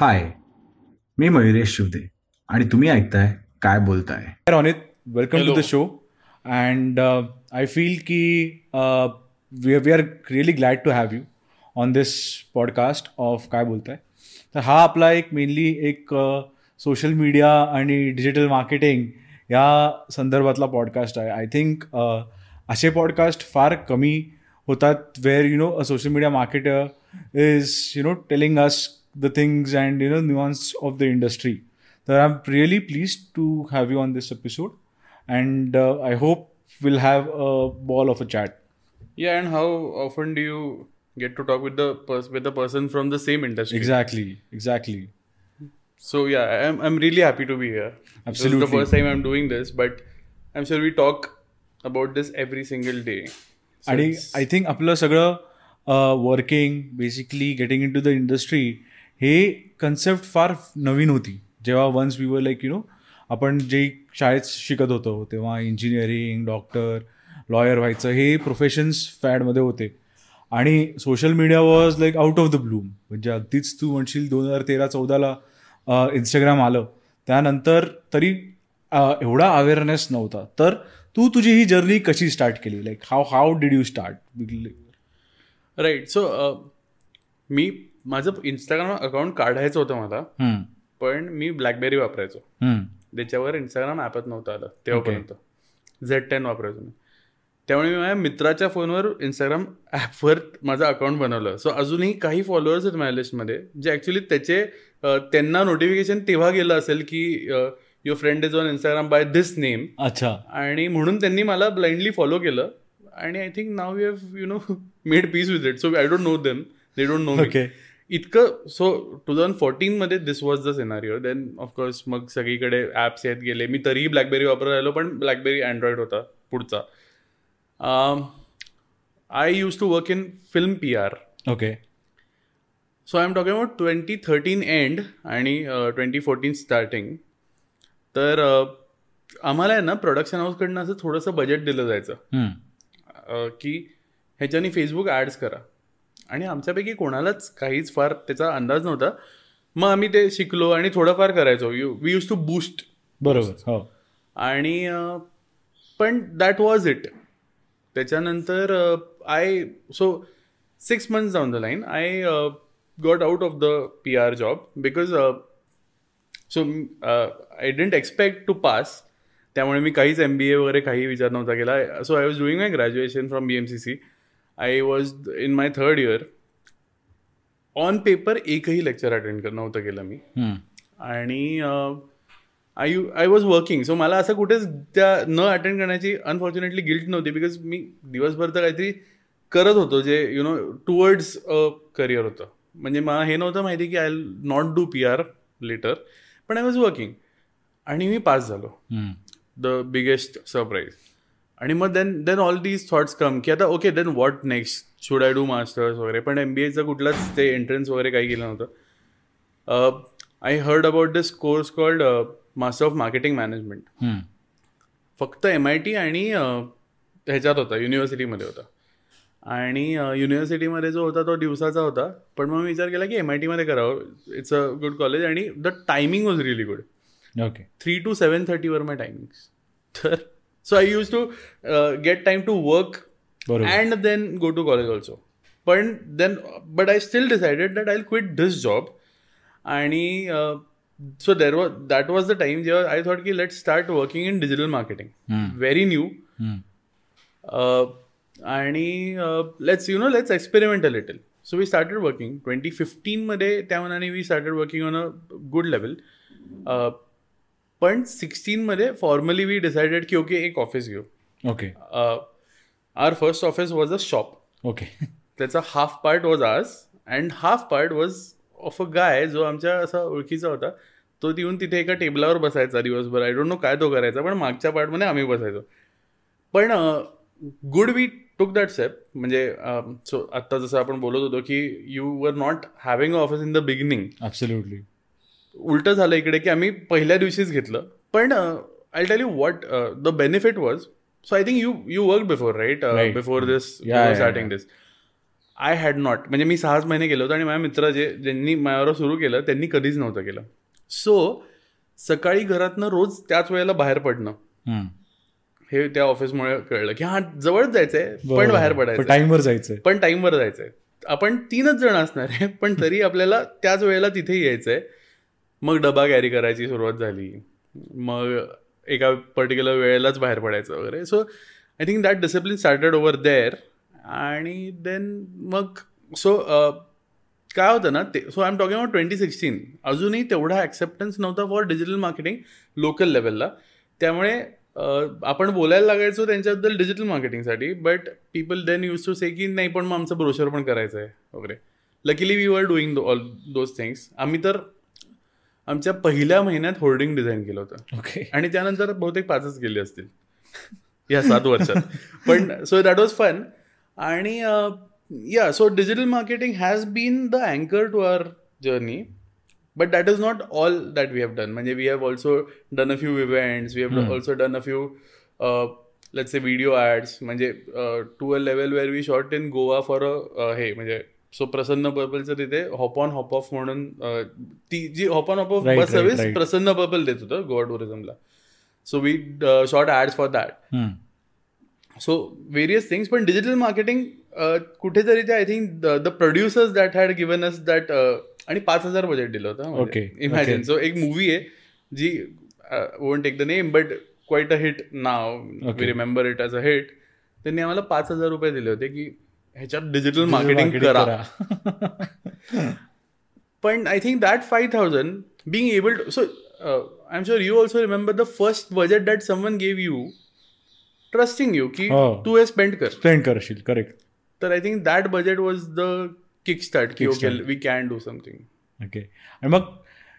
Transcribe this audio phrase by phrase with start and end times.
[0.00, 0.30] हाय
[1.18, 2.08] मी मयुरेश शिवदे.
[2.48, 4.24] आणि तुम्ही ऐकताय काय बोलताय?
[4.50, 4.78] Ronit,
[5.16, 5.54] welcome Hello.
[5.54, 5.86] to the show.
[6.58, 9.08] And uh, I feel ki uh,
[9.64, 11.20] we, we are really glad to have you
[11.76, 12.14] on this
[12.58, 13.96] podcast of काय बोलताय
[14.54, 16.14] तर हा आपला एक मेनली एक
[16.78, 19.06] सोशल मीडिया आणि डिजिटल मार्केटिंग
[19.50, 21.84] या संदर्भातला पॉडकास्ट आहे आय थिंक
[22.68, 24.30] असे पॉडकास्ट फार कमी
[24.66, 26.86] होतात where you know a social media marketer
[27.34, 31.53] is you know telling us The things and you know nuances of the industry
[32.07, 34.71] तर I am really pleased to have you on this episode
[35.29, 36.49] and I hope
[36.83, 37.49] will have a
[37.93, 38.61] ball of a chat
[39.23, 39.67] Yeah, and how
[40.03, 40.61] often do you
[41.17, 43.77] get to talk with the pers- with the person from the same industry?
[43.77, 45.05] Exactly exactly
[46.03, 47.85] So yeah, I'm I'm really happy to be here.
[47.91, 48.59] This is Absolutely.
[48.63, 50.01] the first time I'm doing this, but
[50.55, 51.29] I'm sure we talk
[51.83, 53.17] about this every single day.
[53.27, 55.35] So आणि it's- I think आपलं सगळं
[56.25, 58.61] working basically getting into the industry
[59.20, 61.40] हे concept फार नवीन होती.
[61.64, 62.80] जेव्हा once we were like you know
[63.30, 66.98] आपण जे शाळेत शिकत होतो तेव्हा इंजिनिअरिंग डॉक्टर
[67.50, 69.88] लॉयर व्हायचं हे प्रोफेशन्स फॅडमध्ये होते.
[70.52, 74.62] आणि social media was like out of the bloom म्हणजे अगदीच तू म्हणशील दोन हजार
[74.68, 75.34] तेरा चौदाला
[76.14, 76.86] इंस्टाग्राम आलं.
[77.26, 78.30] त्यानंतर तरी
[78.92, 80.44] एवढा अवेअरनेस नव्हता.
[80.58, 80.74] तर
[81.16, 82.84] तू तुझी ही जर्नी कशी स्टार्ट केली?
[82.84, 84.16] Like how how did you start
[85.78, 86.72] right so
[87.50, 87.70] मी
[88.10, 90.22] माझं इंस्टाग्राम अकाउंट काढायचं होतं मला
[91.00, 92.38] पण मी ब्लॅकबेरी वापरायचो.
[93.16, 95.32] त्याच्यावर इंस्टाग्राम ॲपच नव्हतं आलं तेव्हापर्यंत.
[96.02, 96.90] झेड टेन वापरायचो मी.
[97.68, 101.56] त्यामुळे मी माझ्या मित्राच्या फोनवर इंस्टाग्राम ॲपवर माझं अकाउंट बनवलं.
[101.56, 104.64] सो अजूनही काही फॉलोअर्स आहेत माझ्या लिस्टमध्ये जे ॲक्च्युली त्याचे
[105.02, 107.22] त्यांना नोटिफिकेशन तेव्हा गेलं असेल की
[108.04, 110.36] your friend is on Instagram by this name अच्छा.
[110.52, 112.70] आणि म्हणून त्यांनी मला ब्लाइंडली फॉलो केलं.
[113.12, 114.58] आणि I think now you have you know
[115.04, 116.62] made peace with it so I don't know them
[116.96, 117.66] they don't know Okay.
[118.10, 118.86] इतकं so
[119.26, 123.66] two thousand फोर्टीनमध्ये this was the scenario then of course मग सगळीकडे apps येत गेले.
[123.66, 126.80] मी तरीही blackberry वापरत राहिलो पण blackberry Android होता पुढचा.
[129.30, 131.14] I used to work in film P R
[131.48, 131.74] okay
[133.08, 137.16] so I am talking about twenty thirteen end आणि ट्वेंटी फोर्टीन स्टार्टिंग
[138.16, 138.68] तर uh,
[139.42, 142.14] आम्हाला आहे ना प्रोडक्शन हाऊसकडनं असं थोडंसं बजेट दिलं जायचं.
[143.28, 143.88] अ, की
[144.38, 145.58] ह्याच्यानी फेसबुक ॲड्स करा.
[146.30, 149.10] आणि आमच्यापैकी कोणालाच काहीच फार त्याचा अंदाज नव्हता.
[149.76, 151.70] मग आम्ही ते शिकलो आणि थोडंफार करायचो.
[151.72, 152.84] You we used to boost
[153.20, 153.90] बरोबर हो.
[154.36, 154.88] आणि
[156.00, 157.06] पण दॅट वॉज इट
[157.96, 158.74] त्याच्यानंतर
[159.26, 159.62] I
[159.94, 160.12] so
[160.80, 162.22] six months down the line I
[162.98, 163.64] got out of the
[164.04, 165.14] P R job because
[166.54, 166.62] so
[167.04, 169.00] I didn't expect to pass
[169.56, 172.02] त्यामुळे मी काहीच एम बी ए वगैरे काही विचार नव्हता केला.
[172.02, 173.94] So I was doing my graduation from B M C C
[174.60, 176.24] I was in my third year
[177.76, 180.16] on paper एकही lecture attend कर नव्हतं केलं मी.
[180.98, 181.60] आणि
[182.76, 187.08] I you I was working so मला असं कुठेच त्या न अटेंड करण्याची अनफॉर्च्युनेटली गिल्ट
[187.08, 188.92] नव्हती बिकॉज मी दिवसभर तर काहीतरी
[189.52, 190.56] करत होतो जे you know
[190.86, 192.48] towards a career होतं.
[192.74, 194.08] म्हणजे मला हे नव्हतं माहिती की I
[194.44, 195.22] not do P R
[195.60, 195.94] later
[196.48, 197.12] पण आय वॉज वर्किंग
[197.86, 198.68] आणि मी पास झालो.
[199.56, 200.92] द बिगेस्ट सरप्राईज
[201.60, 205.22] आणि मग then then all these thoughts come की आता okay then what next should
[205.24, 206.20] I do masters वगैरे?
[206.20, 210.02] पण एम बी एचं कुठलंच ते एंट्रन्स वगैरे काही केलं नव्हतं.
[210.42, 212.02] I heard about this course called
[212.56, 213.82] master of marketing management
[215.20, 216.42] फक्त एम आय टी आणि अ,
[217.26, 218.62] ह्याच्यात होता युनिव्हर्सिटीमध्ये होता.
[219.54, 222.06] आणि युनिव्हर्सिटीमध्ये जो होता तो दिवसाचा होता.
[222.36, 224.00] पण मग मी विचार केला की एम आय टीमध्ये करावं.
[224.36, 226.80] इट्स अ गुड कॉलेज आणि the timing was really good
[227.34, 229.48] okay three to seven थर्टीवर my timings
[229.94, 230.14] तर
[230.66, 231.24] so I used to
[232.04, 232.96] get time to work.
[233.50, 235.14] And then go to college also
[235.66, 236.36] पण then
[236.76, 238.96] but I still decided that I quit this job
[239.64, 240.28] आणि
[241.20, 244.38] so there was that was the time जेव्हा I thought की let start working in
[244.40, 245.08] digital marketing
[245.58, 246.08] very new
[248.36, 249.16] आणि
[249.66, 254.10] let's you know let's experiment a little so we started working twenty फिफ्टीनमध्ये त्या मनाने
[254.10, 255.06] we started working on a
[255.52, 255.94] good level
[257.82, 261.02] पण सिक्स्टीनमध्ये formally we decided की okay एक office घेऊ.
[261.44, 261.72] Okay
[262.96, 264.84] our first office was a shop okay
[265.38, 266.66] त्याचा half part was ours
[267.08, 268.16] and half part was
[268.58, 270.70] of a guy जो आमच्या असा ओळखीचा होता.
[271.22, 273.22] तो येऊन तिथे एका टेबलावर बसायचा दिवसभर.
[273.22, 275.60] आय डोंट नो काय तो करायचा पण मागच्या पार्टमध्ये आम्ही बसायचो.
[276.54, 276.72] पण
[277.74, 278.06] good we
[278.38, 279.46] took that step म्हणजे
[280.06, 281.58] सो आत्ता जसं आपण बोलत होतो की
[281.94, 284.80] you were not having a office in the beginning absolutely
[285.54, 287.86] उलटं झालं इकडे की आम्ही पहिल्या दिवशीच घेतलं.
[288.12, 289.64] पण I tell you what
[289.96, 290.80] the benefit was
[291.26, 292.84] so I think you you work before right.
[293.14, 294.48] Before this starting.
[294.48, 294.66] This
[295.58, 298.92] I had not म्हणजे मी सहाच महिने केलं होतं आणि माझ्या मित्र जे ज्यांनी माझ्यावर
[298.92, 300.42] सुरू केलं त्यांनी कधीच नव्हतं केलं.
[300.90, 301.42] सो
[301.98, 304.32] सकाळी घरातनं रोज त्याच वेळेला बाहेर पडणं.
[305.70, 309.76] हे त्या ऑफिसमुळे कळलं की हा जवळच जायचंय पण बाहेर पडायचं टाइमवर जायचंय.
[309.76, 310.68] पण टाईमवर जायचंय.
[311.06, 314.80] आपण तीनच जण असणार आहे पण तरी आपल्याला त्याच वेळेला तिथे यायचंय.
[315.62, 317.30] मग डबा कॅरी करायची सुरुवात झाली.
[317.94, 318.36] मग
[318.88, 321.04] एका पर्टिक्युलर वेळेलाच बाहेर पडायचं वगैरे.
[321.04, 323.54] So I think that discipline started over there
[324.04, 325.10] आणि देन
[325.52, 325.78] मग
[326.12, 326.36] सो
[327.54, 331.44] काय होतं ना ते so I am talking about twenty sixteen अजूनही तेवढा ॲक्सेप्टन्स नव्हता
[331.46, 332.36] फॉर डिजिटल मार्केटिंग
[332.76, 333.48] लोकल लेवलला
[334.00, 334.32] त्यामुळे
[335.26, 339.84] आपण बोलायला लागायचो त्यांच्याबद्दल digital मार्केटिंगसाठी but people then used to say की नाही पण
[339.84, 341.54] मग आमचं ब्रोशर पण करायचं आहे वगैरे
[342.04, 343.18] luckily we were doing all
[343.52, 344.56] those things आम्ही तर
[345.70, 347.96] आमच्या पहिल्या महिन्यात होर्डिंग डिझाईन केलं होतं.
[347.98, 350.06] ओके आणि त्यानंतर बहुतेक पाचच गेले असतील.
[351.10, 351.76] या सात वर्षात.
[352.26, 353.42] पण सो दॅट वॉज फन
[353.98, 354.36] आणि
[355.34, 358.22] या so digital marketing has been the अँकर to our
[358.62, 359.02] journey
[359.76, 362.36] but that is not all that we have done म्हणजे we have also
[362.72, 364.86] done a few events we have also done a few
[366.14, 367.52] let's a video ads म्हणजे
[368.20, 371.00] to a level where we shot in Goa for a हे म्हणजे
[371.32, 373.86] so प्रसन्न पर्पलचं तिथे hop on hop off म्हणून
[374.72, 376.20] ती जी hop on hop off bus service.
[376.34, 378.12] Prasanna Purple देत होतं Goa टुरिझमला
[378.86, 379.12] so we
[379.70, 380.74] short ads for that
[381.96, 382.16] so
[382.50, 384.04] various things पण digital marketing
[384.80, 385.70] कुठेतरी ते I think
[386.04, 390.62] the producers that had given us that आणि पाच हजार बजेट दिलं होतं Okay, इमॅजिन.
[390.62, 391.40] सो एक मूवी आहे
[391.92, 392.10] जी
[393.00, 393.92] won't take the name but
[394.28, 395.86] quite a hit now we.
[395.86, 396.90] Remember it as a hit
[397.40, 399.08] त्यांनी आम्हाला पाच हजार रुपये दिले होते की
[399.56, 401.16] ह्याच्यात डिजिटल मार्केटिंग करा.
[403.62, 406.20] पण I think that five thousand being able to so
[407.10, 410.04] I am sure you also remember the first budget that someone gave you
[411.12, 411.88] trusting you की.
[412.24, 412.88] तू हे स्पेंड कर.
[412.88, 413.94] स्पेंड करशील करेक्ट
[414.42, 415.80] तर I think that budget was the
[416.46, 417.28] kick start की okay.
[417.28, 419.76] We can do something okay आणि मग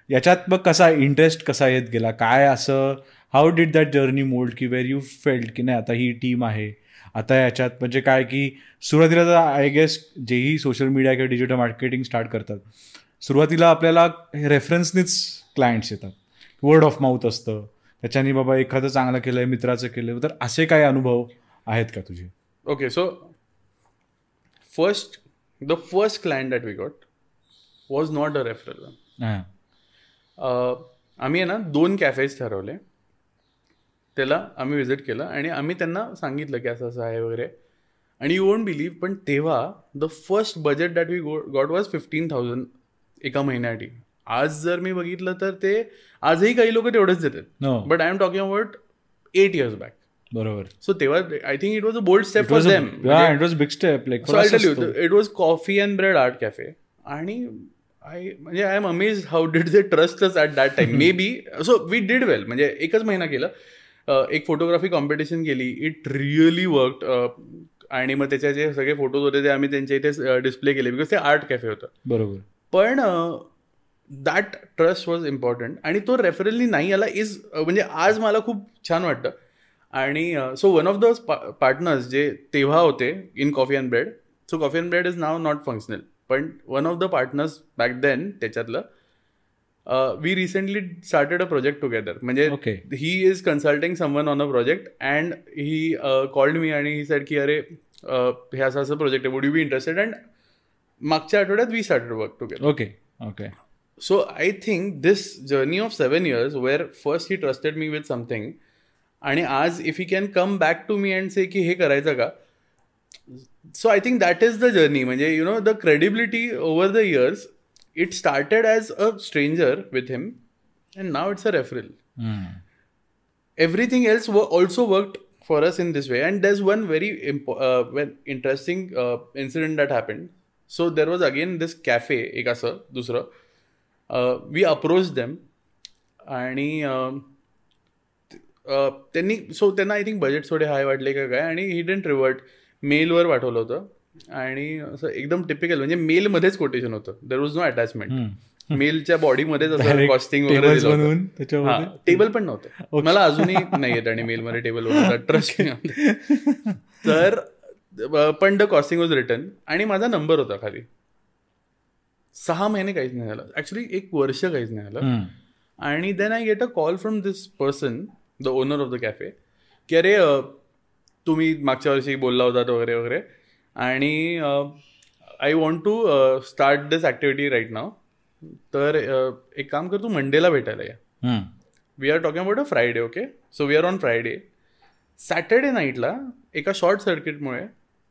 [0.09, 2.11] याच्यात मग कसा इंटरेस्ट कसा येत गेला?
[2.11, 2.95] काय असं
[3.33, 6.71] how did that journey mould की वेर यू फेल्ड की नाही आता ही टीम आहे?
[7.15, 9.97] आता याच्यात म्हणजे काय की सुरुवातीला तर आय गेस
[10.27, 12.57] जेही सोशल मीडिया किंवा डिजिटल मार्केटिंग स्टार्ट करतात
[13.21, 14.07] सुरुवातीला आपल्याला
[14.49, 15.17] रेफरन्सनीच
[15.55, 16.11] क्लायंट्स येतात.
[16.63, 17.65] वर्ड ऑफ माउथ असतं.
[18.01, 21.25] त्याच्याने बाबा एखादं चांगलं केलंय मित्राचं केलंय तर असे काय अनुभव
[21.67, 22.27] आहेत का तुझे?
[22.65, 23.05] Okay so
[24.77, 25.19] first
[25.61, 26.91] the first client that we got
[27.89, 28.85] was not a referral
[29.23, 29.41] हां.
[31.19, 32.73] आम्ही आहे ना दोन कॅफेज ठरवले.
[34.21, 37.47] त्याला आम्ही विजिट केलं आणि आम्ही त्यांना सांगितलं की असं असं आहे वगैरे.
[38.21, 42.65] आणि यू वोंट बिलीव्ह पण तेव्हा the first budget that we got was fifteen thousand
[43.21, 43.87] एका महिन्यासाठी
[44.27, 45.73] आज जर मी बघितलं तर ते
[46.23, 47.43] आजही काही लोक तेवढेच देतात.
[47.87, 48.75] But I am talking about
[49.35, 49.93] eight years back
[50.31, 50.63] बरोबर.
[50.81, 54.09] सो तेव्हा I think it was a bold step for them it was big step
[54.09, 54.29] like
[54.97, 56.71] it was Coffee and Bread Art Cafe
[57.05, 57.43] आणि
[58.03, 61.33] आय म्हणजे I am amaze how did they trust at that time maybe
[61.65, 63.47] so we did well म्हणजे एकच महिना केलं
[64.07, 65.69] एक photography competition केली.
[65.79, 67.05] It really work
[67.91, 70.91] आणि मग त्याचे जे सगळे फोटोज होते ते आम्ही त्यांच्या इथे डिस्प्ले केले.
[70.91, 71.87] बिकॉज ते आर्ट कॅफे होतं.
[72.05, 72.37] बरोबर.
[72.73, 72.99] पण
[74.09, 79.03] दॅट ट्रस्ट वॉज इम्पॉर्टंट आणि तो रेफरली नाही आला इज म्हणजे आज मला खूप छान
[79.03, 79.29] वाटतं.
[79.93, 81.05] आणि so one of the
[81.59, 84.09] partners जे तेव्हा होते in Coffee and Bread
[84.49, 85.99] so Coffee and Bread is now not functional
[86.29, 88.81] पण one of the partners back then त्याच्यातलं
[90.21, 92.47] we recently started a project together म्हणजे.
[92.93, 95.95] He is consulting someone on a project and he
[96.33, 97.57] called me आणि he sed की अरे
[98.03, 100.15] हे असं असं project आहे would you be interested and
[101.01, 102.85] मागच्या आठवड्यात we started work together okay
[103.27, 103.47] okay
[104.01, 108.45] So I think this journey of seven years, where first he trusted me with something,
[109.21, 112.29] आणि आज if he can come back to me and say की हे करायचं का
[113.75, 117.45] so I think that is the journey म्हणजे you know the credibility over the years
[117.95, 120.31] it started as a stranger with him
[120.97, 121.89] and now it's a referral
[123.57, 125.17] everything else we also work
[125.47, 127.11] for us in this way and that's one very
[127.91, 128.87] when interesting
[129.35, 130.27] incident that happened
[130.71, 135.35] so there was again this cafe एक असं दुसरं we approach them
[136.19, 136.83] आणि
[139.13, 141.39] त्यांनी सो त्यांना I think budget थोडे high वाटले का काय?
[141.39, 142.37] आणि ही डेंट रिवर्ट
[142.83, 143.85] मेलवर पाठवलं होतं.
[144.29, 147.13] आणि असं एकदम टिपिकल म्हणजे मेलमध्येच कोटेशन होतं.
[147.23, 148.11] देर वॉज नो अटॅचमेंट
[148.69, 151.25] मेलच्या बॉडीमध्येच असं कॉस्टिंग वगैरे होतं.
[152.05, 152.99] टेबल पण नव्हतं.
[153.03, 155.61] मला अजूनही नाही येत आणि मेलमध्ये टेबल बनवतात ट्रस्ट
[157.05, 157.39] तर
[158.31, 160.81] पण द कॉस्टिंग वॉज रिटर्न आणि माझा नंबर होता खाली.
[162.35, 163.47] सहा महिने काहीच नाही झालं.
[163.57, 165.23] ऍक्च्युली एक वर्ष काहीच नाही झालं.
[165.79, 168.03] आणि then I get a call from this person
[168.43, 169.29] the owner of the cafe
[169.89, 170.15] की अरे
[171.27, 173.21] तुम्ही मागच्या वर्षी बोलला होतात वगैरे वगैरे.
[173.75, 174.37] आणि
[175.39, 177.89] I want to start this activity right now
[178.73, 178.95] तर
[179.57, 180.95] एक काम कर तू मंडेला भेटायला या.
[181.23, 181.41] हम्म.
[181.97, 184.35] We are talking about a Friday okay so we are on Friday
[185.19, 186.13] Saturday नाईटला
[186.55, 187.61] एका शॉर्ट सर्किटमुळे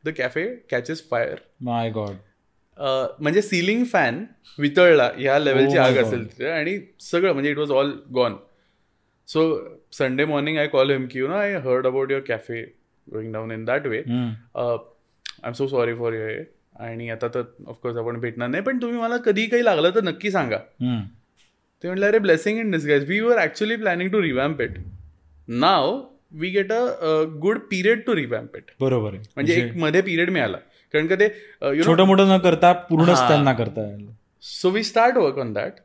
[0.05, 2.15] the cafe catches fire my god
[3.21, 4.25] म्हणजे सिलिंग फॅन
[4.59, 5.97] वितळला ह्या लेवलची Oh आग.
[5.97, 8.37] असेल तिथे आणि सगळं म्हणजे it was all gone
[9.29, 9.43] so
[9.93, 12.63] Sunday morning I call him की you know I heard about your cafe
[13.09, 14.03] going down in that way
[15.43, 16.43] I am so sorry for your
[16.85, 20.31] आणि आता तर ऑफकोर्स आपण भेटणार नाही पण तुम्ही मला कधी काही लागलं तर नक्की
[20.31, 20.59] सांगा.
[21.85, 24.79] ते म्हटलं अरे blessing in disguise we were actually planning to revamp it
[25.49, 26.01] now
[26.41, 26.83] we get a
[27.43, 29.23] good period to revamp it बरोबर आहे.
[29.37, 30.57] म्हणजे एक मध्ये पिरियड मिळाला.
[30.95, 31.29] कारण का ते
[31.85, 33.29] छोटं मोठं न करता पूर्णच हा.
[33.29, 33.87] त्यांना करता.
[34.43, 35.81] So we start work on that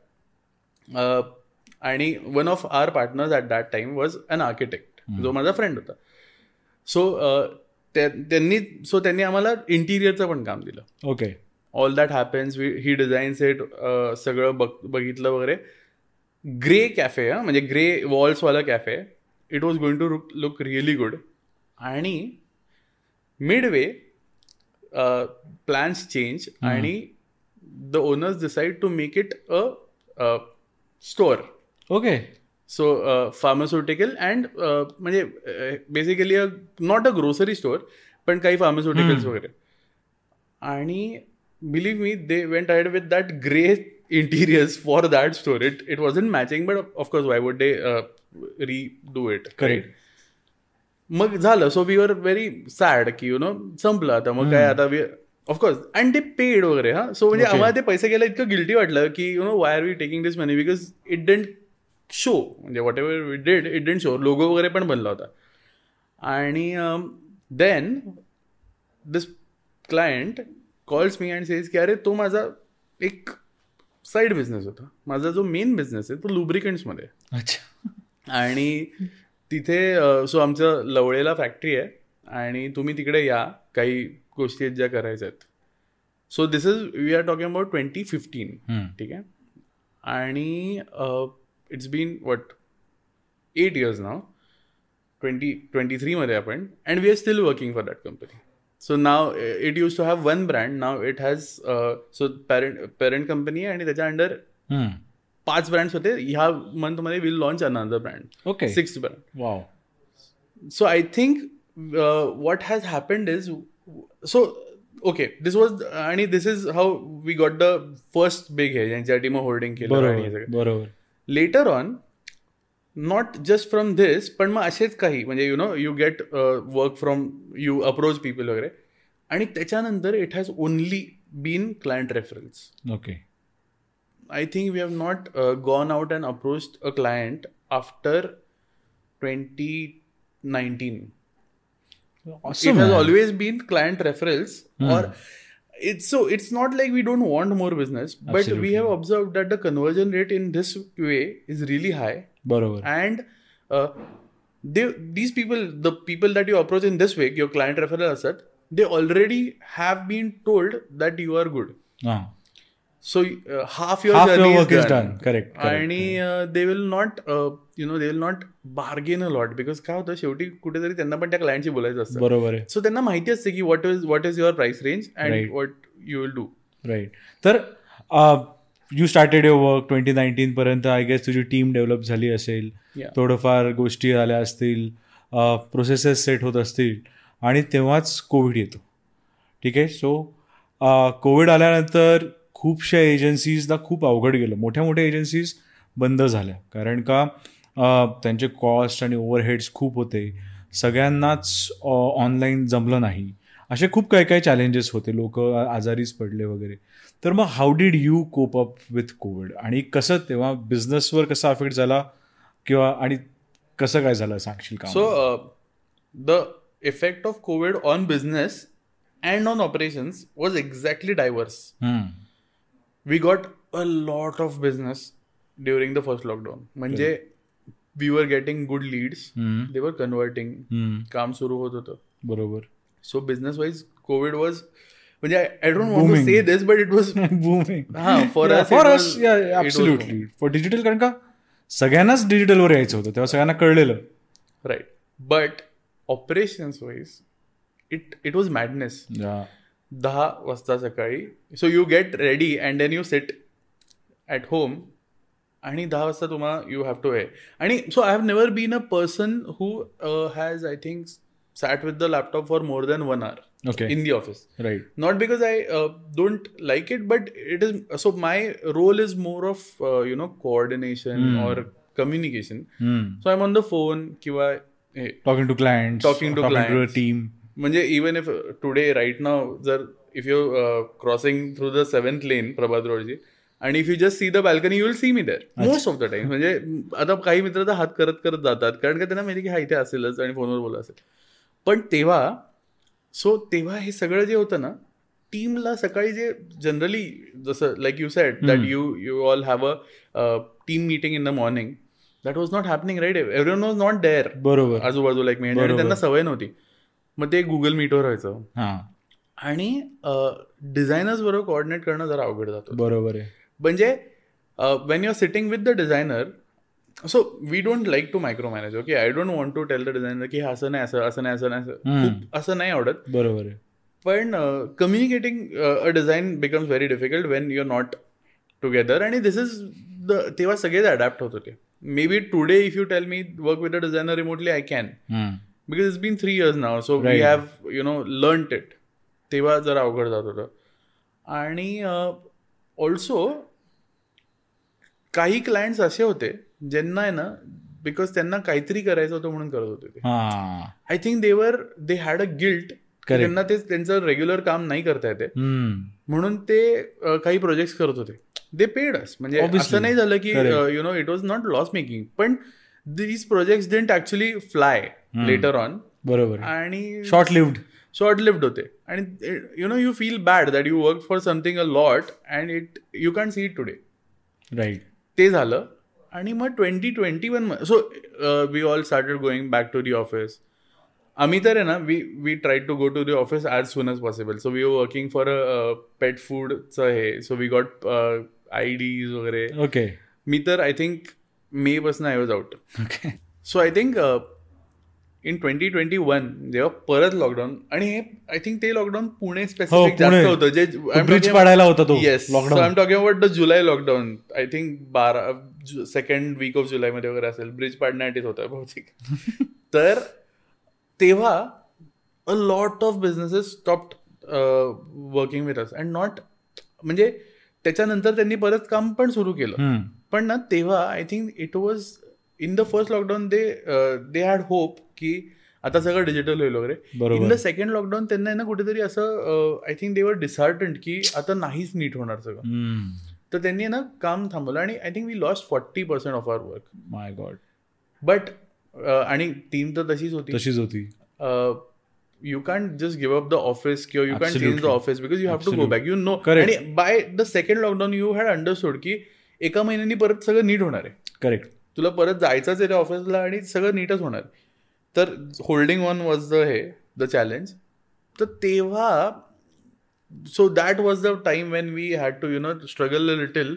[1.82, 5.92] आणि one of our partners at that time was an architect जो माझा फ्रेंड होता.
[6.88, 7.10] सो
[7.96, 10.82] त्यांनी सो त्यांनी आम्हाला इंटिरियरचं पण काम दिलं.
[11.04, 11.32] ओके
[11.74, 13.62] ऑल दॅट हॅपन्स ही डिझाईन सेट
[14.18, 15.56] सगळं बघ बघितलं वगैरे.
[16.44, 18.96] ग्रे कॅफे हा म्हणजे grey वॉल्सवाला cafe
[19.50, 21.16] it was going to look really good
[21.78, 22.30] आणि
[23.40, 23.84] मिड वे
[25.66, 27.00] प्लॅन्स चेंज आणि
[27.92, 30.36] the owners decide to make it a
[31.04, 31.38] store
[31.90, 32.16] okay
[32.70, 32.94] so
[33.40, 35.24] pharmaceutical and म्हणजे
[35.90, 36.46] basically a
[36.82, 37.78] not a grocery store
[38.28, 39.48] पण काही pharmaceuticals वगैरे.
[40.62, 41.18] आणि
[41.62, 43.64] believe me they went ahead with that grey
[44.12, 47.72] interiors for that store it it was in matching but of course why would they
[49.14, 49.88] redo it correct
[51.10, 51.68] मग झालं.
[51.68, 54.32] So we are very sad की you know संपलं आता.
[54.32, 55.00] मग काय आता we
[55.48, 57.12] of course and ते paid वगैरे हा.
[57.12, 57.44] सो म्हणजे.
[57.44, 60.38] आम्हाला ते पैसे गेले इतकं गिल्टी वाटलं की you know why are we taking this
[60.38, 61.46] money because it didn't
[62.10, 65.26] show म्हणजे whatever we did it didn't show logo वगैरे पण बनला होता.
[66.18, 66.74] आणि
[67.50, 67.98] then
[69.04, 69.26] this
[69.88, 70.40] client
[70.88, 72.46] calls me and says की अरे तो माझा
[73.00, 73.30] एक
[74.04, 74.88] साईड बिझनेस होता.
[75.06, 77.06] माझा जो मेन बिझनेस आहे तो लुब्रिकंट्समध्ये.
[77.32, 77.90] अच्छा.
[78.38, 78.84] आणि
[79.50, 79.78] तिथे
[80.26, 81.88] सो आमचं लवळेला फॅक्टरी आहे
[82.28, 83.44] आणि तुम्ही तिकडे या.
[83.74, 84.02] काही
[84.36, 85.44] गोष्टी आहेत ज्या करायच्या आहेत.
[86.32, 88.56] So this is we are talking about twenty fifteen.
[88.98, 89.22] ठीक आहे?
[90.02, 90.80] आणि
[91.72, 92.52] it's been what
[93.56, 94.20] eight years now
[95.20, 98.38] twenty twenty थ्रीमध्ये आपण and we are still working for that company
[98.80, 101.44] so now it used to have one brand now it has
[102.12, 104.32] so parent parent company आहे आणि त्याच्या under
[104.70, 104.88] hmm.
[105.46, 106.12] पाच brands होते.
[106.12, 109.60] ह्या मंथमध्ये will launch another brand okay six brand wow
[110.84, 111.42] i think
[111.94, 113.50] uh, what has happened is
[114.24, 114.56] so
[115.02, 116.86] okay this was आणि this is how
[117.24, 117.70] we got the
[118.16, 119.94] first big हे ज्यांच्यासाठी मग होल्डिंग केलं
[120.48, 120.84] बरोबर
[121.28, 121.94] later on
[122.96, 125.24] not just from this पण मग असेच काही.
[125.24, 127.28] म्हणजे you know you get work from
[127.58, 128.68] you approach people वगैरे.
[129.30, 131.04] आणि त्याच्यानंतर it has only
[131.42, 133.20] been client reference okay
[134.30, 135.28] I think we have not
[135.64, 138.26] gone out and approach a client after
[139.20, 140.02] twenty
[140.44, 141.04] nineteen
[142.26, 142.92] Awesome, it has man.
[142.98, 144.54] always been client referrals
[144.92, 145.02] or
[145.80, 148.68] it's so it's not like we don't want more business but Absolutely.
[148.68, 152.84] we have observed that the conversion rate in this way is really high Barabar.
[152.84, 153.24] and
[153.70, 153.88] uh,
[154.62, 158.42] they, these people the people that you approach in this way your client referral asset
[158.70, 162.28] they already have been told that you are good ah.
[163.14, 165.10] Uh, work is is done, done.
[165.24, 165.98] Correct, correct, आणि
[166.52, 167.20] they will not
[167.78, 168.44] you know they will not
[168.74, 172.54] bargain a lot because काय होतं शेवटी कुठेतरी त्यांना पण त्या क्लायंटशी बोलायचं असतं बरोबर
[172.54, 175.50] आहे सो त्यांना माहिती असते की what is what is your price range and.
[175.50, 175.72] What
[176.06, 176.46] you will do
[176.84, 177.10] right
[177.44, 177.58] तर
[178.90, 182.70] you started your work twenty nineteen पर्यंत आय गेस तुझी टीम डेव्हलप झाली असेल.
[183.16, 184.88] थोडंफार गोष्टी आल्या असतील
[185.72, 186.98] प्रोसेसेस सेट होत असतील
[187.42, 188.78] आणि तेव्हाच कोविड येतो.
[189.62, 189.88] ठीक आहे?
[189.88, 190.22] सो
[191.22, 192.26] कोविड आल्यानंतर
[192.66, 194.56] खूपशा एजन्सीजला खूप अवघड गेलं.
[194.56, 195.52] मोठ्या मोठ्या एजन्सीज
[195.96, 196.54] बंद झाल्या.
[196.72, 197.24] कारण का
[198.22, 200.38] त्यांचे कॉस्ट आणि ओव्हरहेड्स खूप होते.
[200.74, 203.30] सगळ्यांनाच ऑनलाईन जमलं नाही.
[203.70, 205.14] असे खूप काही काही चॅलेंजेस होते.
[205.16, 206.74] लोक आजारीच पडले वगैरे.
[207.24, 211.72] तर मग how did you cope up with Covid आणि कसं तेव्हा बिझनेसवर कसा अफेक्ट
[211.72, 212.02] झाला?
[212.66, 213.16] किंवा आणि
[213.78, 214.38] कसं काय झालं?
[214.38, 215.54] सांगशील का so
[216.14, 216.30] the
[216.82, 218.66] effect of Covid on business
[219.22, 221.72] and on operations was exactly diverse.
[223.06, 225.10] We got a lot of business
[225.58, 227.16] during the first lockdown म्हणजे
[227.98, 229.30] we were getting good leads.
[229.36, 230.52] They were converting.
[231.12, 231.94] काम सुरू होत होतं
[232.24, 232.60] बरोबर
[233.04, 234.60] so business wise Covid was
[235.22, 236.16] म्हणजे I don't want.
[236.26, 237.82] Say this but it was Booming.
[237.96, 240.18] हा for Yeah, us for us, yeah, absolutely.
[240.40, 241.12] For digital कारण का
[241.70, 243.98] सगळ्यांनाच डिजिटलवर यायचं होतं तेव्हा सगळ्यांना कळलेलं
[244.64, 244.86] right
[245.20, 245.62] but
[246.08, 247.18] operations wise
[247.90, 249.42] it it was madness Yeah.
[249.92, 251.24] दहा वाजता सकाळी
[251.56, 253.32] so you get ready and then you sit
[254.28, 254.80] at home
[255.62, 257.24] आणि दहा वाजता तुम्हाला यू हॅव टू हे
[257.60, 259.70] आणि so I have never been a person who
[260.34, 261.06] has I think
[261.56, 265.18] sat with the laptop for more than one hour okay in the office right not
[265.22, 265.88] because I uh,
[266.18, 268.36] don't like it, but it is so my
[268.76, 271.54] role is more of uh, you know coordination or
[272.00, 272.60] communication.
[273.24, 274.50] So I'm on the phone किंवा
[274.96, 276.94] हे talking to client Talking to clients.
[276.94, 277.26] Team
[277.56, 278.28] म्हणजे even if
[278.62, 279.84] today right now जर
[280.14, 280.42] if you
[281.00, 283.16] crossing through the seventh lane Prabhat रोडची
[283.62, 286.04] आणि if you just see the balcony you will see me there most of the
[286.10, 286.58] time म्हणजे
[286.96, 289.74] आता काही मित्र तर हात करत करत जातात कारण का त्यांना माहिती की हा इथे
[289.74, 290.94] असेलच आणि फोनवर बोला असेल.
[291.66, 292.34] पण तेव्हा
[293.14, 294.72] सो तेव्हा हे सगळं जे होतं ना
[295.32, 296.30] टीमला सकाळी जे
[296.62, 297.04] जनरली
[297.46, 300.36] जसं like you said that you you all have a
[300.68, 301.72] team meeting in the morning
[302.24, 304.80] that was not happening right every was not there बरोबर.
[304.80, 306.46] आजूबाजूला एक मिनिट आणि त्यांना सवय नव्हती.
[307.18, 308.42] मग ते गुगल मीटवर व्हायचं.
[308.56, 308.76] हा.
[309.38, 309.68] आणि
[310.74, 312.76] डिझायनर्स बरोबर कोऑर्डिनेट करणं जरा अवघड जातं.
[312.76, 313.28] बरोबर आहे.
[313.60, 313.86] म्हणजे
[314.88, 316.24] when you are sitting with the designer
[317.04, 317.20] so
[317.50, 320.40] we don't like to micro manage okay I don't want to tell the designer की
[320.42, 322.20] असं नाही असं असं नाही असं नाही असं.
[322.34, 323.08] असं नाही आवडत.
[323.08, 323.56] बरोबर आहे.
[324.04, 324.34] पण
[324.78, 327.94] communicating a design becomes very difficult when you are not
[328.62, 329.50] together आणि दिस इज
[330.08, 331.56] द तेव्हा सगळेच अडॅप्ट होत होते.
[332.06, 334.86] Maybe today if you tell me work with a designer remotely I can
[335.68, 337.20] because it's been three years now so we.
[337.20, 338.74] Have you know learn it
[339.32, 340.46] तेव्हा जरा अवघड जात होतं.
[341.26, 341.82] आणि
[342.78, 343.26] ऑल्सो
[345.14, 346.32] काही क्लायंट्स असे होते
[346.70, 347.28] ज्यांना आहे ना
[347.84, 350.00] बिकॉज त्यांना काहीतरी करायचं होतं म्हणून करत होते ते.
[350.04, 350.60] हा.
[350.90, 352.72] I think there they had a guilt
[353.08, 355.26] त्यांना ते त्यांचं रेग्युलर काम नाही करता येते.
[356.08, 356.60] म्हणून ते
[357.24, 358.12] काही प्रोजेक्ट्स करत होते.
[358.52, 359.40] दे पेड अस म्हणजे.
[359.58, 360.32] असं नाही झालं की.
[360.74, 362.34] You know it was not loss making पण
[362.86, 364.88] these projects didn't actually fly
[365.26, 366.40] later on बरोबर.
[366.40, 367.58] आणि शॉर्ट लिव्ड
[367.94, 368.62] शॉर्ट लिव्ड होते.
[368.88, 369.02] आणि
[369.58, 373.10] you know you feel bad that you work for something a lot and it you
[373.12, 373.72] can see it today
[374.52, 374.82] right
[375.18, 375.66] ते झालं.
[376.12, 377.78] आणि मग twenty twenty one so
[378.52, 380.38] we all started going back to the office
[381.16, 384.00] आम्ही तर आहे ना we we try to go to the office as soon as
[384.00, 385.26] possible so we are working for
[386.00, 387.20] pet फूडचं हे.
[387.22, 389.46] So we got IDs वगैरे.
[389.64, 389.86] Okay
[390.26, 391.08] मी तर I think
[391.52, 393.08] May पासून I was out okay
[393.46, 393.96] so I think
[395.26, 399.72] in twenty twenty one जेव्हा परत lockdown आणि हे आय थिंक ते लॉकडाऊन पुणे स्पेसिफिक
[399.72, 399.96] हो.
[399.98, 400.64] जास्त होतं जे
[401.02, 404.78] ब्रिज पाडायला होता तो yes lockdown I am talking about the July lockdown I think
[404.92, 405.30] बारा
[405.84, 407.50] सेकंड वीक ऑफ जुलैमध्ये वगैरे असेल.
[407.50, 408.86] ब्रिज पाडण्यासाठीच होतं बहुतेक.
[409.74, 409.98] तर
[411.00, 411.36] तेव्हा
[412.26, 413.94] a lot of businesses stopped
[415.14, 416.20] working with us and not
[416.84, 417.10] म्हणजे
[417.64, 419.80] त्याच्यानंतर त्यांनी परत काम पण सुरू केलं.
[420.12, 421.86] पण ना तेव्हा I think it was
[422.40, 423.42] in the first lockdown they
[424.12, 425.12] they had hope की
[425.64, 426.74] आता सगळं डिजिटल होईल वगैरे.
[427.16, 431.70] इन द सेकंड लॉकडाऊन त्यांना ना कुठेतरी असं आय थिंक देवर डिसहार्टंड की आता नाहीच
[431.74, 432.90] नीट होणार सगळं.
[433.32, 436.62] तर त्यांनी ना काम थांबवलं आणि I think we lost forty percent of our work
[436.90, 437.36] my God
[438.02, 438.30] but
[438.74, 440.32] आणि टीम तर तशीच होती.
[440.34, 440.88] तशीच होती.
[442.22, 444.64] You can just give up the office किंवा you can change the.
[444.64, 445.66] Office because you have to go.
[445.66, 446.16] Back you know.
[446.28, 448.98] आणि by the second lockdown you had understood की
[449.40, 450.94] एका महिन्यानी परत सगळं नीट होणार आहे.
[451.22, 454.22] करेक्ट तुला परत जायचंच आहे त्या ऑफिसला आणि सगळं नीटच होणार.
[454.96, 455.10] तर
[455.40, 456.62] होल्डिंग ऑन वॉज द हे
[456.98, 457.52] द चॅलेंज
[458.18, 459.10] तर तेव्हा
[460.26, 463.54] so that was the time when we had to you know struggle a little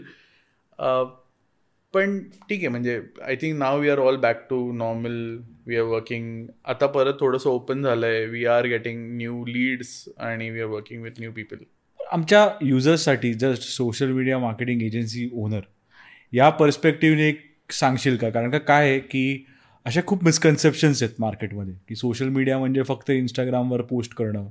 [1.94, 5.84] पण ठीक आहे म्हणजे I think now we are all back to normal we are
[5.84, 10.66] working आता परत थोडंसं ओपन झालं आहे we are getting new leads आणि we are
[10.66, 11.58] working with new people
[12.12, 15.60] आमच्या युजर्ससाठी just social media marketing agency owner
[16.34, 18.30] या पर्स्पेक्टिव्हने एक सांगशील का?
[18.30, 19.46] कारण का काय आहे की
[19.86, 24.48] अशा खूप मिसकन्सेप्शन्स आहेत मार्केटमध्ये की सोशल मीडिया म्हणजे फक्त इंस्टाग्रामवर पोस्ट करणं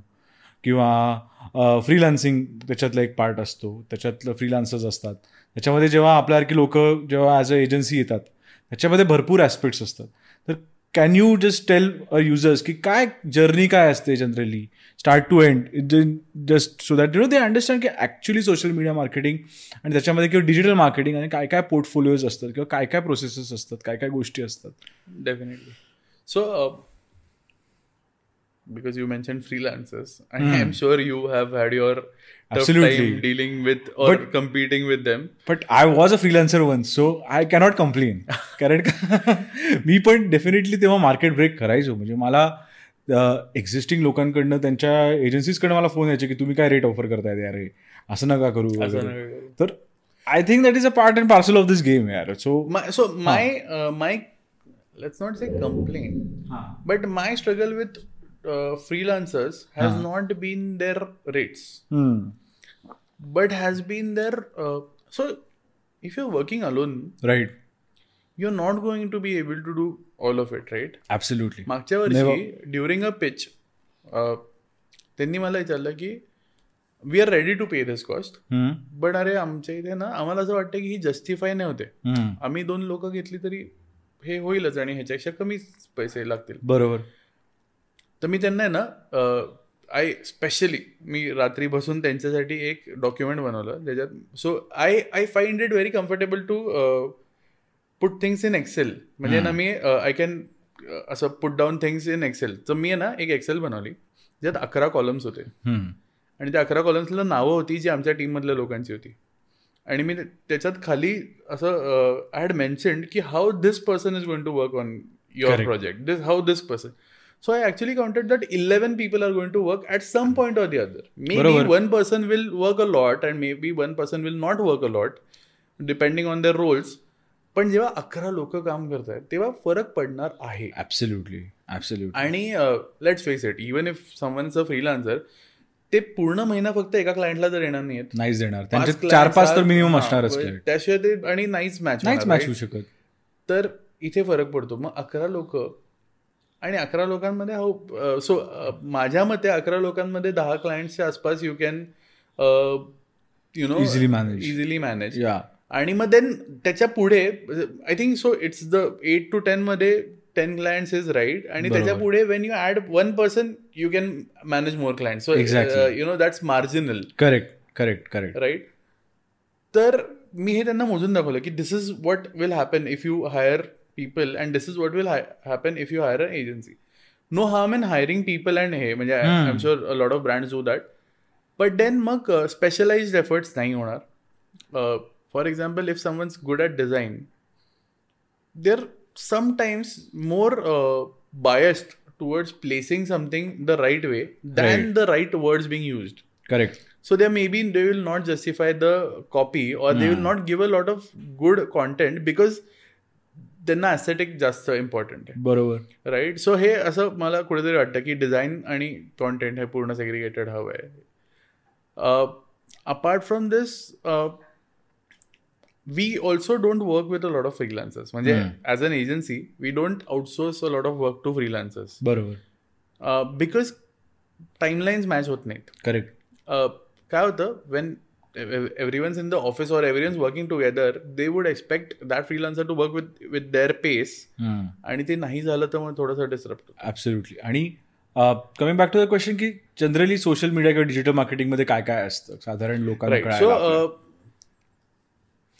[0.63, 5.15] किंवा फ्रीलान्सिंग त्याच्यातला एक पार्ट असतो त्याच्यातलं फ्रीलान्सर्स असतात.
[5.55, 6.77] त्याच्यामध्ये जेव्हा आपल्यासारखी लोक
[7.09, 10.07] जेव्हा ॲज अ एजन्सी येतात त्याच्यामध्ये भरपूर ॲस्पेक्ट्स असतात.
[10.47, 10.53] तर
[10.95, 14.67] can you just tell a users की काय जर्नी काय असते generally
[14.99, 15.63] start to end
[16.47, 19.37] just so that you know they understand की ॲक्च्युली सोशल मीडिया मार्केटिंग
[19.83, 23.77] आणि त्याच्यामध्ये किंवा डिजिटल मार्केटिंग आणि काय काय पोर्टफोलिओज असतात किंवा काय काय प्रोसेसेस असतात
[23.85, 24.71] काय काय गोष्टी असतात.
[25.07, 25.71] Definitely
[26.27, 26.88] so uh,
[28.77, 32.97] because you mentioned freelancers, and I'm sure you have had your tough Absolutely.
[32.97, 35.23] time dealing with or But- competing with them.
[35.49, 37.05] But I was a freelancer one so
[37.37, 38.19] I cannot complain
[38.59, 39.35] कारण का
[39.85, 42.47] मी पण definitely तेव्हा market break करायचो म्हणजे मला
[43.55, 47.67] existing लोकांकडनं त्यांच्या एजन्सीजकडनं मला phone यायचे की तुम्ही काय रेट ऑफर करताय यार हे?
[48.09, 48.69] असं नका करू.
[49.59, 49.71] तर
[50.27, 52.51] I think that is a part and parcel of this game यार so
[52.97, 53.41] so my
[53.77, 54.11] uh, my
[55.03, 56.15] let's not say complaint,
[56.91, 57.99] but my struggle with
[58.89, 62.17] freelancers has not been their rates Hmm.
[63.19, 64.79] but has been their uh,
[65.17, 65.25] so
[66.03, 67.57] if you're working alone right
[68.37, 69.87] you're not going to be able to do
[70.19, 70.95] all of it right?
[71.11, 73.47] Absolutely मागच्या वर्षी during a pitch
[75.17, 76.17] त्यांनी मला विचारलं की
[77.03, 78.39] we are ready to pay this cost
[78.99, 81.83] but अरे आमच्या इथे ना आम्हाला असं वाटतं की ही जस्टिफाय नाही होते
[82.41, 83.63] आम्ही दोन लोक घेतली तरी
[84.25, 85.57] हे होईलच आणि ह्याच्यापेक्षा कमी
[85.97, 86.55] पैसे लागतील.
[86.63, 86.97] बरोबर.
[88.21, 88.85] तर मी त्यांना आहे ना
[89.89, 93.85] आय स्पेशली मी रात्री बसून त्यांच्यासाठी एक डॉक्युमेंट बनवलं.
[93.85, 96.57] त्याच्यात so I I find it very comfortable to
[98.01, 100.41] put things in Excel म्हणजे ना मी आय कॅन
[101.09, 103.89] असं put down things in Excel तर मी आहे ना एक एक्सेल बनवली.
[104.41, 105.41] ज्यात अकरा कॉलम्स होते.
[106.39, 109.15] आणि त्या अकरा कॉलम्सला नावं होती जी आमच्या टीममधल्या लोकांची होती.
[109.87, 111.13] आणि मी त्याच्यात खाली
[111.49, 114.99] असं आय हॅड मेन्शन्ड की how this person is going to work on
[115.35, 115.63] your.
[115.63, 116.89] Project this how this person
[117.43, 120.65] so I actually counted that eleven people are going to work at some point or
[120.67, 121.01] the other
[121.43, 121.63] maybe.
[121.67, 125.19] One person will work a lot and maybe one person will not work a lot
[125.79, 126.97] depending on their roles
[127.55, 130.69] पण जेव्हा अकरा लोक काम करत आहेत तेव्हा फरक पडणार आहे.
[130.77, 131.43] ऍब्सोल्युटली
[131.75, 132.51] ऍब्सोल्युटली आणि
[133.05, 135.17] let's face it even if someone's a freelancer
[135.93, 138.63] ते पूर्ण महिना फक्त एका क्लायंटला तर येणार नाहीत नाहीच देणार.
[138.71, 140.37] त्यांचे चार पाच तर मिनिमम असणारच.
[140.65, 142.83] त्याशिवाय ते आणि नाहीच मॅच नाहीच मॅच होऊ शकत.
[143.49, 143.67] तर
[144.01, 144.75] इथे फरक पडतो.
[144.75, 145.55] मग अकरा लोक
[146.61, 148.39] आणि अकरा लोकांमध्ये हा सो
[148.91, 151.83] माझ्या मते अकरा लोकांमध्ये दहा क्लायंटच्या आसपास you can
[153.55, 154.43] you know Easily manage.
[154.45, 155.39] Easily manage या
[155.71, 156.31] आणि मग देन
[156.63, 157.21] त्याच्या पुढे
[157.87, 160.01] I think so it's the eight to ten मध्ये
[160.35, 161.69] टेन क्लायंट्स इज राईट आणि.
[161.69, 164.11] त्याच्या पुढे when you add one person you can
[164.45, 165.35] manage more client so.
[165.35, 168.67] You know that's marginal correct correct correct right
[169.73, 170.01] तर
[170.33, 173.61] मी हे त्यांना मोजून दाखवलं की this is what will happen if you hire
[173.98, 176.76] people and this is what will happen if you hire an agency
[177.32, 180.62] no harm in hiring people and hey म्हणजे I am sure lot of brands do
[180.62, 180.82] that
[181.58, 184.98] but then मग specialised efforts नाही होणार
[185.32, 187.18] for example if someone's good at design
[188.56, 188.84] there
[189.16, 190.60] sometimes more
[191.42, 194.24] biased towards placing something the right way
[194.56, 198.92] than the right words being used correct so there maybe they will not justify the
[199.30, 201.08] copy or they will not give a lot of
[201.40, 202.60] good content because
[203.69, 205.39] त्यांना aesthetic जास्त important आहे.
[205.43, 205.77] बरोबर.
[206.11, 208.87] Right so हे असं मला कुठेतरी वाटतं की डिझाईन आणि
[209.19, 210.87] कॉन्टेंट हे पूर्ण सेग्रिगेटेड हवं आहे.
[212.85, 213.75] Apart from this
[215.87, 220.03] we also don't work with a lot of freelancers म्हणजे as an agency we don't
[220.09, 223.23] outsource a lot of work to freelancers बरोबर.
[223.37, 223.71] बिकॉज
[224.61, 225.71] टाईमलाईन्स मॅच होत नाहीत.
[225.85, 226.13] करेक्ट
[226.47, 226.67] uh,
[227.11, 227.53] काय होतं?
[227.65, 227.93] When
[228.35, 232.91] everyone's in the office or everyone's working together they would expect that freelancer to work
[232.93, 237.63] with with their pace आणि ते नाही झालं तर मग थोडंसं डिस्टर्ब ॲब्सोल्युटली आणि
[238.59, 242.35] coming back to the question की जनरली सोशल मीडिया किंवा डिजिटल मार्केटिंगमध्ये काय काय असतं?
[242.45, 243.49] साधारण लोकांना सो.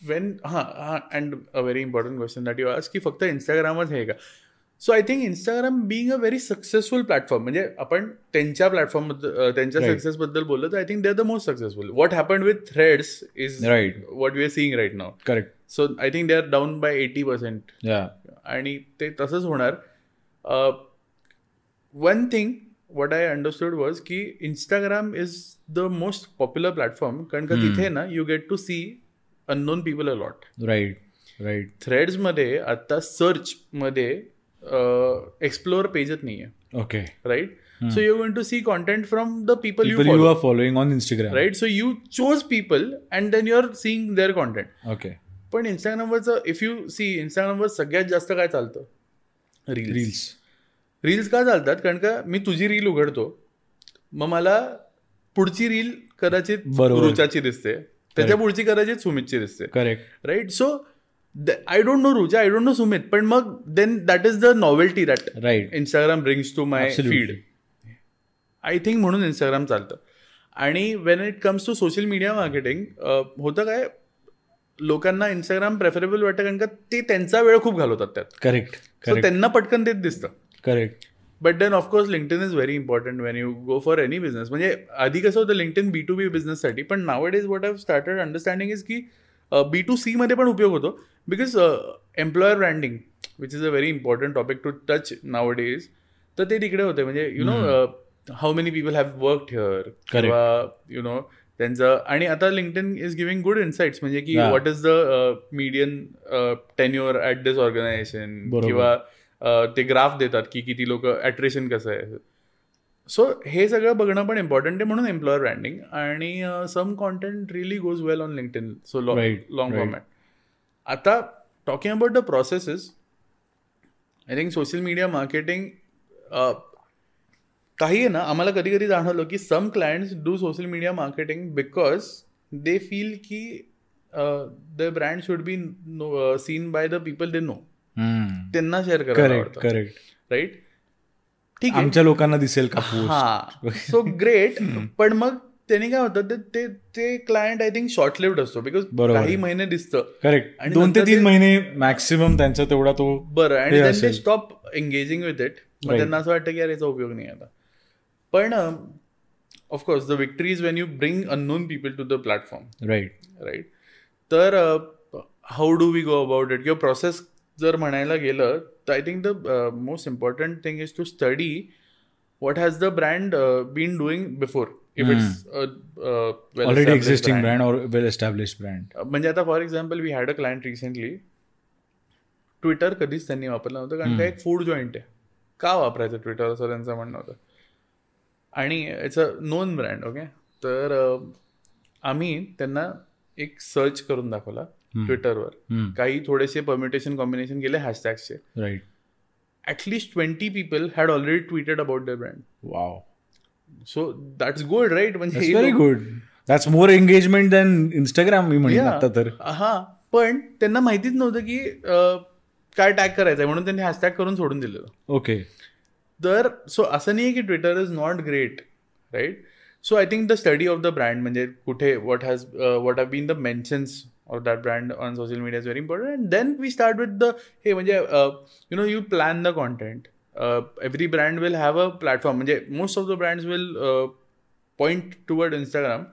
[0.01, 4.05] वेन हां हां and a very important question that you ask की फक्त इंस्टाग्रामच आहे
[4.05, 4.13] का?
[4.81, 9.81] So I think Instagram being a very successful platform म्हणजे आपण त्यांच्या प्लॅटफॉर्म त्यांच्या.
[9.81, 13.65] सक्सेसबद्दल बोललो तर I think they are the most successful what happen with Threads is
[13.65, 13.99] Right.
[14.09, 17.23] What we are seeing right now correct so I think they are down by eighty
[17.23, 17.71] percent
[18.45, 19.75] आणि ते तसंच होणार.
[21.95, 22.53] One thing
[22.95, 25.35] what I understood was की Instagram is
[25.69, 28.81] the most popular platform कारण का तिथे ना you get to see
[29.47, 30.97] unknown people a lot right
[31.39, 34.11] right थ्रेड्समध्ये आता सर्चमध्ये
[34.63, 37.57] एक्सप्लोअर पेजच नाही आहे okay right
[37.93, 40.91] so you going to see content from the people you people you are following on
[40.91, 45.65] Instagram right so you chose people and then you are seeing their content okay पण
[45.65, 48.83] इंस्टाग्रामवरचं if you see इंस्टाग्रामवर सगळ्यात जास्त काय चालतं?
[49.67, 50.35] Reels reels
[51.03, 51.75] reels का चालतात?
[51.75, 53.43] कारण का मी तुझी रील उघडतो.
[54.13, 54.75] मग मला
[55.35, 55.91] पुढची रील
[56.21, 56.57] कदाचित.
[56.79, 57.73] रुचाची दिसते.
[58.17, 59.67] त्याच्या पुढची कदाचित सुमितची दिसते.
[59.67, 60.87] Correct right so
[61.67, 65.05] I don't know Rucha I don't know Sumit पण मग then that is the novelty
[65.05, 66.89] that right Instagram brings to my.
[66.91, 67.31] Feed
[68.63, 69.95] I think म्हणून इंस्टाग्राम चालतं.
[70.57, 72.83] आणि when it comes to social media marketing
[73.37, 73.85] होतं काय
[74.79, 78.25] लोकांना Instagram preferable वाटतं कारण का ते त्यांचा वेळ खूप घालवतात त्यात.
[78.41, 80.27] करेक्ट सो करेक्ट त्यांना पटकन तेच दिसतं.
[80.63, 81.05] Correct
[81.41, 85.19] but then of course LinkedIn is very important when you go for any business म्हणजे आधी
[85.19, 88.71] कसं होतं लिंक्टन बी टू बी बिझनेससाठी पण now it is what have started understanding
[88.71, 89.01] is की
[89.51, 90.99] बी टू सीमध्ये पण उपयोग होतो.
[91.27, 91.55] Because
[92.17, 92.97] employer branding
[93.39, 95.87] which is a very important topic to touch now is
[96.37, 97.03] तर ते तिकडे होते.
[97.03, 97.57] म्हणजे you know
[98.29, 101.19] how many people have work here किंवा यु नो
[101.59, 104.35] त्यांचं आणि आता LinkedIn is giving good insights म्हणजे की.
[104.37, 104.89] What is the
[105.53, 106.05] median
[106.77, 108.49] tenure at this organisation.
[108.61, 108.95] किंवा
[109.77, 112.17] ते ग्राफ देतात की किती लोक ॲट्रेशन कसं आहे?
[113.09, 118.01] सो हे सगळं बघणं पण इम्पॉर्टंट आहे म्हणून एम्प्लॉयर ब्रँडिंग आणि some content really goes
[118.01, 119.83] well on LinkedIn so Right, long right.
[119.83, 120.01] Format
[120.85, 121.21] आता
[121.67, 122.91] talking about the processes
[124.29, 125.69] I think social media marketing
[127.77, 132.03] काही आहे ना आम्हाला कधी कधी जाणवलं की some clients do social media marketing because
[132.51, 133.71] they feel की
[134.77, 135.55] the brand should be
[136.39, 137.53] seen by the people they know
[138.53, 139.59] त्यांना शेअर करायला आवडतं.
[139.59, 139.93] करेक्ट
[140.31, 140.63] राईट
[141.61, 141.83] ठीक आहे.
[141.83, 143.69] आमच्या लोकांना दिसेल का हा.
[143.81, 144.57] सो ग्रेट
[144.97, 145.35] पण मग
[145.69, 149.35] त्यांनी काय होतं ते- ते ते client I think short lived असतो बिकॉज काही.
[149.35, 150.01] महिने दिसतं.
[150.23, 153.57] करेक्ट आणि दोन ते तीन महिने मॅक्सिमम त्यांचा तेवढा तो बरं.
[153.57, 154.01] आणि हे देन असेल.
[154.03, 155.95] ते स्टॉप एंगेजिंग विथ इट मग.
[155.97, 157.45] त्यांना असं वाटतं की यार याचा उपयोग नाही आता.
[158.33, 158.53] पण
[159.71, 163.69] of course the victory is when you bring unknown people to the platform right right
[164.31, 164.55] तर
[165.49, 167.21] how do we go about it किंवा प्रोसेस
[167.57, 171.51] जर म्हणायला गेलं I think the most important thing is to study
[172.41, 174.67] what has the brand uh, been doing before.
[175.01, 177.61] If it's a uh, well already existing brand
[177.95, 181.09] well establish brand म्हणजे आता for example we had a client recently
[182.63, 185.05] Twitter कधीच त्यांनी वापरलं नव्हतं कारण का एक food joint आहे.
[185.59, 187.33] का वापरायचं ट्विटर असं त्यांचं म्हणणं होतं.
[188.53, 190.25] आणि it's a known brand okay
[190.63, 191.29] तर अं,
[192.03, 192.91] आम्ही त्यांना
[193.37, 194.65] एक सर्च करून दाखवला.
[194.93, 195.49] ट्विटरवर.
[195.97, 198.81] काही थोडेसे परम्युटेशन कॉम्बिनेशन केले हॅशटॅगचे right
[199.63, 202.99] at least twenty people had already tweeted about the brand wow
[203.87, 206.01] so that's good right म्हणजे it's very good
[206.47, 208.87] that's more engagement than Instagram me Yeah.
[208.87, 209.29] आता तर.
[209.39, 209.79] हा
[210.11, 211.57] पण त्यांना माहितीच नव्हतं की
[212.77, 214.85] काय टॅग करायचं आहे म्हणून त्यांनी हॅशटॅग करून सोडून दिलेलं.
[215.07, 215.37] ओके
[216.19, 218.61] तर सो असं नाही आहे की Twitter is not great
[219.13, 219.43] right
[219.85, 223.27] so I think the study of the brand म्हणजे कुठे what has what have been
[223.27, 226.99] the mentions of that brand on social media is very important and then we start
[226.99, 227.23] with the
[227.65, 227.93] हे म्हणजे
[228.71, 230.07] you know you plan the content
[230.83, 233.73] every brand will have a platform म्हणजे most of the brands will
[234.77, 236.03] point toward Instagram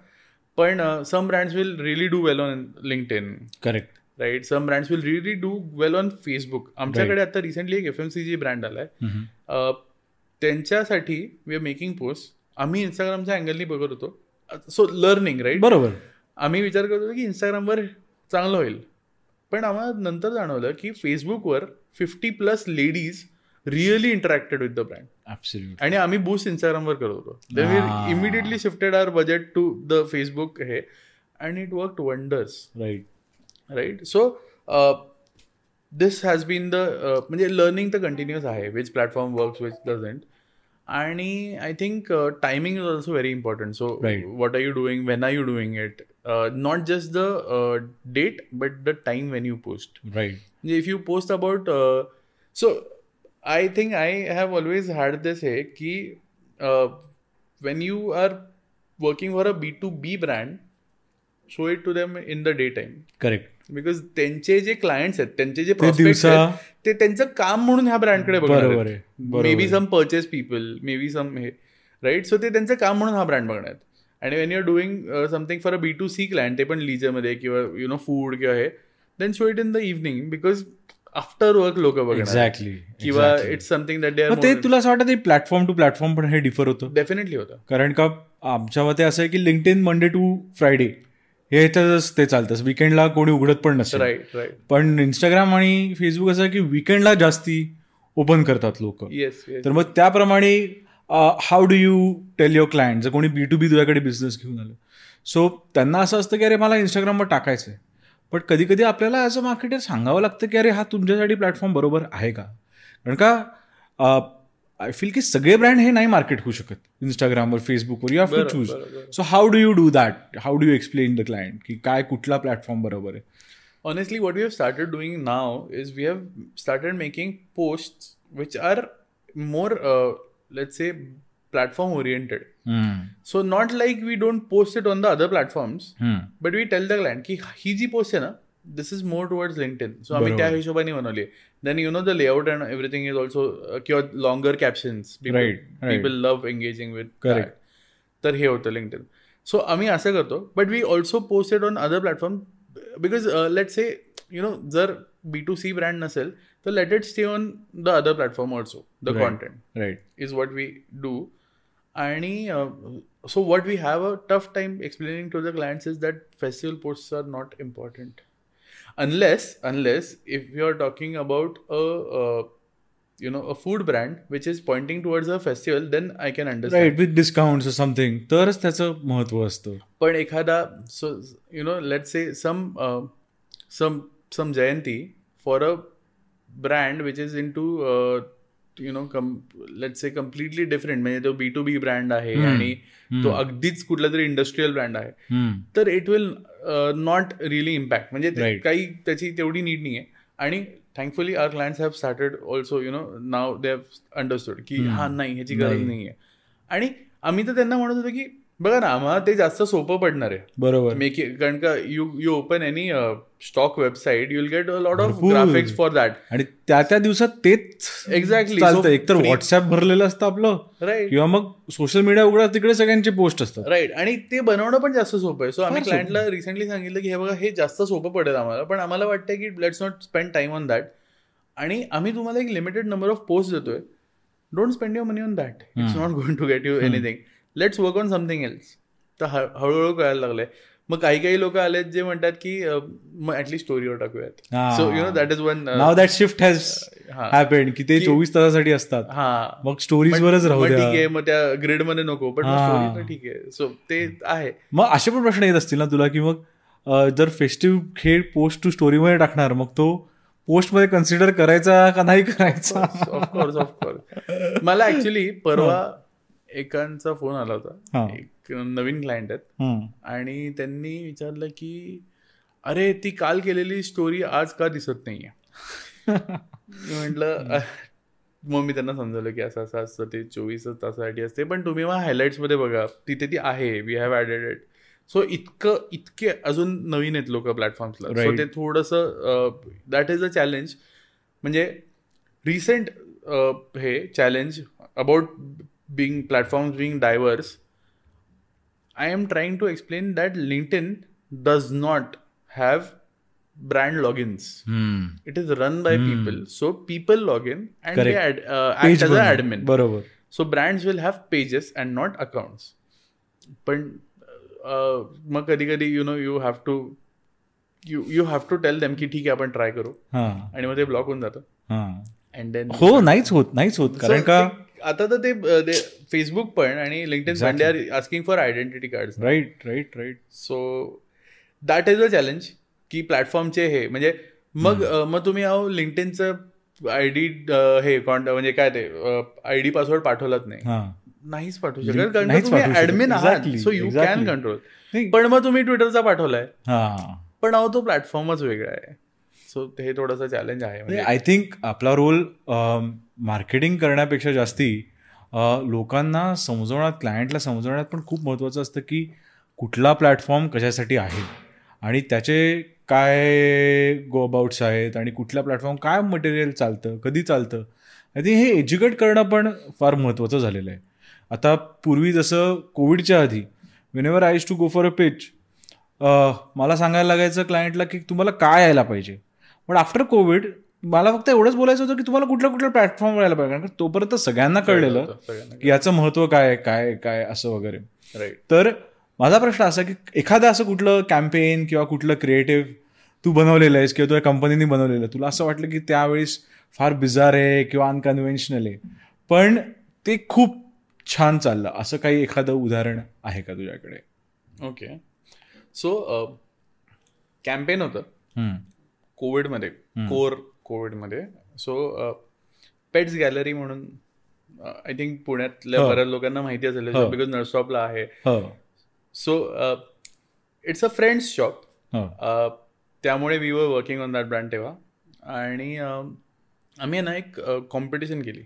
[0.56, 2.64] पण some brands will really do well on
[3.12, 5.50] LinkedIn correct right some brands will really do
[5.80, 8.86] well on Facebook आमच्याकडे आता recently एक F M C G brand आलाय.
[9.48, 9.70] अ,
[10.40, 14.18] त्यांच्यासाठी we are making post आम्ही इंस्टाग्रामच्या अँगलनी बघत होतो.
[14.70, 15.90] सो लर्निंग राईट बरोबर.
[16.36, 17.80] आम्ही विचार करत होतो की इंस्टाग्रामवर
[18.30, 18.80] चांगलं होईल.
[19.52, 21.64] पण आम्हाला नंतर जाणवलं की फेसबुकवर
[21.98, 23.22] fifty plus ladies
[23.66, 27.38] really interacted with the brand आणि आम्ही बूस्ट इंस्टाग्रामवर करत होतो.
[27.52, 28.10] We.
[28.12, 30.80] Immediately shifted our budget to the Facebook हे
[31.40, 33.06] and it work wonders right
[33.70, 34.28] right so
[35.92, 36.74] this has been the
[37.28, 40.20] म्हणजे लर्निंग तर कंटिन्युअस आहे which platform works which doesn't
[40.88, 42.12] आणि I think
[42.42, 43.88] timing is also very important so.
[44.38, 48.96] What are you doing when are you doing it not just the date but the
[49.06, 51.70] time when you post right म्हणजे if you post about
[52.56, 52.70] so
[53.46, 55.98] I think I have always had this हे की
[57.60, 58.32] when you are
[58.98, 60.56] working for a B to B brand
[61.50, 65.64] show it to them in the day time correct because त्यांचे जे clients आहेत त्यांचे
[65.64, 66.52] जे आहेत,
[66.86, 68.86] ते त्यांचं काम म्हणून ह्या ब्रँडकडे बरोबर
[69.42, 69.68] मे be.
[69.68, 71.50] Some purchase people may be some हे
[72.02, 73.76] राईट सो ते त्यांचं काम म्हणून हा ब्रँड बघणार आहेत.
[74.22, 77.34] आणि when you are doing something for a B to C client ते पण लीजरमध्ये
[77.34, 78.68] किंवा यु नो फूड किंवा हे
[79.18, 80.64] then show it in the evening because
[81.14, 82.70] after work लोक बघणार एक्झॅक्टली
[83.02, 86.66] किंवा इट्स समथिंग दॅट मग ते तुला असं वाटतं प्लॅटफॉर्म टू प्लॅटफॉर्म पण हे डिफर
[86.68, 86.92] होतं?
[86.94, 87.56] डेफिनेटली होतं.
[87.70, 88.08] कारण का
[88.42, 90.84] आमच्या मते असं आहे की LinkedIn Monday to Friday
[91.52, 92.64] हे ते चालतं.
[92.64, 94.00] विकेंडला कोणी उघडत पण नसेल.
[94.00, 97.76] राईट राईट पण इंस्टाग्राम आणि फेसबुक असं की विकेंडला जास्ती
[98.16, 99.04] ओपन करतात लोक.
[99.64, 100.56] तर मग त्याप्रमाणे
[101.10, 104.72] how do you tell your client जर कोणी बी टू बी तुझ्याकडे बिझनेस घेऊन आलं.
[105.26, 107.78] सो त्यांना असं असतं की अरे मला इंस्टाग्रामवर टाकायचं आहे
[108.32, 112.02] पण कधी कधी आपल्याला ॲज अ मार्केटर सांगावं लागतं की अरे हा तुमच्यासाठी प्लॅटफॉर्म बरोबर
[112.12, 112.42] आहे का?
[112.42, 114.22] कारण का
[114.80, 116.76] आय फील की सगळे ब्रँड हे नाही मार्केट होऊ शकत.
[117.02, 118.70] इंस्टाग्रामवर फेसबुकवर you have to choose.
[119.16, 122.36] So how do you do that how do you explain the client की काय कुठला
[122.38, 123.22] प्लॅटफॉर्म बरोबर आहे?
[123.84, 125.48] Honestly what we have started doing now
[125.80, 126.22] is we have
[126.60, 128.80] started making posts which are
[129.52, 130.08] more uh,
[130.50, 130.90] let's say
[131.52, 132.42] platform oriented.
[133.22, 135.94] So not like we don't post it on the other platforms
[136.40, 138.34] but we tell the client की ही जी post आहे ना
[138.76, 140.36] this is more towards LinkedIn so आम्ही.
[140.36, 141.24] त्या हिशोबाने बनवली
[141.62, 143.46] then you know the layout and everything is also
[143.86, 145.16] किंवा longer captions.
[145.22, 147.54] People love engaging with Correct.
[148.24, 149.04] तर हे होतं लिंक्डइन
[149.46, 152.38] सो आम्ही असं करतो but we also posted on other platform
[153.00, 153.84] because let say
[154.32, 154.94] you know जर
[155.32, 156.32] बी टू सी ब्रँड नसेल
[156.65, 159.19] तर let it stay on the other platform also the Right.
[159.19, 160.67] Content right is what we
[161.05, 161.13] do
[161.95, 162.33] आणि
[163.31, 167.11] so what we have a tough time explaining to the clients is that festival posts
[167.17, 168.21] are not important
[169.05, 171.81] unless unless if you are talking about a
[172.21, 172.41] uh,
[173.19, 176.81] you know a food brand which is pointing towards a festival then i can understand
[176.81, 180.57] right with discount something तरच त्याचं महत्व असतं पण एखादा
[180.89, 181.13] so
[181.53, 182.67] you know let say some
[183.79, 183.99] some
[184.37, 184.97] some Jayanti
[185.45, 185.73] for a
[186.62, 187.64] brand which is in to
[188.76, 189.34] you know come
[189.80, 192.74] let say completely different म्हणजे तो B to B brand आहे आणि
[193.10, 195.10] तो अगदीच कुठला तरी इंडस्ट्रीयल ब्रँड आहे.
[195.30, 195.60] हम्म.
[195.76, 196.32] तर it will
[196.96, 198.58] not really impact म्हणजे.
[198.58, 200.06] काही त्याची तेवढी नीड नाही आहे
[200.38, 200.64] आणि
[200.96, 203.80] thankfully our clients have started also you know now they have
[204.16, 205.82] understood की हा नाही ह्याची गरज.
[205.86, 206.16] नाही आहे
[206.70, 206.88] आणि
[207.22, 208.24] आम्ही तर त्यांना म्हणत होतो की
[208.60, 210.40] बघा ना आम्हाला ते जास्त सोपं पडणार आहे.
[210.58, 210.94] बरोबर.
[210.94, 212.88] मेक कारण का you you open any
[213.42, 215.18] stock website you'll get a lot of.
[215.24, 218.12] Graphics for that आणि त्या त्या दिवसात तेच So
[218.86, 223.42] एकतर free- व्हॉट्सअप भरलेलं असतं आपलं राईट किंवा मग सोशल मीडिया उघडा तिकडे सगळ्यांचे पोस्ट
[223.42, 223.68] असतात.
[223.68, 225.52] राईट आणि ते बनवणं पण जास्त सोपं आहे.
[225.52, 225.82] सो आम्ही.
[225.82, 228.62] क्लायंटला रिसेंटली सांगितलं की हे बघा हे जास्त सोपं पडेल आम्हाला.
[228.62, 230.84] पण आम्हाला वाटतं की let's not spend time on that
[231.56, 233.78] आणि आम्ही तुम्हाला एक लिमिटेड नंबर ऑफ पोस्ट देतोय.
[234.52, 237.16] Don't spend your money on that it's not going to get you anything
[237.56, 238.74] let's work on something else
[239.20, 240.46] तर ह- हळूहळू कळायला लागलंय.
[240.88, 242.64] मग काही काही लोक आलेत जे म्हणतात की
[243.20, 244.30] मग ऍटलीस्ट स्टोरीवर टाकूयात.
[244.76, 246.62] So you know that is one now that shift has.
[247.12, 249.04] Happened की ते चोवीस तासासाठी असतात.
[249.10, 249.48] हा.
[249.64, 252.42] मग स्टोरीज वरच राहू ठीक आहे मग त्या ग्रिडमध्ये नको पण.
[252.42, 253.50] स्टोरी ठीक आहे.
[253.50, 254.50] सो ते आहे.
[254.72, 256.42] मग असे पण प्रश्न येत असतील ना तुला की मग
[257.18, 260.10] जर फेस्टिव्ह खेळ पोस्ट टू स्टोरीमध्ये टाकणार मग तो
[260.46, 262.80] पोस्टमध्ये कन्सिडर करायचा का नाही करायचा?
[263.10, 264.22] ऑफकोर्स ऑफकोर्स
[264.62, 265.92] मला ऍक्च्युली परवा
[266.56, 267.54] एकांचा फोन आला.
[267.54, 269.62] होता एक नवीन क्लायंट आहेत.
[270.04, 271.98] आणि त्यांनी विचारलं की
[272.64, 275.30] अरे ती काल केलेली स्टोरी आज का दिसत नाहीये
[276.08, 277.58] म्हटलं.
[278.42, 282.02] मग मी त्यांना समजवलं की असं असं असतं ते चोवीस तासासाठी असते पण तुम्ही मग
[282.06, 284.62] highlights मध्ये बघा तिथे ती आहे we have added it
[285.10, 288.36] so इतकं इतके अजून नवीन आहेत लोक प्लॅटफॉर्म्सला सो.
[288.38, 289.58] ते थोडंसं
[289.90, 290.74] दॅट इज अ चॅलेंज
[291.44, 291.64] म्हणजे
[292.44, 292.90] रिसेंट
[293.78, 294.60] हे challenge
[294.96, 295.28] about
[295.95, 297.57] Being platforms being diverse
[298.97, 300.87] I am trying to explain that LinkedIn
[301.31, 302.15] does not
[302.51, 302.89] have
[303.57, 304.47] brand logins.
[304.67, 305.31] हम्म.
[305.31, 306.39] It is run by people.
[306.55, 308.09] So people log in and Correct.
[308.09, 309.31] they ad, uh, act Page as an बनवून.
[309.35, 309.63] admin.
[309.65, 312.67] बरोबर So brands will have pages and not accounts.
[313.67, 313.87] पण
[314.65, 314.99] uh,
[315.35, 316.75] मग कधी कधी you know you have to
[317.83, 320.25] you you have to tell them की ठीक आहे आपण ट्राय करू हा
[320.55, 321.85] आणि मग ते ब्लॉक होऊन जातं हा
[322.33, 324.41] अँड देन हो नाहीच होत नाहीच होत कारण का
[324.82, 325.72] आता तर ते
[326.12, 330.58] फेसबुक पण आणि लिंक्डइन पण they are asking for identity card right right right so
[331.62, 332.46] that is a challenge
[332.90, 334.12] की प्लॅटफॉर्मचे हे म्हणजे
[334.54, 336.34] मग मग तुम्ही अहो लिंक्डइनचं
[336.90, 337.26] आय डी
[337.84, 338.84] हे कॉन्ट म्हणजे काय ते
[339.44, 340.60] आय डी पासवर्ड पाठवलाच नाही.
[341.24, 342.62] नाहीच पाठवू शकत कारण तुम्ही.
[342.76, 344.24] ऍडमिन आहात सो यू कॅन.
[344.24, 344.56] कंट्रोल.
[345.12, 346.46] पण मग तुम्ही ट्विटरचा पाठवलाय.
[347.42, 348.94] पण अहो तो प्लॅटफॉर्मच वेगळा आहे.
[349.56, 350.82] सो हे थोडंसं चॅलेंज आहे.
[350.82, 352.22] म्हणजे आय थिंक आपला रोल
[353.26, 354.70] मार्केटिंग करण्यापेक्षा जास्ती
[355.70, 359.04] लोकांना समजवण्यात क्लायंटला समजवण्यात पण खूप महत्त्वाचं असतं की
[359.58, 361.22] कुठला प्लॅटफॉर्म कशासाठी आहे
[361.82, 362.36] आणि त्याचे
[362.88, 367.62] काय गो अबाउट्स आहेत आणि कुठल्या प्लॅटफॉर्म काय मटेरियल चालतं कधी चालतं.
[368.16, 370.80] आय थिंक हे एज्युकेट करणं पण फार महत्त्वाचं झालेलं आहे.
[371.30, 373.42] आता पूर्वी जसं कोविडच्या आधी
[373.94, 375.30] whenever I used to go for a pitch
[376.56, 379.18] मला सांगायला लागायचं क्लायंटला की तुम्हाला काय यायला पाहिजे?
[379.68, 380.46] पण आफ्टर कोविड
[380.82, 383.56] मला फक्त एवढंच बोलायचं होतं की तुम्हाला कुठल्या कुठल्या प्लॅटफॉर्मवर यायला पाहिजे.
[383.56, 387.78] कारण तोपर्यंत सगळ्यांना कळलेलं की याचं महत्त्व काय काय काय असं वगैरे.
[388.14, 388.70] राईट तर
[389.20, 392.72] माझा प्रश्न असा की एखादं असं कुठलं कॅम्पेन किंवा कुठलं क्रिएटिव्ह
[393.24, 396.38] तू बनवलेलं आहेस किंवा तुझ्या कंपनीने बनवलेलं आहे तुला असं वाटलं की त्यावेळेस
[396.78, 398.76] फार बिझार आहे किंवा अनकन्व्हेन्शनल आहे.
[399.30, 399.58] पण
[400.06, 400.56] ते खूप
[401.06, 401.70] छान चाललं.
[401.78, 403.96] असं काही एखादं उदाहरण आहे का तुझ्याकडे?
[404.66, 404.96] ओके
[405.74, 405.94] सो
[407.44, 408.00] कॅम्पेन होतं.
[409.16, 409.68] कोविडमध्ये
[410.08, 411.22] कोर कोविडमध्ये.
[411.58, 411.74] सो
[412.94, 413.86] पेट्स गॅलरी म्हणून
[414.64, 415.88] आय थिंक पुण्यातल्या हो.
[415.88, 417.08] बऱ्याच लोकांना माहिती असेल हो.
[417.10, 418.02] बिकॉज नर्सटॉपला आहे.
[418.26, 418.40] हो.
[419.14, 419.38] So
[420.64, 421.60] it's a friends shop
[421.92, 422.06] हो.
[423.04, 424.74] त्यामुळे we were working on that brand तेव्हा.
[425.34, 428.42] आणि आम्ही ना एक कॉम्पिटिशन केली.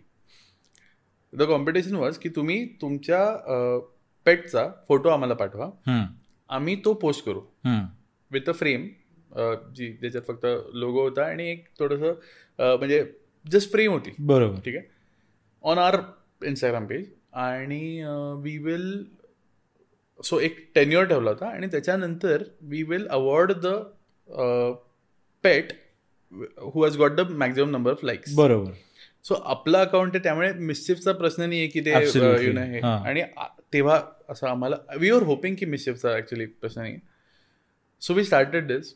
[1.33, 3.21] द कॉम्पिटिशन वॉज की तुम्ही तुमच्या
[4.27, 5.71] पेटचा फोटो आम्हाला पाठवा.
[6.51, 7.41] आम्ही तो पोस्ट करू.
[8.31, 8.89] विथ अ फ्रेम
[9.77, 13.05] जी ज्याच्यात फक्त लोगो होता आणि एक थोडंसं म्हणजे
[13.45, 14.59] जस्ट फ्रेम होती बरोबर.
[14.65, 14.87] ठीक आहे?
[15.65, 15.97] ऑन आर
[16.43, 18.03] इंस्टाग्राम पेज आणि
[18.43, 18.93] वी विल
[20.21, 23.67] सो एक टेन्युअर ठेवला होता आणि त्याच्यानंतर we will award the
[25.45, 25.73] pet
[26.65, 28.73] who has got the maximum number of likes बरोबर.
[29.25, 32.47] सो आपलं अकाउंट आहे त्यामुळे मिस्चिफचा प्रश्न नाही आहे की ते Absolutely.
[32.47, 32.79] यु नो हे.
[32.81, 32.99] हां.
[33.09, 33.23] आणि
[33.73, 36.97] तेव्हा असं आम्हाला वी आर होपिंग की मिस्चिफचा ऍक्च्युली प्रश्न नाही
[38.03, 38.95] so we started this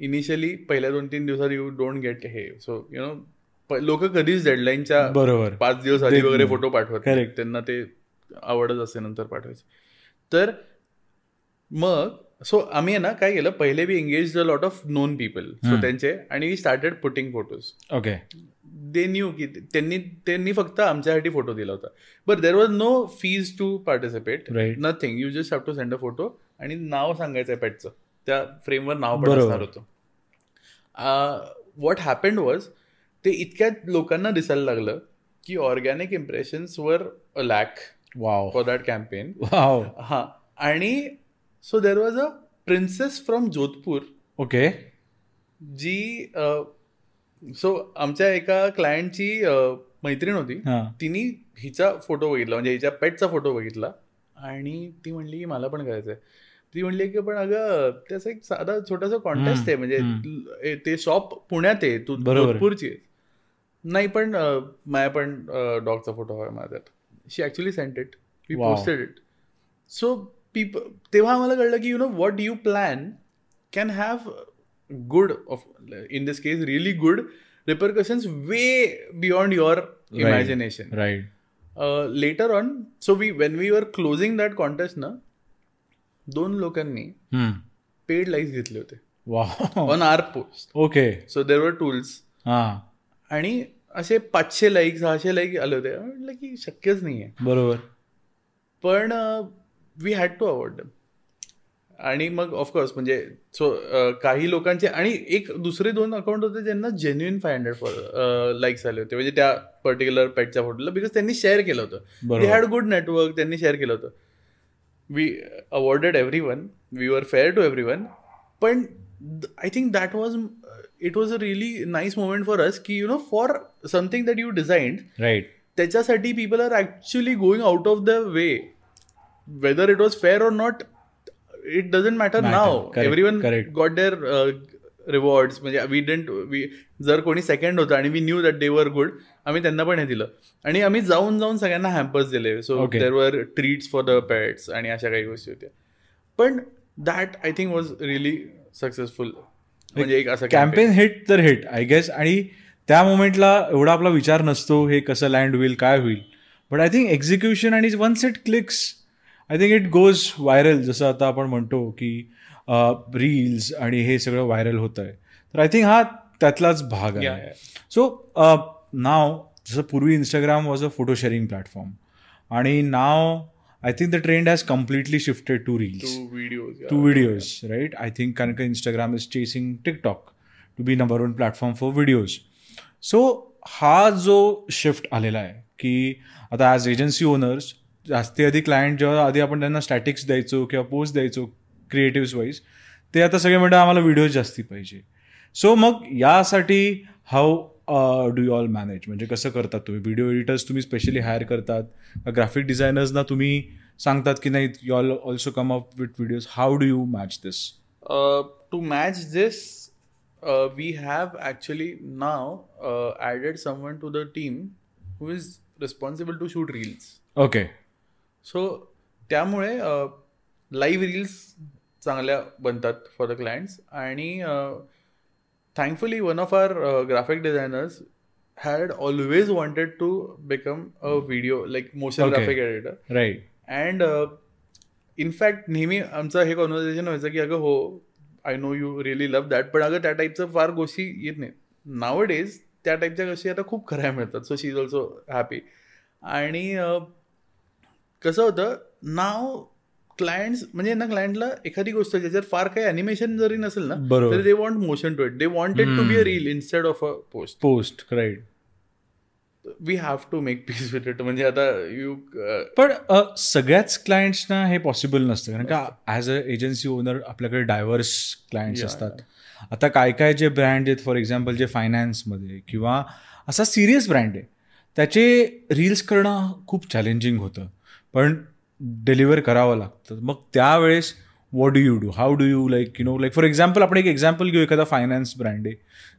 [0.00, 2.48] initially पहिल्या दोन तीन दिवसात यू डोंट गेट हे.
[2.60, 5.54] सो यु नो लोक कधीच डेडलाईनच्या बरोबर.
[5.56, 6.46] पाच दिवस आधी वगैरे.
[6.46, 7.00] फोटो पाठवत.
[7.36, 7.82] त्यांना ते
[8.32, 9.62] आवडत असते नंतर पाठवायचे.
[10.32, 10.50] तर
[11.70, 15.80] मग सो आम्ही ना काय केलं पहिले we engage a lot of known people so.
[15.80, 18.14] त्यांचे आणि we started putting photos okay
[18.92, 21.88] they knew की त्यांनी त्यांनी फक्त आमच्यासाठी फोटो दिला होता.
[22.26, 22.90] But there was no
[23.20, 24.50] fees to participate.
[24.78, 26.28] Nothing you just have to send a photo
[26.60, 27.90] आणि नाव सांगायचं आहे पेटचं
[28.26, 29.30] त्या फ्रेमवर नाव पण.
[29.30, 29.80] असणार होतं.
[31.76, 32.66] वॉट हॅपन्ड वॉज
[33.24, 34.98] ते इतक्या लोकांना दिसायला लागलं
[35.46, 37.02] की ऑर्गॅनिक इम्प्रेशन्स वर
[37.36, 37.78] a lakh
[38.16, 40.24] wow for that campaign wow हा.
[40.58, 41.08] आणि
[41.64, 42.26] so there was a
[42.66, 44.00] princess from Jodhpur
[44.38, 44.68] okay
[45.60, 46.32] G
[47.42, 49.42] so आमच्या एका क्लायंटची
[50.02, 50.54] मैत्रीण होती.
[51.00, 51.20] तिने
[51.58, 53.90] हिचा फोटो बघितला म्हणजे हिच्या पेटचा फोटो बघितला.
[54.36, 56.14] आणि ती म्हणली की मला पण करायचंय.
[56.74, 61.84] ती म्हणली की पण अगं त्याचा एक साधा छोटासा कॉन्टेस्ट आहे म्हणजे ते शॉप पुण्यात
[61.84, 62.96] आहे तू आहे.
[63.84, 65.34] नाही पण माझ्या पण
[65.84, 68.14] डॉगचा फोटो हवा माझ्या त्यात she actually sent it
[68.50, 68.56] we.
[68.56, 69.18] Posted it
[69.90, 70.14] so
[70.54, 70.76] पीप
[71.12, 73.10] तेव्हा आम्हाला कळलं की you know what you plan
[73.72, 74.30] can have
[74.90, 75.64] good of
[76.10, 77.20] in this case really good
[77.68, 79.80] repercussions way beyond your
[80.12, 81.24] imagination right
[82.14, 85.08] later on so we when we were closing that contest ना
[86.26, 87.04] दोन लोकांनी
[88.08, 88.96] paid likes घेतले होते.
[89.26, 92.78] Wow on our post okay so there were tools हा.
[93.30, 93.62] आणि
[93.94, 95.96] असे पाचशे like सहाशे लाईक आले होते.
[95.98, 97.76] म्हटलं की शक्यच नाही आहे बरोबर.
[98.84, 99.12] पण
[99.96, 100.88] वी हॅड टू अवॉर्ड दम
[101.98, 103.16] आणि मग ऑफकोर्स म्हणजे
[103.54, 103.70] सो
[104.22, 109.00] काही लोकांचे आणि एक दुसरे दोन अकाउंट होते ज्यांना genuine five hundred four likes आले
[109.00, 109.16] होते.
[109.16, 109.52] म्हणजे त्या
[109.84, 112.38] पर्टिक्युलर पेटच्या फोटोला बिकॉज त्यांनी शेअर केलं होतं.
[112.40, 114.08] दे हॅड गुड नेटवर्क त्यांनी शेअर केलं होतं.
[115.09, 115.27] We
[115.71, 118.03] awarded everyone we were fair to everyone
[118.61, 118.83] पण
[119.63, 120.35] I think that was
[121.01, 123.53] it was a really nice moment for us की you know for
[123.91, 128.47] something that you designed right त्याच्यासाठी people are actually going out of the way
[129.47, 130.83] whether it was fair or not
[131.65, 132.51] it doesn't matter Matter.
[132.51, 133.69] Now Correct, everyone correct.
[133.71, 134.13] Got there
[135.08, 136.64] rewards म्हणजे we didn't we
[137.02, 139.10] जर कोणी second होतं आणि we knew that they वर good
[139.44, 140.26] आम्ही त्यांना पण हे दिलं.
[140.64, 142.60] आणि आम्ही जाऊन जाऊन सगळ्यांना हॅम्पर्स दिले.
[142.62, 142.86] So.
[142.86, 145.68] There were treats for the pets आणि अशा काही गोष्टी होत्या.
[146.38, 146.58] पण
[146.98, 148.36] that I think was really
[148.80, 149.30] successful
[149.96, 152.42] म्हणजे एक असं कॅम्पेन हिट तर हिट आय गेस आणि
[152.88, 156.20] त्या मोमेंटला एवढा आपला विचार नसतो हे कसं लँड होईल काय होईल.
[156.70, 158.78] बट आय थिंक एक्झिक्युशन आणि once it clicks
[159.50, 162.30] I think it goes viral जसं आता आपण म्हणतो की
[163.18, 165.12] रील्स आणि हे सगळं व्हायरल होतं आहे
[165.54, 166.02] तर आय थिंक हा
[166.40, 167.52] त्यातलाच भाग आहे.
[167.90, 168.32] सो
[168.92, 171.90] नाव जसं पूर्वी Instagram was a photo sharing platform
[172.50, 173.40] आणि now
[173.82, 177.94] I think the trend has completely shifted to reels to videos to right?
[178.04, 180.32] I think कारण का Instagram is chasing TikTok
[180.78, 182.38] to be number one platform for videos.
[183.02, 183.20] So
[183.68, 186.20] हा जो shift आलेला आहे की
[186.52, 187.72] आता as agency owners
[188.06, 191.44] जास्ती आधी क्लायंट जेव्हा आधी आपण त्यांना स्टॅटिक्स द्यायचो किंवा पोस्ट द्यायचो
[191.90, 192.60] क्रिएटिव्स वाईज
[193.14, 195.00] ते आता सगळे म्हणतात आम्हाला व्हिडिओज जास्ती पाहिजे.
[195.56, 200.02] सो मग यासाठी how do you all manage म्हणजे कसं करतात तुम्ही?
[200.02, 201.82] व्हिडिओ एडिटर्स तुम्ही स्पेशली हायर करतात?
[202.36, 203.62] ग्राफिक डिझायनर्सना तुम्ही
[204.04, 207.68] सांगतात की नाही you all also come up with videos how do you match this
[208.02, 209.56] Uh, to match this,
[210.42, 211.88] uh, we have actually
[212.20, 214.54] now uh, added someone to the team
[215.18, 215.48] who is
[215.84, 217.04] responsible to shoot reels.
[217.36, 217.64] Okay
[218.46, 218.62] so
[219.30, 219.76] त्यामुळे
[220.72, 221.36] live reels
[222.02, 224.42] चांगल्या बनतात for the clients आणि
[225.76, 226.72] thankfully one of our
[227.08, 228.00] graphic designers
[228.58, 230.10] had always wanted to
[230.48, 232.28] become a video like motion.
[232.28, 234.02] Graphic editor right and
[235.18, 237.74] in fact नेहमी आमचं हे conversation व्हायचं की अगं हो
[238.44, 241.50] I know you really love that पण अगं त्या टाईपचं फार गोष्टी येत नाही
[241.86, 244.40] नाव डेज त्या टाईपच्या गोष्टी आता खूप खऱ्या मिळतात.
[244.40, 245.60] So she is also happy
[246.22, 246.76] आणि
[248.22, 248.76] कसं होतं
[249.14, 249.62] नाव
[250.18, 254.34] क्लायंट्स म्हणजे ना क्लायंटला एखादी गोष्ट ज्याच्यात फार काही अॅनिमेशन जरी नसेल ना बरोबर.
[254.34, 257.12] तरी they want motion to it they wanted to be a reel instead of a
[257.32, 258.44] post post right
[259.80, 262.14] we have to make peace with it म्हणजे आता यू
[262.76, 265.52] पण अ, सगळ्याच क्लायंट्सना हे पॉसिबल नसतं.
[265.52, 268.12] कारण का ॲज अ एजन्सी ओनर आपल्याकडे डायव्हर्स
[268.50, 269.10] क्लायंट्स असतात.
[269.70, 273.02] आता काय काय जे ब्रँड आहेत फॉर एक्झाम्पल जे फायनान्समध्ये किंवा
[273.48, 274.44] असा सिरियस ब्रँड आहे
[274.96, 275.24] त्याचे
[275.70, 277.66] रील्स करणं खूप चॅलेंजिंग होतं.
[278.14, 278.34] पण
[278.80, 280.18] डिलिव्हर करावं लागतं.
[280.22, 281.12] मग त्यावेळेस
[281.52, 284.06] what do you do how do you like you know like for example आपण एक
[284.06, 285.76] एक्झाम्पल घेऊ एखादा फायनान्स ब्रँड आहे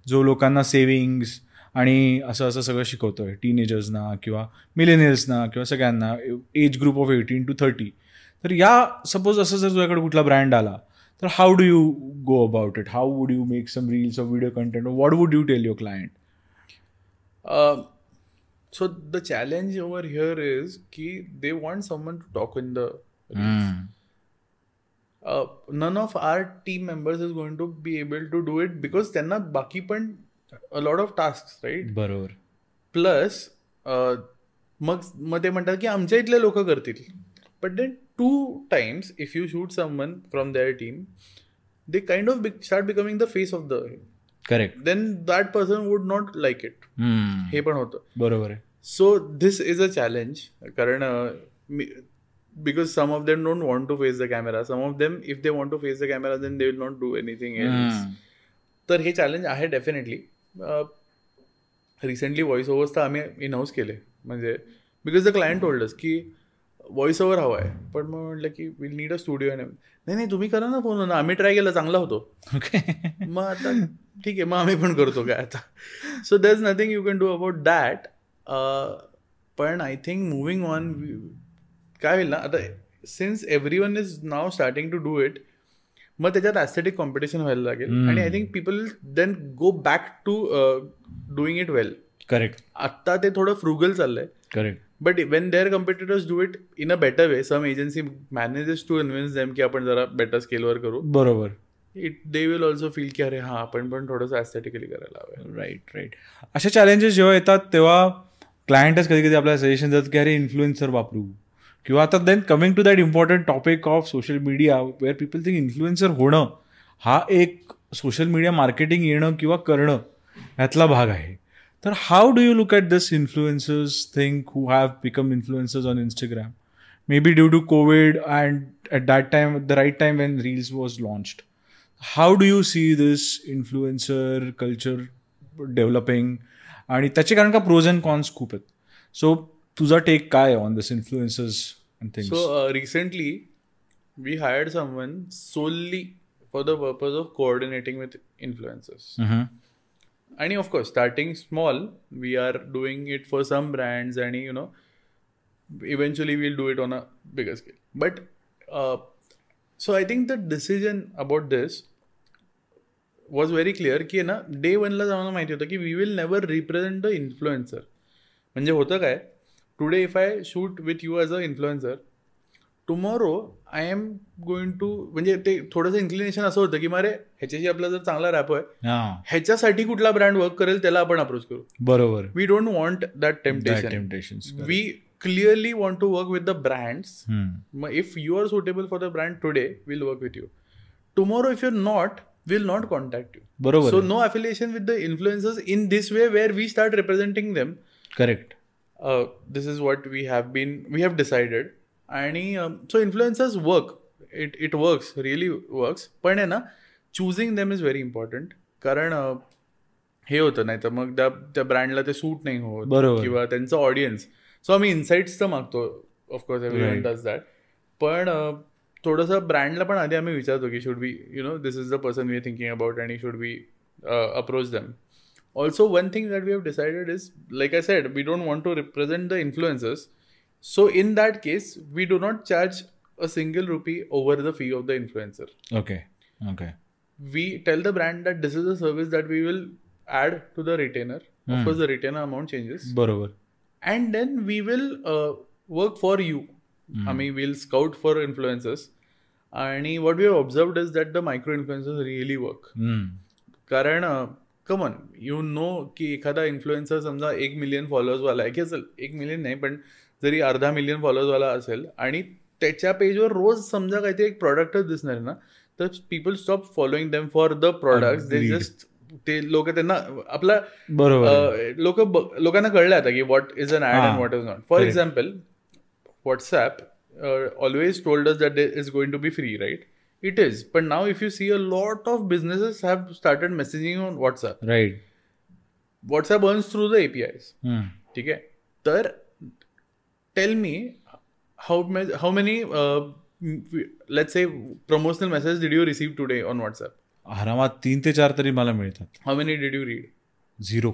[0.07, 1.39] जो लोकांना सेविंग्स
[1.75, 4.45] आणि असं असं सगळं शिकवतो आहे टीनेजर्सना किंवा
[4.75, 6.13] मिलेनियल्सना किंवा सगळ्यांना
[6.55, 7.89] age group of eighteen to thirty
[8.43, 10.77] तर या सपोज असं जर तुझ्याकडे कुठला ब्रँड आला
[11.21, 11.89] तर how do you
[12.25, 15.43] go about it how would you make some reels of video content what would you
[15.43, 16.09] tell your client
[18.73, 21.09] so the challenge over here is की
[21.41, 22.89] they want someone to talk in the
[25.73, 29.37] none of our team members is going to be able to do it because त्यांना
[29.57, 30.11] बाकी पण
[30.83, 32.27] lot of task right बरोबर.
[32.95, 33.47] Plus
[34.81, 37.03] मग मग ते म्हणतात की आमच्या इथले लोक करतील.
[37.63, 37.85] But they
[38.17, 38.29] two
[38.71, 41.03] times if you shoot someone from their team
[41.87, 43.83] they kind of start becoming the face of the
[44.45, 46.85] correct then that person would not like it
[47.51, 47.97] हे पण होतं.
[48.17, 48.59] बरोबर आहे.
[48.83, 50.39] So this is a challenge
[50.77, 51.03] कारण
[52.55, 55.49] because some of them don't want to face the camera some of them if they
[55.49, 57.57] want to face the camera then they will not do anything
[58.89, 60.17] तर हे challenge आहे definitely
[62.01, 63.95] recently voice overs तर आम्ही in house केले.
[64.25, 64.55] म्हणजे
[65.05, 66.19] because the client holders की
[66.93, 67.69] voice over हवा आहे.
[67.93, 71.15] पण मग म्हटलं की विल नीड अ स्टुडिओ नाही नाही तुम्ही करा ना फोन ना
[71.15, 72.17] आम्ही ट्राय केला चांगला होतो.
[72.55, 72.79] ओके
[73.25, 73.71] मग आता
[74.23, 75.59] ठीक आहे मग आम्ही पण करतो काय आता.
[76.25, 78.07] So there is nothing you can do about that
[79.57, 80.91] पण आय थिंक मुव्हिंग ऑन
[82.01, 82.57] काय होईल ना आता
[83.07, 83.43] since
[83.79, 85.39] everyone is now starting to do it
[86.19, 88.07] मग त्याच्यात ॲस्थेटिक कॉम्पिटिशन व्हायला लागेल.
[88.09, 88.85] आणि I think people
[89.15, 90.35] then go back to
[91.35, 91.93] doing it well
[92.29, 94.25] correct आत्ता ते थोडं फ्रुगल चाललंय.
[94.53, 98.97] Correct but when their competitors do it in a better way some agency manages to
[98.99, 100.99] convince them की आपण जरा बेटर स्केलवर करू.
[101.01, 101.49] बरोबर.
[101.95, 105.95] It they will also feel की अरे हा आपण पण थोडंसं ॲस्थेटिकली करायला हवं राईट
[105.95, 106.15] राईट
[106.55, 108.07] अशा चॅलेंजेस जेव्हा येतात तेव्हा
[108.67, 111.23] क्लायंटच कधी कधी आपल्याला सजेशन देतात की अरे इन्फ्लुएन्सर वापरू.
[111.85, 116.07] किंवा आता then coming to that important topic of social media where people think influencer
[116.07, 116.45] होणं
[117.03, 119.97] हा एक सोशल मीडिया मार्केटिंग येणं किंवा करणं
[120.57, 121.40] ह्यातला भाग आहे.
[121.84, 126.52] तर how do you look at this influencers think who have become influencers on Instagram
[127.08, 131.00] may be due to COVID and at that time the right time when reels was
[131.00, 131.42] launched
[132.02, 135.04] how do you see this influencer culture
[135.74, 136.36] developing
[136.88, 138.66] आणि त्याचे कारण का pros and cons खूप आहेत
[139.14, 139.34] so
[139.76, 141.62] तुझा take काय on this influencers
[142.02, 143.30] and things so recently
[144.18, 146.04] we hired someone solely
[146.54, 149.14] for the purpose of coordinating with influencers
[150.39, 154.75] आणि of course starting small we are doing it for some brands आणि you know
[155.85, 158.11] eventually we'll do it on a bigger scale but
[159.79, 161.83] so I think the decision about this
[163.31, 167.03] was very clear की ना day वनला आम्हाला माहिती होतं की we will never represent
[167.03, 167.79] the influencer
[168.55, 169.15] म्हणजे होतं काय?
[169.79, 171.95] Today if I shoot with you as a influencer
[172.87, 173.33] tomorrow
[173.73, 174.01] I am
[174.45, 178.51] going to म्हणजे ते थोडंसं इन्क्लिनेशन असं होतं की मरे ह्याच्याशी आपला जर चांगला रॅप
[178.53, 178.89] आहे
[179.27, 181.61] ह्याच्यासाठी कुठला ब्रँड वर्क करेल त्याला आपण अप्रोच करू.
[181.79, 182.25] बरोबर.
[182.35, 184.81] We don't want that temptation we
[185.21, 189.35] clearly want to work with the brands मग if you are suitable for the brand
[189.41, 190.45] today will work with you
[191.17, 195.59] tomorrow if you not will not contact you बरोबर so no affiliation with the influencers
[195.67, 197.73] in this way where we start representing them
[198.17, 198.53] correct
[199.53, 201.69] this is what we have been we have decided
[202.19, 202.43] आणि
[202.91, 203.97] so influencers work
[204.33, 206.59] it it works really works पण आहे ना
[207.13, 209.13] choosing them is very important कारण
[210.27, 213.21] हे होतं नाही तर मग त्या त्या ब्रँडला ते सूट नाही होत बरोबर.
[213.21, 214.27] किंवा त्यांचं ऑडियन्स
[214.65, 215.83] सो आम्ही इन्साइट्स तर मागतो.
[216.29, 217.01] Of course everyone.
[217.01, 217.41] Does that
[218.01, 218.29] पण
[219.05, 222.29] थोडंसं ब्रँडला पण आधी आम्ही विचारतो की should be you know this is the person
[222.29, 223.55] we are thinking about आणि should be
[224.03, 224.91] approach them
[225.55, 227.23] also one thing that we have decided is
[227.61, 230.03] like i said we don't want to represent the influencers.
[230.63, 232.83] So in that case we do not charge
[233.17, 235.47] a single rupee over the fee of the influencer
[235.79, 235.97] okay
[236.51, 236.69] okay
[237.19, 239.61] we tell the brand that this is a service that we will
[240.21, 241.19] add to the retainer
[241.55, 243.29] of course the retainer amount changes बरोबर
[243.83, 245.31] and then we will uh,
[245.79, 246.39] work for you
[247.09, 248.81] i mean we'll scout for influencers
[249.53, 252.71] and what we have observed is that the micro influencers really work
[253.73, 254.03] कारण
[254.67, 254.93] कमन
[255.27, 259.55] you know की एखादा इन्फ्लुएन्सर समजा एक million फॉलोअर्सवाला आहे की असेल एक मिलियन नाही
[259.63, 259.77] पण
[260.23, 262.21] जरी अर्धा मिलियन फॉलोअर्सवाला असेल आणि
[262.61, 265.33] त्याच्या पेजवर रोज समजा काहीतरी एक प्रॉडक्टच दिसणार ना
[265.79, 268.47] तर people stop following them for the product they.
[268.47, 268.85] Just
[269.27, 269.93] ते लोक त्यांना
[270.29, 270.59] आपला
[270.89, 271.99] बरोबर लोक
[272.39, 273.89] लोकांना कळलं आता की व्हॉट इज अन हा.
[274.01, 274.81] And what is not for.
[274.81, 275.31] Example
[276.25, 276.77] WhatsApp
[277.59, 279.85] always told us that is going to be free right
[280.23, 284.13] it is पण now if you see a lot of businesses have started messaging on
[284.15, 285.01] WhatsApp right
[286.03, 287.51] WhatsApp earns through the APIs
[288.15, 288.39] ठीक आहे?
[288.85, 289.07] तर
[290.35, 290.73] tell me
[291.59, 291.83] how
[292.21, 292.55] how many
[294.15, 294.45] let's say
[294.87, 299.05] promotional message did you receive today on WhatsApp आरामात तीन ते चार तरी मला मिळतात.
[299.25, 300.05] How many did you read
[300.59, 300.91] zero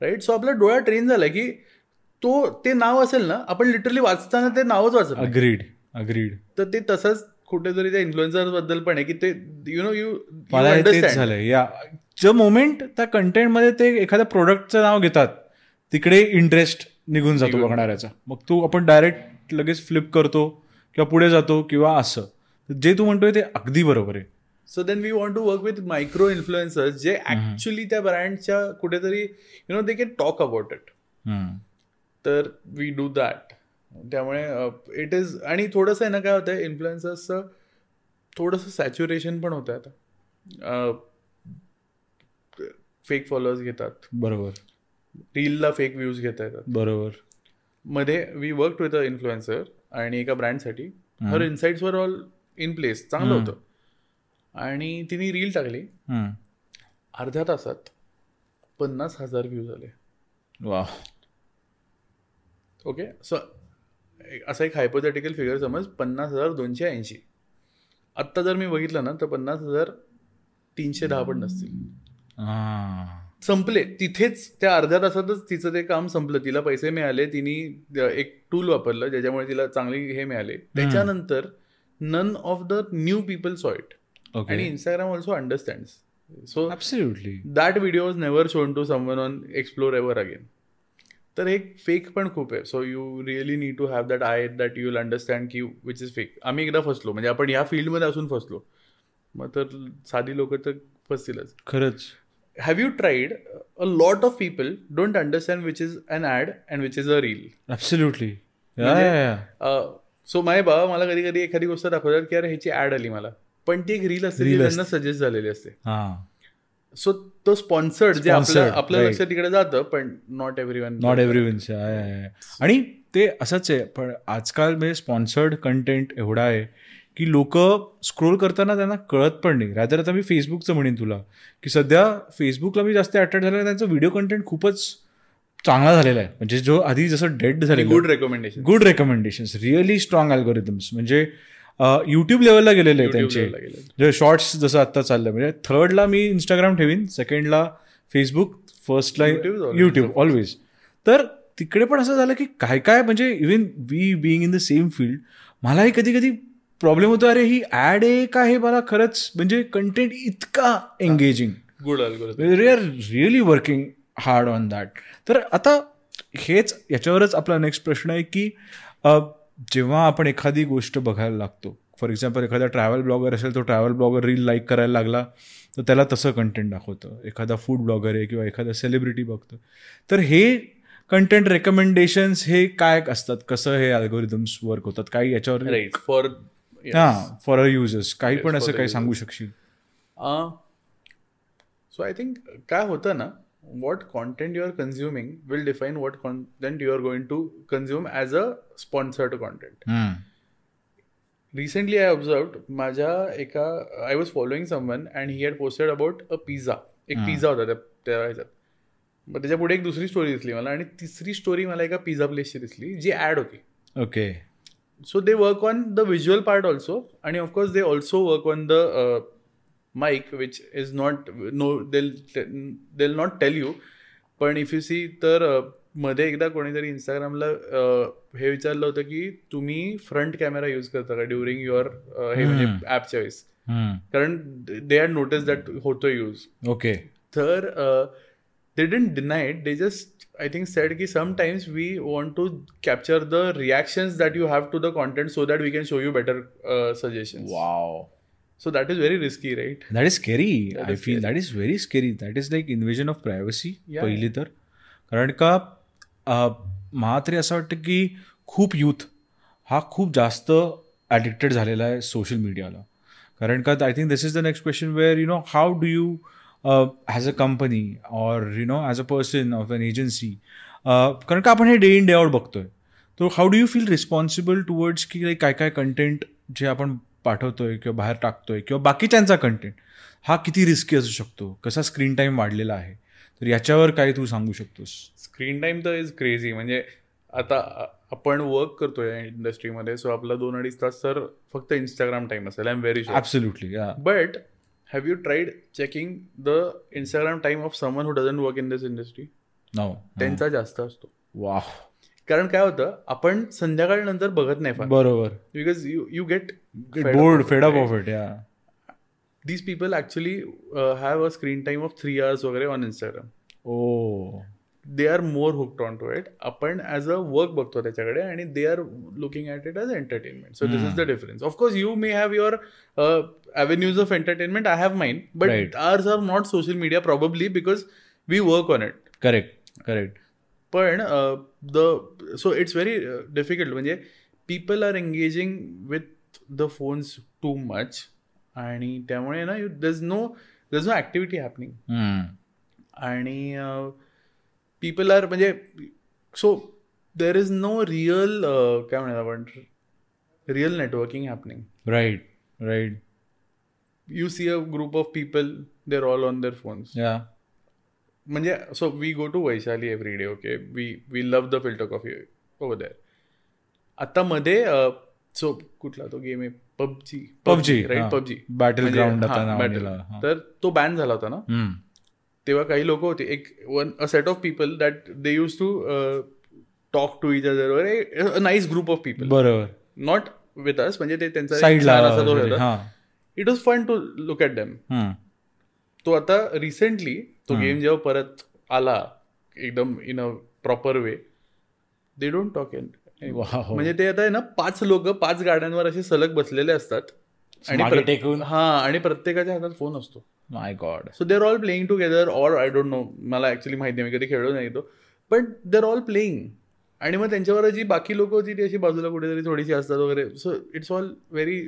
[0.00, 1.50] right so आपला डोळा ट्रेन झाला की
[2.22, 2.32] तो
[2.64, 5.26] ते नाव असेल ना आपण लिटरली वाचताना ते नावच वाचत नाही.
[5.26, 5.62] अग्रीड
[5.94, 9.28] अग्रीड तर ते तसंच कुठेतरी त्या इन्फ्लुएन्सरबद्दल पण आहे की ते
[9.72, 10.12] यु नो यू
[10.52, 11.66] मला या
[12.22, 15.28] जो मोमेंट त्या कंटेंटमध्ये ते एखाद्या प्रोडक्टचं नाव घेतात
[15.92, 18.08] तिकडे इंटरेस्ट निघून जातो बघणाऱ्याचा.
[18.26, 20.48] मग तू आपण डायरेक्ट लगेच फ्लिप करतो
[20.96, 22.24] किंवा पुढे जातो किंवा असं.
[22.68, 24.24] जे तू म्हणतोय ते अगदी बरोबर आहे.
[24.68, 29.74] So then we want to work with micro influencers जे ऍक्च्युली त्या ब्रँडच्या कुठेतरी you
[29.74, 30.90] know they can talk about it.
[32.24, 32.48] तर
[32.78, 33.52] वी डू दॅट
[34.12, 34.44] त्यामुळे
[35.02, 37.46] इट इज आणि थोडंसं आहे ना काय होतं इन्फ्लुएन्सर्सचं
[38.36, 39.90] थोडंसं सॅच्युरेशन पण होतं आता.
[43.04, 43.90] फेक फॉलोअर्स घेतात.
[44.12, 44.50] बरोबर.
[45.16, 46.62] रीलला फेक व्ह्यूज घेता येतात.
[46.68, 47.10] बरोबर.
[47.84, 50.90] मध्ये we work with a influencer आणि एका ब्रँडसाठी
[51.22, 52.22] her insights were all
[52.58, 53.52] in place चांगलं होतं.
[54.54, 55.80] आणि तिने रील टाकली.
[55.80, 56.30] हम्म.
[57.14, 57.88] अर्ध्या तासात
[58.78, 59.92] पन्नास हजार व्ह्यूज आले.
[60.60, 60.86] वा
[62.86, 63.36] ओके सो
[64.48, 67.16] असा एक हायपोथेटिकल फिगर समज पन्नास हजार दोनशे ऐंशी.
[68.16, 69.90] आत्ता जर मी बघितलं ना तर पन्नास हजार
[70.78, 71.72] तीनशे दहा पण नसतील.
[73.42, 73.82] संपले.
[74.00, 76.38] तिथेच त्या अर्ध्या तासातच तिचं ते काम संपलं.
[76.44, 77.26] तिला पैसे मिळाले.
[77.26, 77.52] तिने
[78.12, 80.56] एक टूल वापरलं ज्याच्यामुळे तिला चांगली हे मिळाले.
[80.76, 81.46] त्याच्यानंतर
[82.00, 83.94] none of the new people saw it
[84.34, 85.84] okay आणि Instagram also understand
[86.46, 90.44] so absolutely that video was never shown to someone on explore ever again
[91.38, 92.64] तर एक फेक पण खूप आहे.
[92.64, 96.14] So you really need to have that I that you will understand की which is
[96.14, 97.12] fake आम्ही एकदा फसलो.
[97.12, 98.60] म्हणजे आपण ह्या फील्डमध्ये असून फसलो.
[99.34, 99.64] मग तर
[100.06, 100.72] साधी लोक तर
[101.10, 101.54] फसतीलच.
[101.66, 102.02] खरंच.
[102.60, 103.34] Have you tried
[103.80, 107.48] a lot of people don't understand which is an ad and which is a reel
[107.68, 108.36] absolutely
[110.28, 113.30] so my बाबा मला कधी कधी एखादी गोष्ट दाखवतात की अरे ह्याची ॲड आली मला.
[113.66, 115.70] पण ती एक रील असते Reel त्यांना सजेस्ट झालेली असते.
[116.96, 117.12] सो
[117.46, 118.96] तो स्पॉन्सर्ड जे आपलं right.
[118.96, 121.50] लक्ष तिकडे जातं पण not every one not every
[122.60, 122.82] आणि
[123.14, 126.66] ते असंच आहे पण आजकाल म्हणजे स्पॉन्सर्ड कंटेंट एवढा आहे
[127.18, 127.56] की लोक
[128.06, 129.72] स्क्रोल करताना त्यांना कळत पण नाही.
[129.74, 131.18] रादर आता मी फेसबुकचं म्हणेन तुला
[131.64, 132.04] की सध्या
[132.38, 134.82] फेसबुकला मी जास्त अट्रॅक्ट झालं त्यांचं व्हिडिओ कंटेंट खूपच
[135.64, 136.28] चांगला झालेला आहे.
[136.28, 141.26] म्हणजे जो आधी जसं डेड झालेलं good recommendation good recommendations really strong algorithms म्हणजे
[142.08, 143.46] युट्यूब लेवलला गेलेले आहे त्यांचे.
[143.98, 147.64] जे शॉर्ट्स जसं आता चाललं म्हणजे थर्डला मी इंस्टाग्राम ठेवीन सेकंडला
[148.12, 148.54] फेसबुक
[148.88, 150.54] फर्स्टला YouTube is always YouTube always
[151.06, 151.22] तर
[151.58, 155.18] तिकडे पण असं झालं की काय काय म्हणजे even we being in the same field
[155.62, 156.30] मलाही कधी कधी
[156.80, 159.30] प्रॉब्लेम होतो अरे ही ॲड आहे का हे मला खरंच.
[159.36, 161.52] म्हणजे कंटेंट इतका engaging
[161.84, 163.84] good we are really working
[164.18, 164.88] hard on that
[165.28, 165.80] तर आता
[166.38, 168.48] हेच याच्यावरच आपला नेक्स्ट प्रश्न आहे की
[169.74, 174.24] जेव्हा आपण एखादी गोष्ट बघायला लागतो फॉर एक्झाम्पल एखादा ट्रॅव्हल ब्लॉगर असेल तो ट्रॅव्हल ब्लॉगर
[174.24, 175.24] रील लाईक करायला लागला
[175.76, 177.16] तर त्याला तसं कंटेंट दाखवतं.
[177.26, 179.56] एखादा फूड ब्लॉगर आहे किंवा एखादा सेलिब्रिटी बघतं.
[180.10, 180.56] तर हे
[181.10, 183.36] कंटेंट रेकमेंडेशन्स हे काय असतात?
[183.48, 185.04] कसं हे अल्गोरिदम्स वर्क होतात?
[185.12, 185.62] काही याच्यावर
[186.06, 186.28] फॉर
[186.86, 188.88] हां फॉर अ युजर्स काही पण असं काही.
[188.88, 189.50] सांगू शकशील?
[191.92, 192.36] सो आय थिंक
[192.68, 193.28] काय होतं ना
[193.82, 198.34] what content you are consuming will define what content you are going to consume as
[198.36, 198.44] a
[198.78, 199.84] sponsored content
[201.54, 203.64] recently I observe माझ्या एका
[204.06, 206.74] I was following someone and he had posted about a pizza
[207.08, 207.74] एक pizza होता त्या
[208.06, 208.46] त्या ह्याच्यात.
[209.28, 212.58] मग त्याच्या पुढे एक दुसरी स्टोरी दिसली मला आणि तिसरी स्टोरी मला एका पिझ्झा प्लेसची
[212.58, 213.56] दिसली जी ॲड होती.
[213.96, 214.47] Okay
[215.06, 218.72] so they work on the visual part also आणि of course they also work on the
[219.94, 223.72] mike which is not no they'll not tell you
[224.40, 227.46] पण इफ यू सी तर मध्ये एकदा कोणीतरी इंस्टाग्रामला
[228.38, 231.86] हे विचारलं होतं की तुम्ही फ्रंट कॅमेरा यूज करता का ड्युरिंग युअर
[232.36, 233.44] हे म्हणजे ॲपच्या वेळेस
[234.12, 234.36] कारण
[234.88, 236.94] दे आर नोटिस दॅट होतो यूज ओके
[237.36, 237.68] तर
[238.76, 243.52] they didn't deny it just i think said ki sometimes we want to capture the
[243.56, 246.36] reactions that you have to the content so that we can show you better
[246.74, 248.06] uh, suggestions wow
[248.58, 250.20] so that is very risky right that is
[250.74, 254.28] That I is feel that is very scary that is like invasion of Yeah, पहिली
[254.28, 254.44] तर
[255.10, 255.58] कारण का
[256.92, 258.16] मला तरी असं वाटतं की
[258.46, 259.06] खूप यूथ
[259.70, 260.52] हा खूप जास्त
[261.10, 262.84] ॲडिक्टेड झालेला आहे सोशल मीडियाला
[263.40, 266.16] कारण का I think this is the next question where you know how do you
[266.64, 270.30] as a company or you know as a person of an agency
[270.86, 272.64] कारण का आपण हे डे इन डे आउट बघतोय.
[273.20, 276.24] तो how do you feel responsible towards की काय काय content
[276.56, 279.74] जे आपण पाठवतोय किंवा बाहेर टाकतोय किंवा बाकीच्यांचा कंटेंट
[280.24, 281.52] हा किती रिस्की असू शकतो?
[281.64, 282.94] कसा स्क्रीन टाईम वाढलेला आहे?
[283.40, 284.90] तर याच्यावर काय तू सांगू शकतोस?
[285.18, 286.82] स्क्रीन टाइम तर इज क्रेझी म्हणजे
[287.32, 287.56] आता
[288.12, 291.18] आपण वर्क करतोय या इंडस्ट्रीमध्ये सो आपला दोन अडीच तास तर
[291.52, 292.66] फक्त इंस्टाग्राम टाइम असेल.
[292.66, 294.36] I am very sure absolutely but
[294.90, 296.48] have you tried checking the
[296.96, 299.24] Instagram time of someone who doesn't work in this industry
[299.74, 301.10] त्यांचा जास्त असतो.
[301.34, 301.58] वा
[302.28, 304.86] कारण काय होतं आपण संध्याकाळ नंतर बघत नाही फार.
[304.86, 305.28] बरोबर.
[305.54, 306.52] Because you you get
[306.96, 308.26] bored fed up of it yeah
[309.44, 310.34] these people actually
[311.00, 313.28] have a screen time of three hours वगैरे on Instagram
[313.64, 314.40] oh
[314.96, 318.66] they are more hooked on to it आपण ॲज अ वर्क बघतो त्याच्याकडे आणि they
[318.66, 318.78] are
[319.16, 322.56] looking at it as entertainment so this is the difference of course you may have your
[323.58, 325.74] avenues of entertainment I have mind but.
[325.76, 327.84] Ours are not social media probably because
[328.28, 330.18] we work on it correct correct
[330.72, 331.00] पण
[331.72, 332.98] the so it's very
[333.34, 333.94] difficult म्हणजे
[334.48, 335.58] people are engaging
[335.90, 338.00] with the phones too much
[338.56, 340.26] आणि त्यामुळे ना you there is no
[340.72, 341.72] there is no activity happening
[342.96, 343.56] आणि
[344.80, 345.52] people are म्हणजे
[346.34, 346.54] so
[347.16, 348.40] there is no real
[348.90, 349.44] काय म्हणतात आपण?
[350.48, 352.28] Real networking happening right
[352.60, 353.00] right
[354.08, 355.54] you see a group of people
[355.86, 356.92] there all on their phones
[358.26, 362.12] म्हणजे so we go to Vaishali every day okay we we love the filter coffee
[362.60, 362.92] over there
[363.98, 364.64] आता मध्ये
[365.34, 366.48] so कुठला तो game आहे?
[366.78, 367.18] PUBG.
[367.46, 368.34] PUBG, right PUBG.
[369.28, 369.34] हा.
[369.56, 369.78] म्हणजे
[370.22, 371.36] तर तो बॅन झाला होता ना?
[372.48, 373.24] तेव्हा काही लोक होते.
[373.24, 375.68] एक one a set of people that they use to
[376.94, 379.66] talk to each other nice group of people बरोबर.
[379.96, 380.22] नॉट
[380.56, 382.78] विथ अस म्हणजे ते त्यांचा साईडला
[383.38, 385.12] it was fun to look at them hmm.
[386.06, 389.04] तो आता रिसेंटली तो गेम जेव्हा परत आला
[389.56, 390.28] एकदम in a
[390.62, 391.16] proper way
[392.16, 392.74] they don't talk
[393.22, 393.74] Wow.
[393.74, 397.02] म्हणजे ते आता आहे ना पाच लोक पाच गाड्यांवर असे सलग बसलेले असतात.
[397.64, 398.42] आणि?
[398.42, 400.24] हा आणि प्रत्येकाच्या हातात फोन असतो.
[400.50, 404.10] My god so they all playing together or I don't know मला ऍक्च्युली माहिती नाही
[404.10, 404.80] मी कधी खेळलो नाही तो.
[405.30, 406.48] पण देर ऑल प्लेईंग
[407.00, 410.28] आणि मग त्यांच्यावर जी बाकी लोक होती ती अशी बाजूला कुठेतरी थोडीशी असतात वगैरे.
[410.30, 411.60] So it's all very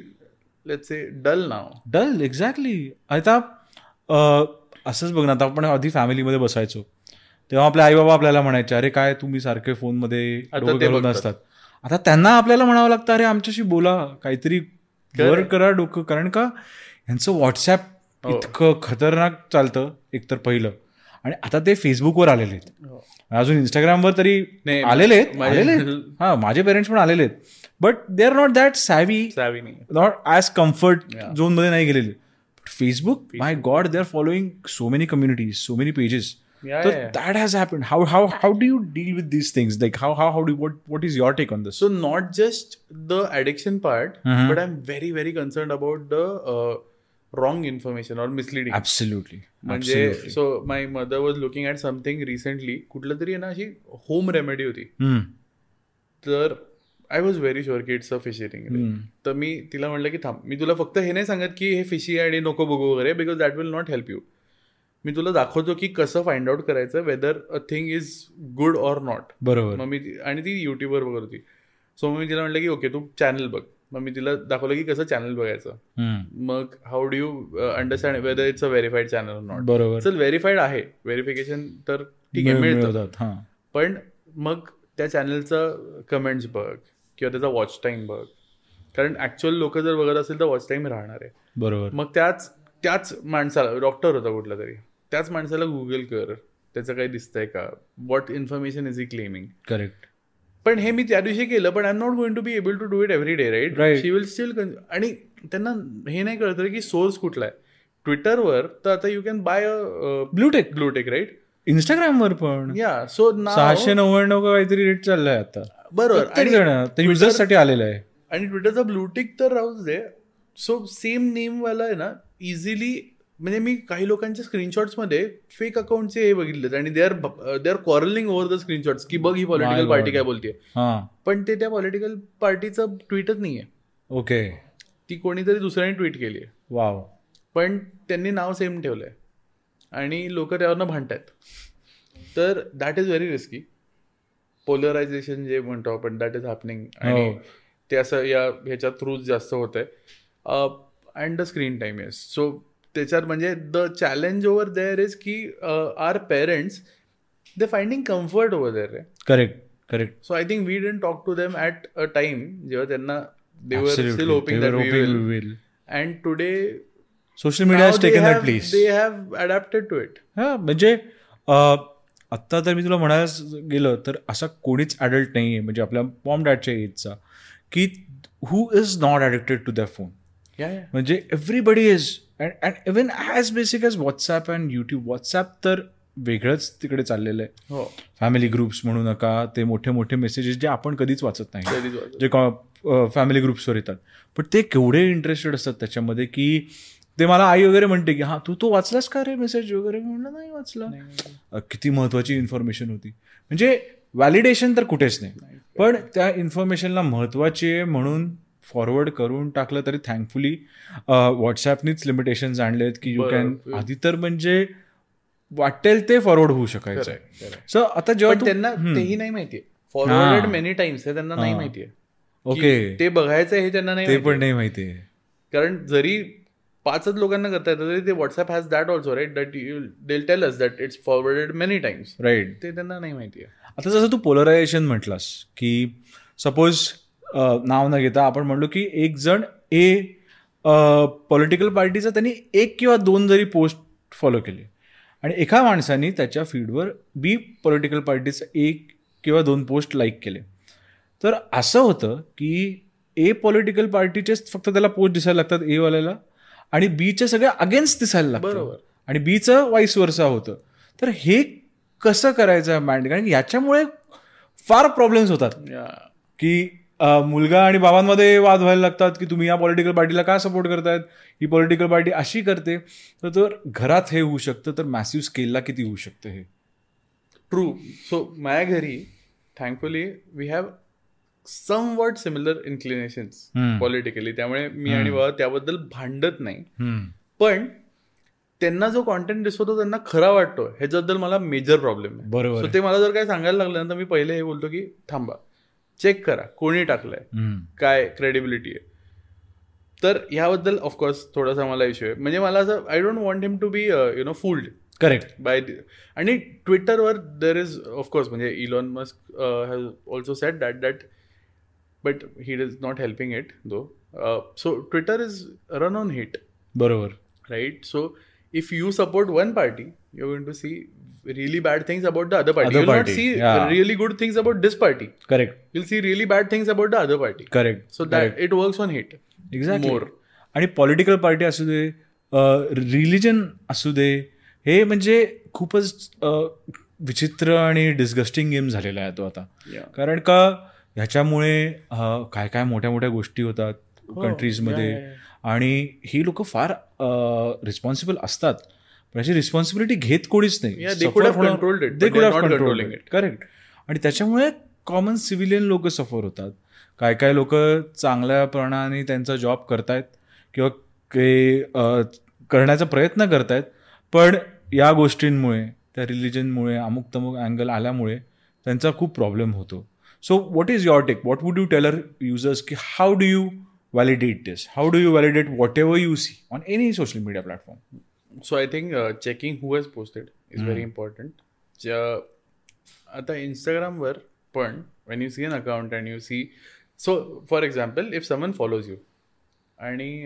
[0.67, 3.39] let's say dull now dull exactly आता
[4.87, 6.83] असंच बघ ना आता आपण आधी फॅमिलीमध्ये बसायचो.
[7.53, 10.41] तेव्हा आपले आई बाबा आपल्याला म्हणायचे अरे काय तुम्ही सारखे फोनमध्ये.
[11.11, 11.35] असतात
[11.85, 13.97] आता त्यांना आपल्याला म्हणावं लागतं अरे आमच्याशी बोला.
[14.23, 14.61] काहीतरी
[15.15, 15.49] Correct.
[15.51, 16.03] करा डोकं.
[16.03, 16.43] कारण का
[17.09, 17.81] यांचं व्हॉट्सॲप.
[18.25, 20.71] इतकं खतरनाक चालतं एकतर पहिलं.
[21.25, 22.97] आणि आता ते फेसबुकवर आलेले आहेत.
[23.31, 24.87] अजून इंस्टाग्रामवर तरी हो.
[24.89, 25.89] आलेले आहेत.
[26.21, 27.37] हा माझे पेरेंट्स पण आलेले आहेत.
[27.81, 31.35] But they are not that savvy savvy not as comfort Yeah.
[31.37, 32.13] झोनमध्ये नाही गेलेले.
[32.67, 36.35] Facebook my god they are following so many communities so many pages.
[36.65, 40.31] That has happen how how how do you deal with these things like how how
[40.31, 42.77] how do what what is your take on this So not just
[43.13, 44.51] the addiction part, Mhm.
[44.51, 46.25] but I'm very very concerned about the
[47.33, 48.75] wrong information or misleading.
[48.75, 53.65] Absolutely म्हणजे so my mother was looking at something recently कुठलं तरी ना अशी
[54.09, 54.85] home remedy होती.
[56.25, 56.55] तर
[57.11, 58.67] I was very sure की it's a fishy ring
[59.27, 60.41] तर मी तिला म्हटलं की थांब.
[60.45, 63.57] मी तुला फक्त हे नाही सांगत की हे फिशी आणि नको बघू वगैरे because that
[63.57, 64.21] will not help you
[65.05, 68.13] मी तुला दाखवतो की कसं फाइंड आउट करायचं whether a thing is
[68.57, 69.77] good or not बरोबर.
[69.77, 71.39] मग मी आणि ती युट्यूबवर बघत होती.
[71.99, 73.61] सो मग मी तिला म्हटलं की ओके तू चॅनल बघ.
[73.93, 75.75] मग मी तिला दाखवलं की कसं चॅनल बघायचं.
[76.33, 80.01] मग how do you understand whether it's a verified channel not बरोबर.
[80.01, 80.83] चल व्हेरीफाईड आहे.
[81.05, 82.93] व्हेरिफिकेशन तर ठीक आहे मिळ- मिळतं.
[82.93, 83.43] मिळवतात हा.
[83.75, 83.95] पण
[84.37, 84.59] मग
[84.97, 86.77] त्या चॅनलचं कमेंट्स बघ
[87.19, 88.25] किंवा त्याचा वॉच टाईम बघ.
[88.97, 91.31] कारण ऍक्च्युअल लोक जर बघत असेल तर वॉच टाईम राहणार आहे.
[91.57, 91.91] बरोबर.
[91.93, 94.75] मग त्याच त्याच माणसाला डॉक्टर होता कुठला तरी
[95.11, 96.35] त्याच माणसाला गुगल कर.
[96.75, 97.69] त्याचं काही दिसतंय का?
[97.99, 100.10] What information is he claiming correct
[100.67, 102.85] पण हे मी त्या दिवशी केलं पण I am not going to be able to
[102.85, 104.01] do it every day right.
[104.01, 104.53] She will still
[104.91, 105.13] आणि
[105.45, 105.71] त्यांना
[106.11, 107.55] हे नाही कळत की सोर्स कुठला आहे.
[108.07, 112.73] ट्विटरवर तर आता you can buy a blue tick blue tick right इंस्टाग्रामवर पण.
[112.77, 115.63] या सो सहाशे नव्याण्णव का काहीतरी रेट चाललाय आता.
[115.93, 116.25] बरोबर.
[116.25, 118.01] प्रत्येक आणि जण ते युजर्ससाठी आलेलं आहे.
[118.31, 119.99] आणि ट्विटरचा ब्लूटिक तर राहूच दे.
[120.59, 122.95] सो सेम नेमवाला आहे ना इझिली
[123.41, 125.29] म्हणजे मी काही लोकांच्या स्क्रीनशॉट्समध्ये
[125.59, 127.13] फेक अकाउंटचे हे बघितले आणि they are
[127.59, 129.89] they are quarrelling over the screenshots की बघ ही पॉलिटिकल.
[129.89, 131.07] पार्टी काय बोलते हा.
[131.27, 133.63] पण ते त्या पॉलिटिकल पार्टीचं ट्विटच नाहीये.
[134.11, 134.51] ओके.
[135.11, 137.03] ती कोणीतरी दुसऱ्याने ट्विट केली आहे वाव.
[137.55, 137.79] पण
[138.09, 139.11] त्यांनी नाव सेम ठेवलंय.
[139.93, 141.31] आणि लोक त्यावरनं भांडतायत.
[142.37, 143.63] तर that is very risky
[144.67, 147.33] polarisation जे म्हणतो आपण दॅट इज हॅपनिंग आणि.
[147.91, 149.85] ते असं या ह्याच्या थ्रूच जास्त होत आहे
[151.17, 152.51] and the screen time is so
[152.95, 155.35] त्याच्यात म्हणजे the challenge over there is की
[155.99, 156.81] are parents
[157.57, 159.59] they finding comfort over there correct
[159.91, 163.21] correct so I think we didn't talk to them at a time जेव्हा त्यांना
[163.61, 164.91] they were still hoping that we
[165.29, 165.55] will
[165.89, 166.53] and today
[167.37, 170.97] social media has taken that place they have adapted to it हा म्हणजे
[172.33, 176.43] आत्ता तर मी तुला म्हणायला गेलं तर असा कोणीच ॲडल्ट नाही आहे म्हणजे आपल्या मॉम
[176.45, 177.15] डॅडच्या एजचा
[177.73, 177.87] की
[178.47, 180.11] who is not addicted to the phone
[180.93, 182.11] म्हणजे everybody is
[182.41, 185.81] and and even as basic age WhatsApp and YouTube WhatsApp तर
[186.27, 187.75] वेगळंच तिकडे चाललेलं आहे.
[187.75, 187.85] हो.
[188.21, 191.91] फॅमिली ग्रुप्स म्हणू नका ते मोठे मोठे मेसेजेस जे आपण कधीच वाचत नाही.
[192.21, 192.29] जे
[193.15, 193.97] फॅमिली ग्रुप्सवर येतात.
[194.37, 196.69] पण ते केवढे इंटरेस्टेड असतात त्याच्यामध्ये की
[197.19, 200.01] ते मला आई वगैरे म्हणते की हा तू तो वाचलास का रे मेसेज वगैरे?
[200.01, 201.59] म्हणलं नाही वाचला.
[201.71, 203.09] किती महत्वाची इन्फॉर्मेशन होती.
[203.09, 203.79] म्हणजे
[204.15, 205.33] व्हॅलिडेशन तर कुठेच नाही.
[205.79, 208.31] पण त्या इन्फॉर्मेशनला महत्वाची आहे म्हणून
[208.65, 210.57] फॉरवर्ड करून टाकलं तरी थँकफुली
[211.09, 213.55] व्हॉट्सॲपनीच लिमिटेशन्स आणलेत की यू कॅन.
[213.75, 214.65] आधी तर म्हणजे
[215.53, 217.69] वाटेल ते फॉरवर्ड होऊ शकायचं correct.
[217.69, 218.75] सो आता जेव्हा त्यांना.
[218.75, 219.63] तेही नाही माहितीये
[219.95, 220.51] फॉरवर्डेड हा.
[220.51, 221.55] मेनी टाइम्स हे त्यांना नाही.
[221.55, 221.87] माहितीये
[222.47, 224.33] ओके ते बघायचं हे त्यांना नाही ते माहितीये.
[224.33, 224.93] पण नाही माहिती
[225.53, 226.23] कारण जरी
[226.87, 230.45] पाचच लोकांना करता येतं तरी ते WhatsApp has that also right that you they'll tell
[230.45, 233.47] us that it's forwarded many times right ते त्यांना नाही माहितीये
[233.79, 235.73] आता जसं तू पोलरायझेशन म्हटलास की
[236.39, 236.79] सपोज
[237.35, 240.01] नाव न घेता आपण म्हणलो की एक जण ए
[241.31, 243.79] पॉलिटिकल पार्टीचा त्यांनी एक किंवा दोन जरी पोस्ट
[244.13, 244.63] फॉलो केले.
[245.23, 248.87] आणि एका माणसाने त्याच्या फीडवर बी पॉलिटिकल पार्टीचं एक
[249.25, 250.39] किंवा दोन पोस्ट लाईक केले.
[251.23, 256.15] तर असं होतं की ए पॉलिटिकल पार्टीचेच फक्त त्याला पोस्ट दिसायला लागतात ए वाल्याला
[256.73, 258.75] आणि बीचे सगळे अगेन्स्ट दिसायला लागतात बरोबर.
[259.09, 260.57] आणि बीचं वाईस वर्षा होतं.
[261.03, 261.43] तर हे
[262.01, 263.85] कसं करायचं मॅन्ड कारण याच्यामुळे
[264.69, 265.51] फार प्रॉब्लेम्स होतात.
[266.39, 266.69] की
[267.03, 271.01] मुलगा आणि बाबांमध्ये वाद व्हायला लागतात की तुम्ही या पॉलिटिकल पार्टीला का सपोर्ट करतायत?
[271.41, 272.77] ही पॉलिटिकल पार्टी अशी करते.
[273.25, 274.73] तर घरात हे होऊ शकतं.
[274.79, 276.43] तर मॅसिव्ह स्केलला किती होऊ शकतं हे?
[277.51, 277.73] ट्रू
[278.11, 278.99] सो माझ्या घरी
[279.57, 280.69] thankfully we have
[281.47, 283.51] some word similar inclinations.
[283.81, 286.65] Politically त्यामुळे मी आणि बाबा त्याबद्दल भांडत नाही.
[287.41, 287.67] पण
[288.61, 292.31] त्यांना जो कॉन्टेंट दिसतो तो त्यांना खरा वाटतो ह्याच्याबद्दल मला मेजर प्रॉब्लेम आहे.
[292.31, 295.35] बरोबर ते मला जर काय सांगायला लागलं ना तर मी पहिले हे बोलतो की थांबा.
[296.03, 296.43] चेक करा.
[296.57, 297.25] कोणी टाकलंय.
[297.79, 298.89] काय क्रेडिबिलिटी आहे?
[300.03, 302.21] तर ह्याबद्दल ऑफकोर्स थोडासा मला इश्यू आहे.
[302.21, 304.69] म्हणजे मला असं I don't want him to be you know fooled
[305.01, 305.61] correct by
[306.17, 306.37] आणि
[306.67, 309.41] ट्विटरवर देर इज ऑफकोर्स म्हणजे Elon Musk
[309.71, 311.03] has also set that that
[312.05, 313.87] but he is not helping it though
[314.59, 315.45] so Twitter is
[315.83, 316.37] run on hate
[316.75, 317.19] बरोबर.
[317.51, 317.87] Right?
[317.87, 318.01] So
[318.55, 319.85] if you support one party,
[320.17, 320.75] you're going to see
[321.25, 322.69] really bad things about the other party.
[322.69, 323.69] Other You'll party, not see yeah.
[323.69, 325.09] really good things about this party.
[325.29, 327.47] Correct You'll see really bad things about the other party.
[327.53, 329.15] Correct So that it works on hate.
[329.55, 330.05] Exactly More.
[330.55, 331.87] आणि political party असू दे
[332.93, 334.11] religion असू दे
[334.67, 336.11] हे म्हणजे खूपच
[337.09, 339.45] विचित्र आणि disgusting game झालेला आहे तो आता.
[339.97, 340.41] कारण का
[340.97, 341.71] ह्याच्यामुळे
[342.33, 343.75] काय काय मोठ्या मोठ्या गोष्टी होतात
[344.17, 346.73] कंट्रीजमध्ये हो, आणि ही लोक फार
[347.67, 348.55] रिस्पॉन्सिबल असतात
[349.15, 350.75] पण याची रिस्पॉन्सिबिलिटी घेत कोणीच नाही.
[353.13, 353.45] करेक्ट
[353.89, 354.51] आणि त्याच्यामुळे
[354.87, 356.51] कॉमन सिव्हिलियन लोक सफर होतात.
[357.01, 357.55] काय काय लोक
[357.97, 360.03] चांगल्याप्रमाणे त्यांचा जॉब करतायत
[360.55, 360.69] किंवा
[361.11, 361.63] ते
[362.51, 363.63] करण्याचा प्रयत्न करतायत
[364.13, 364.37] पण
[364.73, 368.19] या गोष्टींमुळे त्या रिलिजनमुळे अमुक तमुक अँगल आल्यामुळे
[368.67, 369.87] त्यांचा खूप प्रॉब्लेम होतो.
[370.25, 373.49] So what is your take what would you tell your users की how do you
[373.95, 375.49] validate this how do you validate
[375.79, 377.99] whatever you see on any social media platform
[378.39, 381.31] So I think uh, checking who has posted is very important.
[381.81, 382.21] ज-
[383.15, 384.13] आता इंस्टाग्रामवर
[384.55, 386.51] पण when you see an account and you see
[386.99, 388.97] so for example if someone follows you
[389.79, 390.25] आणि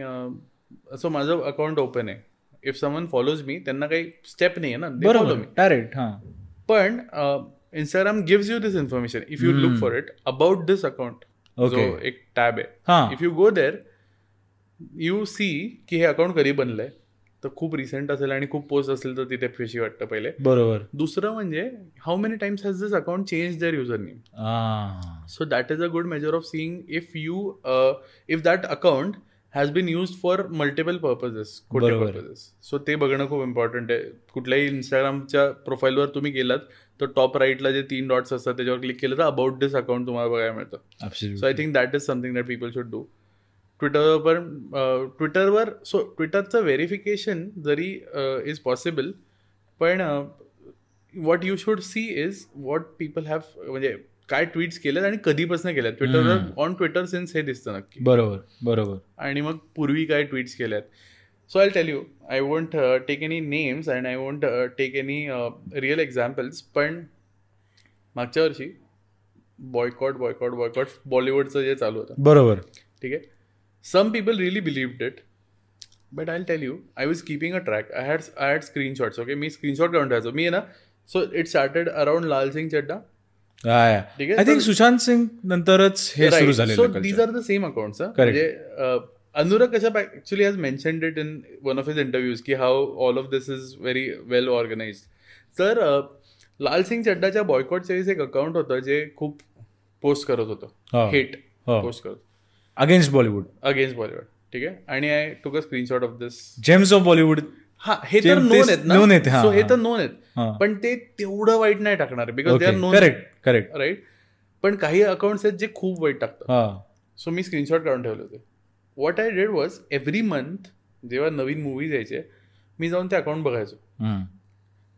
[0.96, 2.18] so माझं account open आहे.
[2.64, 5.34] If someone follows मी त्यांना काही स्टेप नाही आहे ना फॉलो बरोबर.
[5.34, 6.12] मी डायरेक्ट हां.
[6.68, 7.00] पण
[7.72, 11.24] Instagram gives you this information if you look for it about this account
[11.60, 11.98] जो.
[11.98, 12.68] एक टॅब आहे.
[12.88, 13.12] हां.
[13.12, 13.78] If you go there
[14.94, 15.48] you see
[15.88, 16.92] की हे अकाउंट कधी बनलंय.
[17.44, 20.30] तर खूप रिसेंट असेल आणि खूप पोस्ट असेल तर तिथे फिशी वाटतं पहिले.
[20.40, 20.82] बरोबर.
[20.94, 21.68] दुसरं म्हणजे
[22.00, 24.18] how many times has this account change their user name.
[25.28, 27.50] So that is a good measure of seeing if you
[28.28, 29.16] if that account
[29.54, 31.90] has been use for multiple purposes खोटे.
[31.98, 34.02] Purposes so ते बघणं खूप important आहे.
[34.32, 36.58] कुठल्याही इंस्टाग्रामच्या प्रोफाईलवर तुम्ही गेलात
[37.00, 40.30] तर top राईटला जे तीन डॉट्स असतात त्याच्यावर क्लिक केलं तर अबाउट दिस अकाउंट तुम्हाला
[40.30, 41.36] बघायला मिळतं.
[41.36, 43.04] So I think that is something that people should do
[43.88, 47.90] ट्विटरवर पण ट्विटरवर सो ट्विटरचं व्हेरिफिकेशन जरी
[48.46, 49.10] इज पॉसिबल
[49.80, 50.00] पण
[51.14, 53.96] what you should see is what people have म्हणजे
[54.28, 58.00] काय ट्विट्स केलेत आणि कधीपासून केल्यात ट्विटरवर ऑन ट्विटर सिन्स हे दिसतं नक्की.
[58.04, 58.96] बरोबर बरोबर.
[59.18, 60.82] आणि मग पूर्वी काय ट्विट्स केल्यात
[61.50, 62.76] so I tell you I won't
[63.08, 64.44] take any names and I won't
[64.78, 65.26] take any
[65.80, 67.02] real examples पण
[68.16, 68.70] मागच्या वर्षी
[69.58, 72.14] बॉयकॉट बॉयकॉट बॉयकॉट बॉलिवूडचं जे चालू होतं.
[72.18, 72.60] बरोबर.
[73.02, 73.33] ठीक आहे?
[73.84, 75.20] Some people really believed it
[76.14, 79.34] but I tell you I was keeping a track I had I had screenshots okay
[79.34, 80.60] me screenshot काढून ठेवायचो मी ना?
[81.08, 82.94] सो इट स्टार्टेड अराउंड लाल सिंग चड्डा
[83.64, 87.20] ठीक आहे, आय थिंक सुशांत सिंग नंतरच हे सुरू सो झालेलं these.
[87.20, 88.18] Are the same accounts Correct.
[88.18, 93.18] म्हणजे Anurag Kashyap actually has mentioned it in one of his interviews की how all
[93.18, 95.00] of this is very well organize
[95.56, 95.80] तर
[96.60, 99.38] लाल सिंग चड्डाच्या बॉयकॉटच्या वेळेस एक अकाउंट होतं जे खूप
[100.02, 100.46] पोस्ट करत हा.
[100.46, 101.80] होतं हेट हा.
[101.80, 102.16] पोस्ट करत
[102.76, 104.22] अगेन्स्ट बॉलिवूड अगेन्स्ट बॉलिवूड
[104.52, 104.76] ठीक आहे?
[104.88, 107.40] आणि I took a screenshot of this gems of Bollywood
[107.78, 108.94] हा हे तर नोन आहेत ना?
[108.94, 109.68] known आहेत, हा.
[109.70, 110.10] तर नोन आहेत.
[110.60, 114.02] पण ते तेवढं वाईट नाही टाकणार because they are known correct correct right
[114.62, 116.50] पण काही अकाउंट्स आहेत जे खूप वाईट टाकतात.
[116.50, 116.80] हा.
[117.18, 118.42] सो मी स्क्रीनशॉट काढून ठेवले होते.
[118.96, 120.68] What I did was every month
[121.10, 122.22] जेव्हा नवीन मूवीज यायचे
[122.78, 123.76] मी जाऊन ते अकाउंट बघायचो.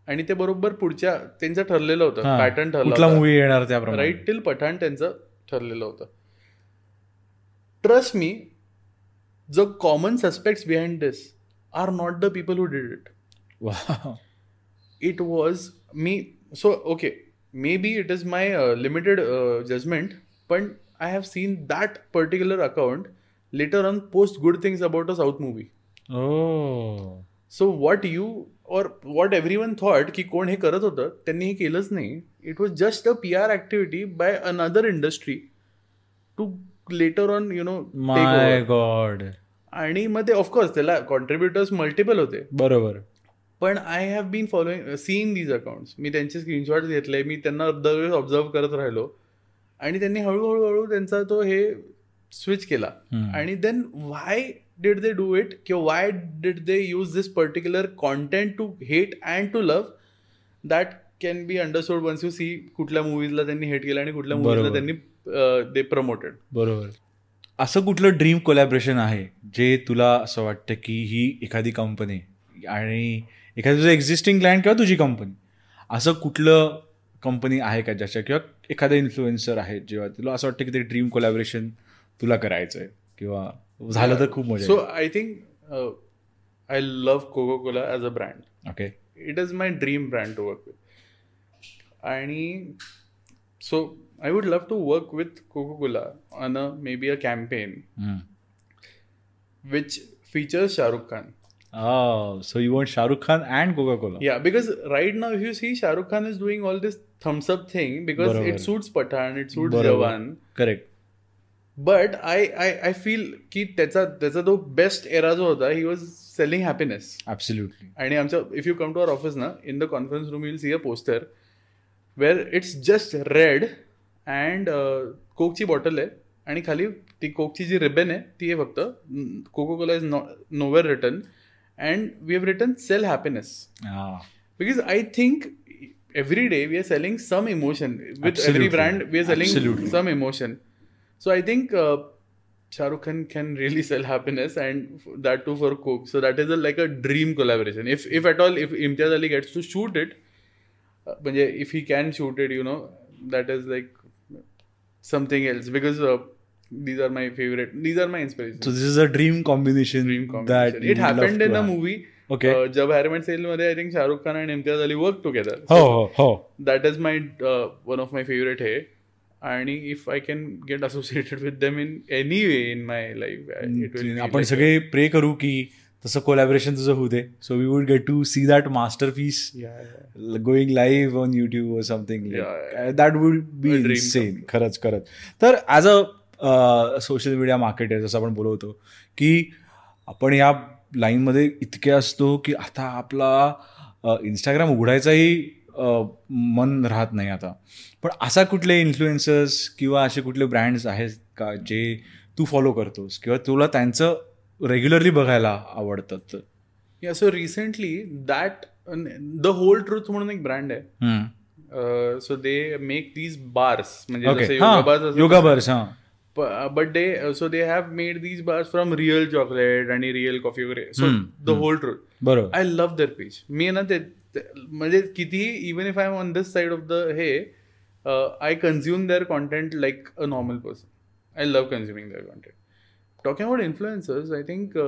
[0.09, 2.23] आणि ते बरोबर पुढच्या त्यांचं ठरलेलं होतं.
[2.39, 3.15] पॅटर्न ठरलं.
[3.15, 3.63] मूवी येणार
[3.95, 5.13] राईट टिल पठाण त्यांचं
[5.51, 6.07] ठरलेलं होतं.
[7.87, 8.31] Trust me
[9.49, 11.25] the common suspects behind this
[11.75, 13.09] are not the people who did it
[15.01, 16.17] it was me
[16.55, 17.13] so okay
[17.79, 19.21] maybe it is my limited
[19.69, 20.15] judgment
[20.51, 20.69] पण
[21.01, 23.07] I have seen that particular account
[23.53, 25.69] later on post good things about a south movie
[27.53, 28.27] so what you
[28.77, 32.21] or what everyone thought की कोण हे करत होतं त्यांनी हे केलंच नाही.
[32.45, 35.35] It was just a P R activity by another industry
[36.39, 36.47] to
[36.91, 39.23] later on you know my god
[39.73, 42.47] आणि मग ते ऑफकोर्स त्याला कॉन्ट्रीब्युटर्स मल्टिपल होते.
[42.53, 42.99] बरोबर.
[43.61, 48.13] पण I have been following seeing these accounts मी त्यांचे स्क्रीनशॉट घेतले मी त्यांना दरवेळेस
[48.13, 49.09] ऑब्झर्व करत राहिलो.
[49.81, 51.63] आणि त्यांनी हळूहळू हळू त्यांचा तो हे
[52.33, 52.91] स्विच केला.
[53.35, 54.51] आणि then why
[54.83, 56.11] did they do it किंवा why
[56.43, 59.89] did they use this particular content to hate and to love
[60.65, 60.87] that
[61.23, 64.73] can be understood once you see कुठल्या मूवीजला त्यांनी हेट केलं आणि कुठल्या बरोबर.
[64.73, 64.93] त्यांनी
[65.27, 66.89] दे प्रमोटेड बरोबर.
[67.59, 69.25] असं कुठलं ड्रीम कोलॅबरेशन आहे
[69.55, 72.19] जे तुला असं वाटतं की ही एखादी कंपनी
[72.69, 73.23] आणि
[73.57, 75.33] एखादी तुझं एक्झिस्टिंग क्लायंट किंवा तुझी कंपनी
[75.91, 76.79] असं कुठलं
[77.23, 81.09] कंपनी आहे का ज्याच्या किंवा एखादा इन्फ्लुएन्सर आहे जेव्हा तुला असं वाटतं की ते ड्रीम
[81.09, 81.69] कोलॅबरेशन
[82.21, 83.51] तुला करायचं आहे किंवा
[83.93, 85.37] झालं तर खूप मजा so I think
[86.71, 88.89] I love Coca Cola as a brand okay
[89.29, 90.77] it is my dream brand to work with.
[92.03, 92.73] आणि
[93.61, 93.79] so
[94.23, 96.03] i would love to work with coca-cola
[96.33, 97.75] on a maybe a campaign
[99.65, 99.99] which
[100.33, 101.35] features shah rukh khan
[102.43, 105.71] so you want Shahrukh Khan and Coca Cola yeah because right now if you see
[105.81, 106.95] shah rukh khan is doing all this
[107.25, 108.49] thumbs up thing because बरोबर.
[108.49, 109.89] it suits pathan it suits बरोबर.
[109.89, 110.87] jawan correct
[111.79, 116.05] but I, I i feel की त्याचा त्याचा तो best era जो होता he was
[116.11, 120.29] selling happiness absolutely आणि आमच्या if you come to our office ना in the conference
[120.29, 121.25] room will see a poster
[122.18, 123.66] Where it's just red
[124.28, 124.70] and
[125.36, 126.08] कोकची bottle आहे
[126.48, 126.88] आणि खाली
[127.22, 128.80] ती कोकची जी रिबन आहे ती आहे फक्त
[129.54, 131.20] Coca Cola is nowhere return
[131.78, 135.44] and we have return sell happiness because I think
[136.22, 137.92] every day we are selling some emotion
[138.24, 138.70] with every Absolutely.
[138.70, 139.90] brand we are selling Absolutely.
[139.92, 140.56] some emotion
[141.22, 141.98] so i think uh,
[142.72, 146.40] Shah Rukh Khan can really sell happiness and f- that too for coke so that
[146.40, 149.62] is a, like a dream collaboration if if at all if Imtiaz Ali gets to
[149.62, 150.20] shoot it uh,
[151.07, 152.79] म्हणजे he can shoot it you know
[153.35, 153.93] that is like
[155.01, 156.19] something else because uh,
[156.87, 160.05] these are my favorite these are my inspirations So this is a dream combination.
[160.05, 162.53] dream That combination you it happened in a movie Okay.
[162.53, 165.79] uh, Jab Harry met Sejal मध्ये I think Shahrukh Khan आणि Imtiaz Ali work together हो
[165.79, 167.13] हो हो that is my
[167.51, 168.81] uh, one of my favorite hair
[169.43, 170.21] आणि I
[170.89, 174.79] associated with them in any way in my life uh, it will be आपण सगळे
[174.79, 175.69] pray करू की
[176.07, 177.23] तसं कोलॅबरेशन तुझं होऊ दे.
[177.43, 178.69] So we would get to see that
[179.11, 179.51] masterpiece.
[180.45, 182.31] Going live on YouTube something
[182.97, 185.03] that would be sane खरंच खरंच.
[185.43, 188.73] तर as a social media market आहे जसं आपण बोलवतो
[189.19, 189.51] की
[190.09, 190.53] आपण या
[190.97, 193.53] लाईनमध्ये इतके असतो की आता आपला
[194.25, 195.51] इंस्टाग्राम उघडायचाही
[196.57, 197.53] मन राहत नाही आता.
[198.03, 201.97] पण असा कुठले इन्फ्लुएन्सर्स किंवा असे कुठले ब्रँड्स आहेत का जे
[202.39, 203.19] तू फॉलो करतोस?
[203.19, 204.17] किंवा तुला त्यांचं
[204.61, 206.37] रेग्युलरली बघायला आवडतात.
[207.03, 207.93] Yeah so recently
[208.29, 208.65] that
[209.47, 212.19] the whole truth म्हणून एक ब्रँड आहे.
[212.21, 214.57] So they make these bars म्हणजे
[215.19, 220.13] योगा बर्स हां but they so they have made these bars from real chocolate आणि
[220.13, 220.85] रिअल कॉफी वगैरे.
[220.93, 221.07] सो
[221.45, 222.57] द होल ट्रूथ बरोबर.
[222.57, 223.99] I love their page मी ना ते
[224.35, 227.31] ते- म्हणजे कितीही even if I am on this side of the हे
[228.07, 230.89] I consume their content like a normal person
[231.37, 232.55] I love consuming their content
[233.27, 234.79] talking about influencers I think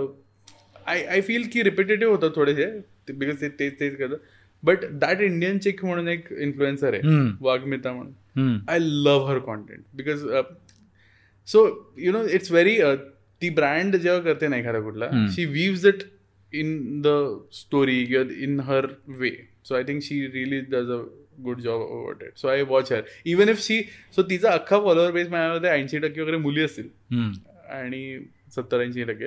[0.86, 2.66] I I feel की repetitive होतं थोडेसे
[3.12, 4.16] बिकॉज ते तेच तेच करतं
[4.62, 7.18] but that Indian chick म्हणून एक इन्फ्लुएन्सर आहे.
[7.40, 8.12] वाघमिता म्हणून.
[8.36, 8.58] हम्म.
[8.72, 10.42] I love her content because uh,
[11.48, 11.60] so
[12.04, 12.96] you know it's very uh,
[13.42, 16.02] ती ब्रँड जेव्हा करते ना एखादा कुठला she weaves it
[16.52, 17.14] in the
[17.52, 17.98] story
[18.44, 18.86] in her
[19.18, 19.30] way
[19.64, 21.00] so I think she really does a
[21.44, 23.80] good job about it so I watch her even if she
[24.16, 26.88] so तिचा अख्खा follower base माझ्यामध्ये ऐंशी टक्के वगैरे मुली असतील.
[27.70, 28.18] आणि
[28.56, 29.26] सत्तर ऐंशी टक्के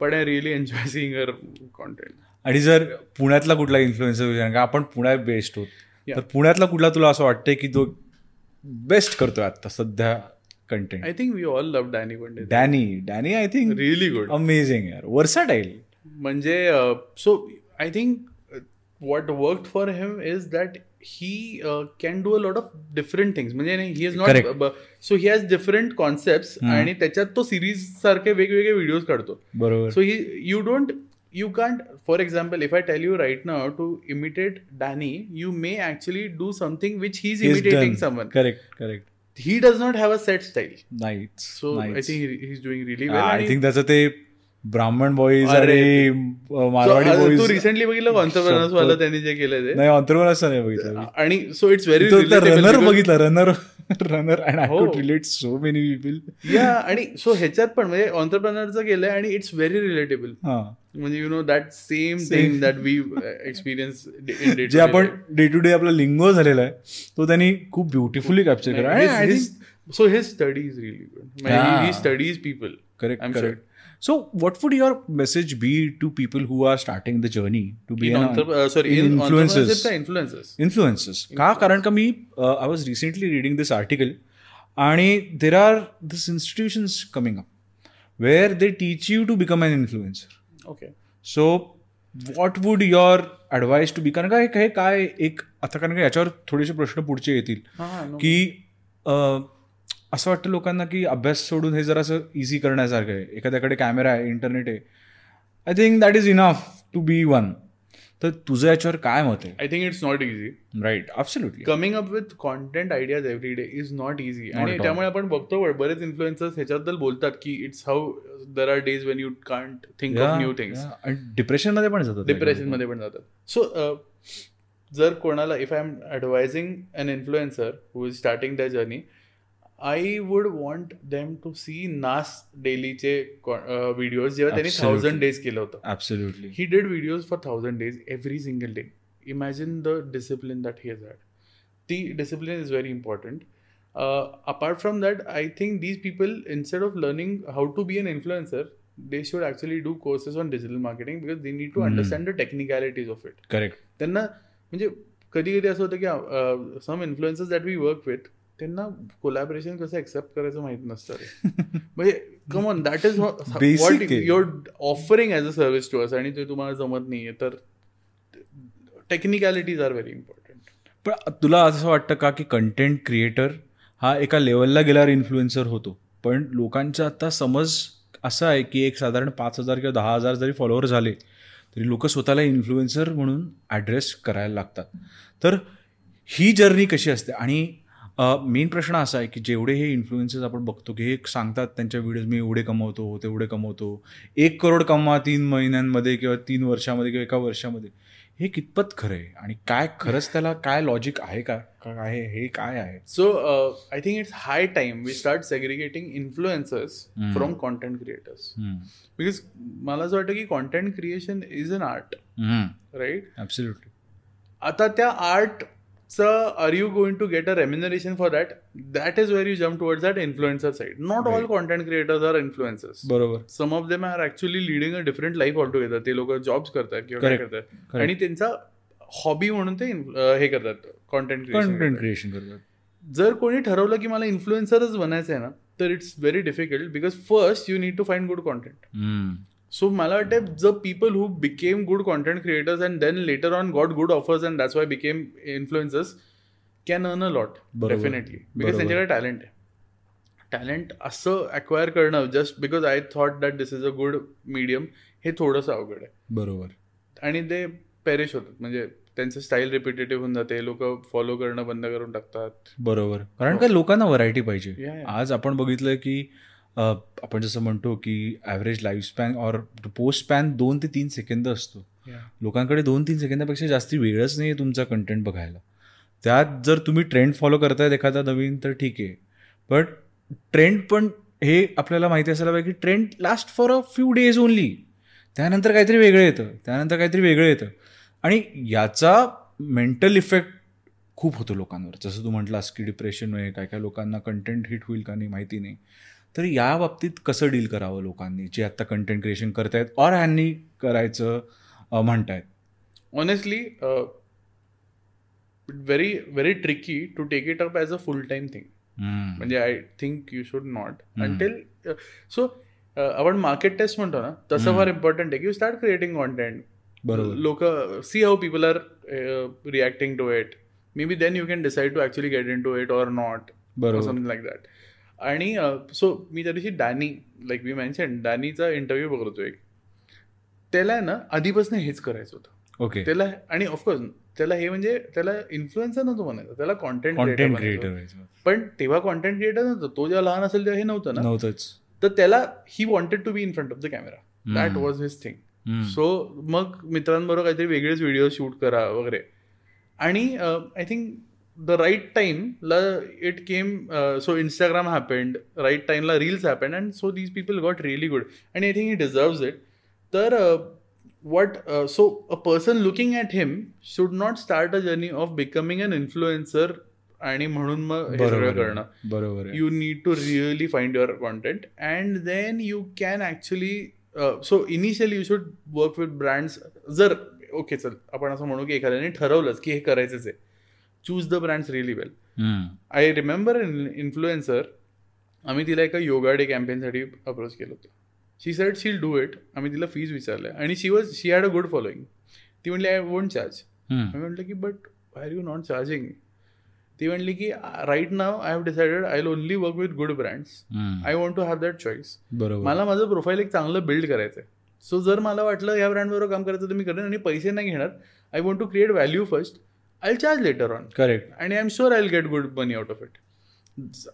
[0.00, 1.30] पण I really enjoy seeing her
[1.74, 2.10] content
[2.44, 2.84] आणि जर
[3.18, 5.66] पुण्यातला कुठला इन्फ्लुएन्सर विचार का आपण पुण्यात बेस्ट होत.
[6.08, 7.84] तर पुण्यातला कुठला तुला असं वाटतंय की तो
[8.64, 10.18] बेस्ट करतोय आता सध्या
[10.70, 14.88] content I think we all love Danny Pandit Danny Danny I think really good amazing
[14.88, 15.00] यार.
[15.04, 15.72] वर्साटाईल
[16.04, 16.56] म्हणजे
[17.18, 17.36] so
[17.80, 18.18] I think
[19.00, 21.60] what work for him is that he
[22.00, 24.64] can do a lot of different things म्हणजे he is not
[25.02, 29.40] so he has different concept आणि त्याच्यात तो series सारखे वेगवेगळे videos काढतो.
[29.90, 30.18] So he
[30.50, 30.92] you don't
[31.34, 35.76] you can't for example if I tell you right now to imitate Danny you may
[35.88, 39.06] actually do something which he is imitating someone correct correct
[39.38, 43.08] he does not have a set style night so I think he is doing really
[43.08, 44.06] well I think त्याचं ते
[44.64, 49.74] Brahmin boys अरे, आणि Marwari boys तू recently बघितलं कॉन्सर्बनर्स वाला त्यांनी जे केलं ते?
[49.74, 49.88] नाही
[50.26, 53.52] असं नाही बघितलं आणि सो इट्स व्हेरी रनर बघितलं रनर
[54.02, 54.78] रनर अँड आय हो.
[54.78, 59.54] Could relate so many people या आणि सो ह्याच्यात पण म्हणजे ऑन्टरप्रनरचं केलंय आणि इट्स
[59.54, 60.74] व्हेरी रिलेटेबल हा.
[60.94, 63.02] म्हणजे you know that same thing that we
[63.46, 64.04] experience
[64.70, 65.06] जे आपण
[65.36, 66.70] डे टू डे आपला लिंगो झालेला आहे
[67.16, 68.88] तो त्यांनी खूप ब्युटिफुली कॅप्चर केला.
[68.88, 71.44] आणि I think- so his study is really good.
[71.44, 71.88] Yeah.
[74.02, 78.08] So what would your message be to people who are starting the journey to be
[78.08, 79.68] in an entre- uh, sorry in in influencers.
[79.68, 82.06] influencers का influencers influences का कारण का मी
[82.40, 84.14] I was recently reading this article
[84.78, 85.06] आणि
[85.40, 85.78] there are
[86.14, 87.46] this institutions coming up
[88.20, 90.90] where they teach you to become an influencer okay
[91.26, 91.46] so
[92.14, 93.20] what would your
[93.52, 97.02] advice to be कारण का हे- हे काय एक आता कारण का याच्यावर थोडेसे प्रश्न
[97.04, 98.02] पुढचे येतील हा.
[98.16, 98.34] की
[100.12, 103.26] असं वाटतं लोकांना की अभ्यास सोडून हे जरासं इझी करण्यासारखं आहे.
[103.36, 104.78] एखाद्याकडे कॅमेरा आहे इंटरनेट आहे.
[105.66, 107.52] I think that is enough to be one
[108.22, 109.52] तर तुझं याच्यावर काय मत आहे?
[109.64, 110.50] I think it's not easy.
[110.82, 114.50] Right absolutely coming up with content ideas every day is not easy.
[114.50, 114.76] Not आणि.
[114.78, 118.12] त्यामुळे आपण बघतो बरेच इन्फ्लुएन्सर्स ह्याच्याबद्दल बोलतात की it's how
[118.56, 122.24] there are days when you can't think of new things आणि डिप्रेशनमध्ये पण जातात.
[122.26, 123.20] डिप्रेशनमध्ये पण जातात.
[123.46, 123.64] सो
[124.92, 129.00] जर कोणाला if I am advising an influencer who is starting the journey
[129.90, 132.32] I would want them to see Nas
[132.64, 133.14] डेलीचे
[133.48, 134.82] व्हिडिओज जेव्हा त्यांनी Absolutely.
[134.82, 138.84] थाउजंड डेज केलं होतं absolutely he did videos for thousand days every single day
[139.34, 141.18] imagine the discipline that he has had
[141.88, 143.42] the discipline is very important
[143.94, 144.22] uh,
[144.52, 148.62] apart from that i think these people instead of learning how to be an influencer
[149.14, 153.10] they should actually do courses on digital marketing because they need to understand the technicalities
[153.16, 154.88] of it correct त्यांना म्हणजे
[155.32, 158.28] कधी कधी असं होतं की some influencers that we work with
[158.62, 158.86] त्यांना
[159.22, 161.48] collaboration कसं accept करायचं माहीत नसतं रे.
[161.96, 162.12] म्हणजे
[162.52, 164.12] come on that is what.
[164.12, 164.44] Your
[164.80, 167.32] offering as a service to us आणि ते तुम्हाला जमत नाहीये.
[167.32, 167.54] तर
[169.10, 170.58] टेक्निकॅलिटीज आर व्हेरी इम्पॉर्टंट
[171.06, 173.48] पण तुला असं वाटतं का की कंटेंट क्रिएटर
[174.02, 175.98] हा एका लेवलला गेल्यावर इन्फ्लुएन्सर होतो?
[176.24, 177.76] पण लोकांचा आता समज
[178.22, 181.12] असा आहे की एक साधारण पाच हजार किंवा दहा हजार जरी फॉलोअर झाले
[181.76, 184.84] तरी लोक स्वतःला इन्फ्लुएन्सर म्हणून ॲड्रेस करायला लागतात.
[185.44, 185.56] तर
[186.26, 187.32] ही जर्नी कशी असते?
[187.32, 187.74] आणि
[188.18, 192.26] मेन प्रश्न असा आहे की जेवढे हे इन्फ्लुएन्सर्स आपण बघतो की हे सांगतात त्यांच्या व्हिडिओज
[192.26, 194.02] मी एवढे कमवतो तेवढे कमवतो.
[194.36, 197.90] एक करोड कमवा तीन महिन्यांमध्ये किंवा तीन वर्षामध्ये किंवा एका वर्षामध्ये.
[198.40, 199.32] हे कितपत खरं आहे?
[199.36, 201.56] आणि काय खरंच त्याला काय लॉजिक आहे का?
[201.56, 202.20] का आहे?
[202.30, 202.98] हे काय आहे?
[203.06, 203.30] So
[203.92, 207.04] I think it's high time we start segregating influencers
[207.34, 209.40] from content creators because
[209.82, 212.14] मला असं वाटतं की content creation is an art
[212.94, 213.90] right absolutely
[214.62, 215.08] आता त्या
[216.12, 218.48] आर्टचं are you going to get a remuneration for that
[218.92, 223.04] that is where you jump towards that influencer side not all content creators are influencers
[223.06, 223.38] बरोबर.
[223.48, 227.02] Some of them are actually leading a different life all together ते लोक jobs करतात
[227.08, 227.50] किंवा काय Correct.
[227.50, 227.62] करतात.
[227.62, 228.02] Correct.
[228.02, 228.48] आणि त्यांचा
[229.24, 229.92] hobby म्हणून ते
[230.40, 232.58] हे करतात कॉन्टेंट कंटेंट क्रिएशन करतात.
[233.04, 235.50] जर कोणी ठरवलं की मला इन्फ्लुएन्सरच बनायचं आहे ना
[235.80, 238.86] तर it's very difficult because first you need to find good content
[239.72, 243.92] so मला वाटतं the people who became good content creators and then later on got
[243.92, 246.14] good offers and that's why became influencers
[246.86, 247.48] can earn a lot.
[247.88, 248.76] Definitely because.
[248.76, 249.50] त्यांच्याकडे talent आहे.
[250.52, 254.16] Talent असं acquire करणं just because I thought that this is a good
[254.46, 254.86] medium
[255.24, 256.12] हे थोडंसं अवघड आहे.
[256.30, 256.66] बरोबर.
[257.22, 257.66] आणि ते
[258.04, 258.54] पेरिश होतात.
[258.60, 258.86] म्हणजे
[259.16, 260.82] त्यांचं स्टाईल रिपिटेटिव्ह होऊन जाते लोक
[261.12, 262.50] फॉलो करणं बंद करून टाकतात.
[262.78, 263.18] बरोबर.
[263.38, 265.02] कारण का लोकांना व्हरायटी पाहिजे.
[265.08, 266.22] आज आपण बघितलं की
[266.76, 269.56] आपण जसं म्हणतो की average life span or
[269.96, 271.84] post span दोन ते तीन सेकंद असतो.
[272.42, 275.58] लोकांकडे दोन तीन सेकंदापेक्षा जास्ती वेळच नाही आहे तुमचा कंटेंट बघायला.
[276.24, 279.14] त्यात जर तुम्ही ट्रेंड फॉलो करतायत एखादा नवीन तर ठीक आहे.
[279.70, 279.86] बट
[280.52, 281.08] ट्रेंड पण
[281.42, 284.74] हे आपल्याला माहिती असायला पाहिजे की trend last for a few days only
[285.36, 286.48] त्यानंतर काहीतरी वेगळं येतं.
[286.64, 287.66] त्यानंतर काहीतरी वेगळं येतं.
[288.24, 289.14] आणि याचा
[289.60, 290.50] मेंटल इफेक्ट
[291.16, 291.96] खूप होतो लोकांवर.
[292.04, 295.58] जसं तू म्हटलास की डिप्रेशन आहे काय काय लोकांना कंटेंट हिट होईल का नाही माहिती
[295.58, 295.76] नाही.
[296.36, 301.40] तर या बाबतीत कसं डील करावं लोकांनी जे आत्ता कंटेंट क्रिएशन करतायत और ह्यांनी करायचं
[301.92, 302.42] अ, म्हणतायत?
[305.86, 308.64] Very very tricky to take it up as a full time thing.
[308.96, 309.34] Hmm.
[309.36, 311.54] म्हणजे I think you should not until
[312.30, 312.46] so
[312.96, 316.60] आपण मार्केट टेस्ट म्हणतो ना तसं फार इम्पॉर्टंट आहे की यू स्टार्ट क्रिएटिंग कॉन्टेंट
[317.04, 317.34] बरोबर.
[317.36, 317.62] लोक
[318.04, 318.78] see how people are
[319.72, 320.54] reacting to it
[321.04, 324.04] maybe then you can decide to actually get in to it or not बरोबर.
[324.06, 324.66] समथिंग लाईक दॅट
[325.22, 325.54] आणि
[325.94, 327.08] सो मी त्या दिवशी डॅनी
[327.48, 329.54] लाईक वी मेन्शन डॅनीचा interview बघत होतो एक.
[330.72, 332.84] त्याला ना आधीपासून हेच करायचं होतं.
[332.84, 334.00] ओके त्याला आणि ऑफकोर्स
[334.38, 336.52] त्याला हे म्हणजे त्याला इन्फ्लुएन्सर नव्हतं म्हणायचं.
[336.52, 337.96] त्याला कॉन्टेंट कॉन्टेंट क्रिएटर
[338.44, 339.88] पण तेव्हा कॉन्टेंट क्रिएटर नव्हतं.
[339.96, 341.20] तो जेव्हा लहान असेल तेव्हा हे नव्हतं ना.
[341.20, 341.66] नव्हतंच.
[342.02, 344.76] तर त्याला he wanted to be in front of the camera that.
[344.76, 345.82] Was his thing.
[345.84, 346.06] So
[346.48, 349.20] मग मित्रांबरोबर काहीतरी वेगळेच व्हिडिओ शूट करा वगैरे.
[349.98, 351.14] आणि आय थिंक
[351.58, 352.76] द राईट टाईमला
[353.28, 353.86] it came
[354.22, 358.24] so Instagram happened right टाईमला reels happened and so these people got really good
[358.54, 359.58] आणि I think he deserves it
[360.12, 360.34] तर
[361.24, 361.56] what
[361.88, 363.60] so a person looking at him
[363.96, 366.72] should not start a journey of becoming an influencer
[367.20, 368.52] आणि म्हणून मग हे सगळं.
[368.54, 368.82] करणं.
[369.10, 373.74] बरोबर need to really find your content and then you can actually
[374.20, 375.44] uh, so initially you should
[375.76, 376.58] work with brands.
[376.96, 377.14] जर
[377.52, 380.36] okay चल आपण असं म्हणू की एखाद्याने ठरवलंच की हे करायचंच आहे.
[381.04, 382.10] Choose the brands really well.
[382.90, 384.62] I remember influencer
[385.44, 387.88] आम्ही तिला एका योगा डे कॅम्पेनसाठी अप्रोच केलं होतं.
[388.40, 390.52] She said she'll do it आम्ही तिला फीज विचारल्या.
[390.54, 392.04] आणि she was she had a good following
[392.64, 393.62] ती म्हणली आय वोंट चार्ज.
[393.90, 396.06] मी म्हटलं की but I are you not charging
[397.00, 397.50] ती म्हणली की
[397.86, 400.64] right now I have decided I only work with good brands.
[401.06, 402.64] I want to have that choice बरोबर.
[402.64, 404.48] मला माझं प्रोफाईल एक चांगलं बिल्ड करायचं आहे.
[404.84, 407.04] सो जर मला वाटलं या ब्रँडबरोबर काम करायचं तर मी करेन.
[407.04, 407.88] आणि पैसे नाही घेणार.
[408.32, 409.60] I want to create value first
[410.02, 413.02] I charge later on correct आणि I am sure I get good money out of
[413.02, 413.18] it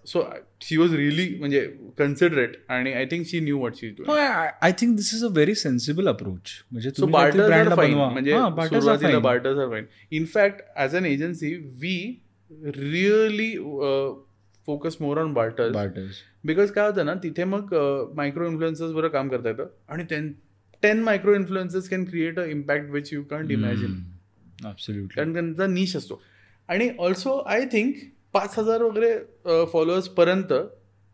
[0.06, 0.22] so
[0.62, 1.60] she was really म्हणजे
[1.98, 5.54] कन्सिडरेट आणि I think she knew what she do I think this is a very
[5.54, 6.90] sensible approach म्हणजे
[9.20, 9.84] barters are fine.
[10.10, 11.96] In fact as an agency we
[12.76, 13.52] really
[14.68, 16.20] focus more on barters Barters.
[16.44, 17.74] Because काय होतं ना तिथे मग
[18.16, 19.66] micro influencers बरोबर काम करता येतं.
[19.88, 20.04] आणि
[20.82, 23.94] ten micro influencers can create a impact which you can't imagine.
[24.62, 26.22] कारण त्यांचा निश असतो.
[26.68, 27.94] आणि ऑल्सो आय थिंक
[28.34, 30.52] पाच हजार वगैरे फॉलोअर्स पर्यंत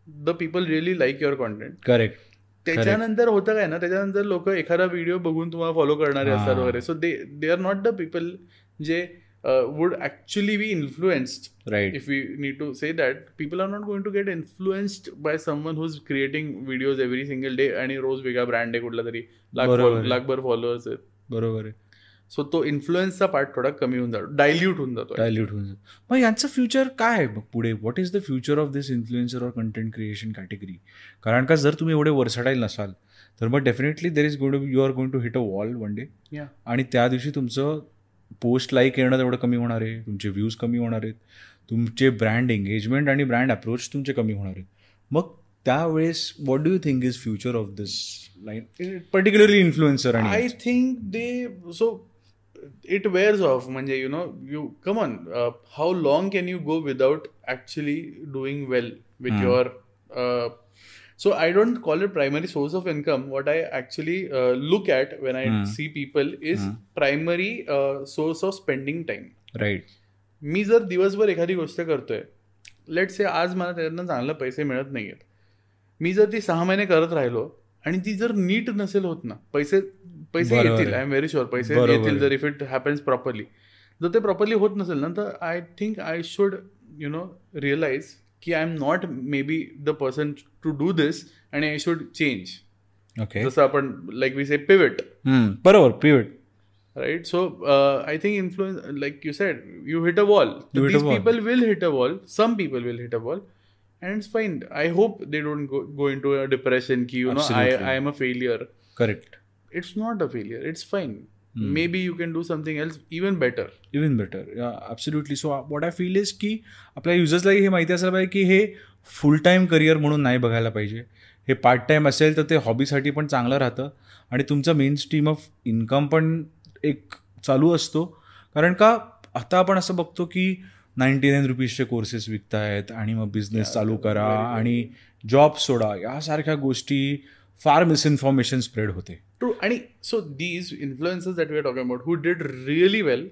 [0.07, 2.19] the people really like your content correct
[2.65, 6.35] त्याच्यानंतर होतं काय ना त्याच्यानंतर लोक एखादा व्हिडिओ बघून तुम्हाला फॉलो करणारे हा.
[6.35, 6.81] असतात वगैरे.
[6.81, 8.35] So they they are not the people
[8.79, 9.05] जे
[9.43, 14.05] would actually be influenced right if we need to say that people are not going
[14.07, 17.69] to get influenced by someone who's creating videos every single day.
[17.81, 19.21] आणि रोज वेगळा brand आहे कुठला तरी.
[19.53, 20.97] लाखभर followers आहेत.
[21.29, 21.73] बरोबर आहे.
[22.31, 25.15] सो तो इन्फ्लुएन्सचा पार्ट थोडा कमी होऊन जातो डायल्यूट होऊन जातो.
[25.17, 25.79] डायल्यूट होऊन जातं.
[26.09, 27.27] मग यांचं फ्युचर काय आहे?
[27.27, 30.77] मग पुढे what is the future of this influencer or content creation category
[31.23, 32.91] कारण का जर तुम्ही एवढे वर्सटाईल नसाल
[33.41, 36.05] तर मग definitely there is going you are going to hit a wall one day.
[36.65, 37.79] आणि त्या दिवशी तुमचं
[38.41, 41.13] पोस्ट लाईक येणं तेवढं कमी होणार आहे तुमचे व्ह्यूज कमी होणार आहेत
[41.69, 44.65] तुमचे ब्रँड एंगेजमेंट आणि ब्रँड अप्रोच तुमचे कमी होणार आहेत.
[45.11, 45.29] मग
[45.65, 47.93] त्यावेळेस what do you think is future of this
[48.43, 51.87] line particularly influencer I आणि think they so
[52.85, 55.17] it wears off म्हणजे you know you come on
[55.77, 57.99] how long can you go without actually
[58.33, 59.41] doing well with.
[59.43, 59.67] Your
[61.19, 65.13] so i don't call it primary source of income what i actually uh, look at
[65.25, 65.61] when i Hmm.
[65.73, 66.73] see people is Hmm.
[66.99, 69.29] primary uh, source of spending time
[69.59, 69.85] right
[70.41, 72.21] मी जर दिवसभर एखादी गोष्ट करतोय
[72.89, 75.23] late से आज मला त्याच्यातनं चांगले पैसे मिळत नाही आहेत
[75.99, 77.47] मी जर ती सहा महिने करत राहिलो
[77.85, 79.81] आणि ती जर नीट नसेल होत ना पैसे
[80.35, 83.43] पैसे येतील आय एम व्हेरी शुअर पैसे येतील जर इफ इट हॅपन्स प्रॉपरली
[84.01, 86.55] जर ते प्रॉपरली होत नसेल ना तर I think I should
[86.99, 87.23] you know
[87.61, 88.13] realise
[88.43, 89.05] की I am not
[89.43, 90.31] maybe the person
[90.63, 92.55] to do this and I should change
[93.15, 95.01] okay जसं आपण लाईक वी से पिवट
[95.65, 96.33] बरोबर pivot
[96.95, 97.47] right so
[98.07, 102.19] I think influence like you said you hit a wall people will hit a wall
[102.27, 103.41] some people will hit a wall
[104.01, 107.97] and fine I hope they don't go into a depression की you know I I
[107.97, 108.67] am a failure
[108.97, 109.35] correct
[109.71, 110.61] it's not a failure.
[110.71, 111.15] It's fine.
[111.57, 111.67] Hmm.
[111.75, 113.65] maybe you can do something else even better.
[113.93, 116.57] Even better absolutely so what I feel is की
[116.95, 118.65] आपल्या युजर्सला हे माहिती असायला पाहिजे की हे
[119.05, 121.03] full time career म्हणून नाही बघायला पाहिजे.
[121.47, 123.89] हे पार्ट टाईम असेल तर ते हॉबीसाठी पण चांगलं राहतं.
[124.31, 126.43] आणि तुमचा मेन स्ट्रीम ऑफ इन्कम पण
[126.83, 127.13] एक
[127.45, 128.05] चालू असतो.
[128.55, 128.97] कारण का
[129.35, 130.63] आता आपण असं बघतो की
[130.97, 134.87] नाईन्टी नाईन रुपीजचे कोर्सेस विकतायत आणि मग बिझनेस चालू करा आणि
[135.29, 135.95] जॉब सोडा.
[135.95, 137.25] यासारख्या गोष्टी
[137.63, 139.24] फार मिसइन्फॉर्मेशन स्प्रेड होते.
[139.41, 139.53] True.
[139.63, 143.27] आणि so these influencers that we are talking about who did really well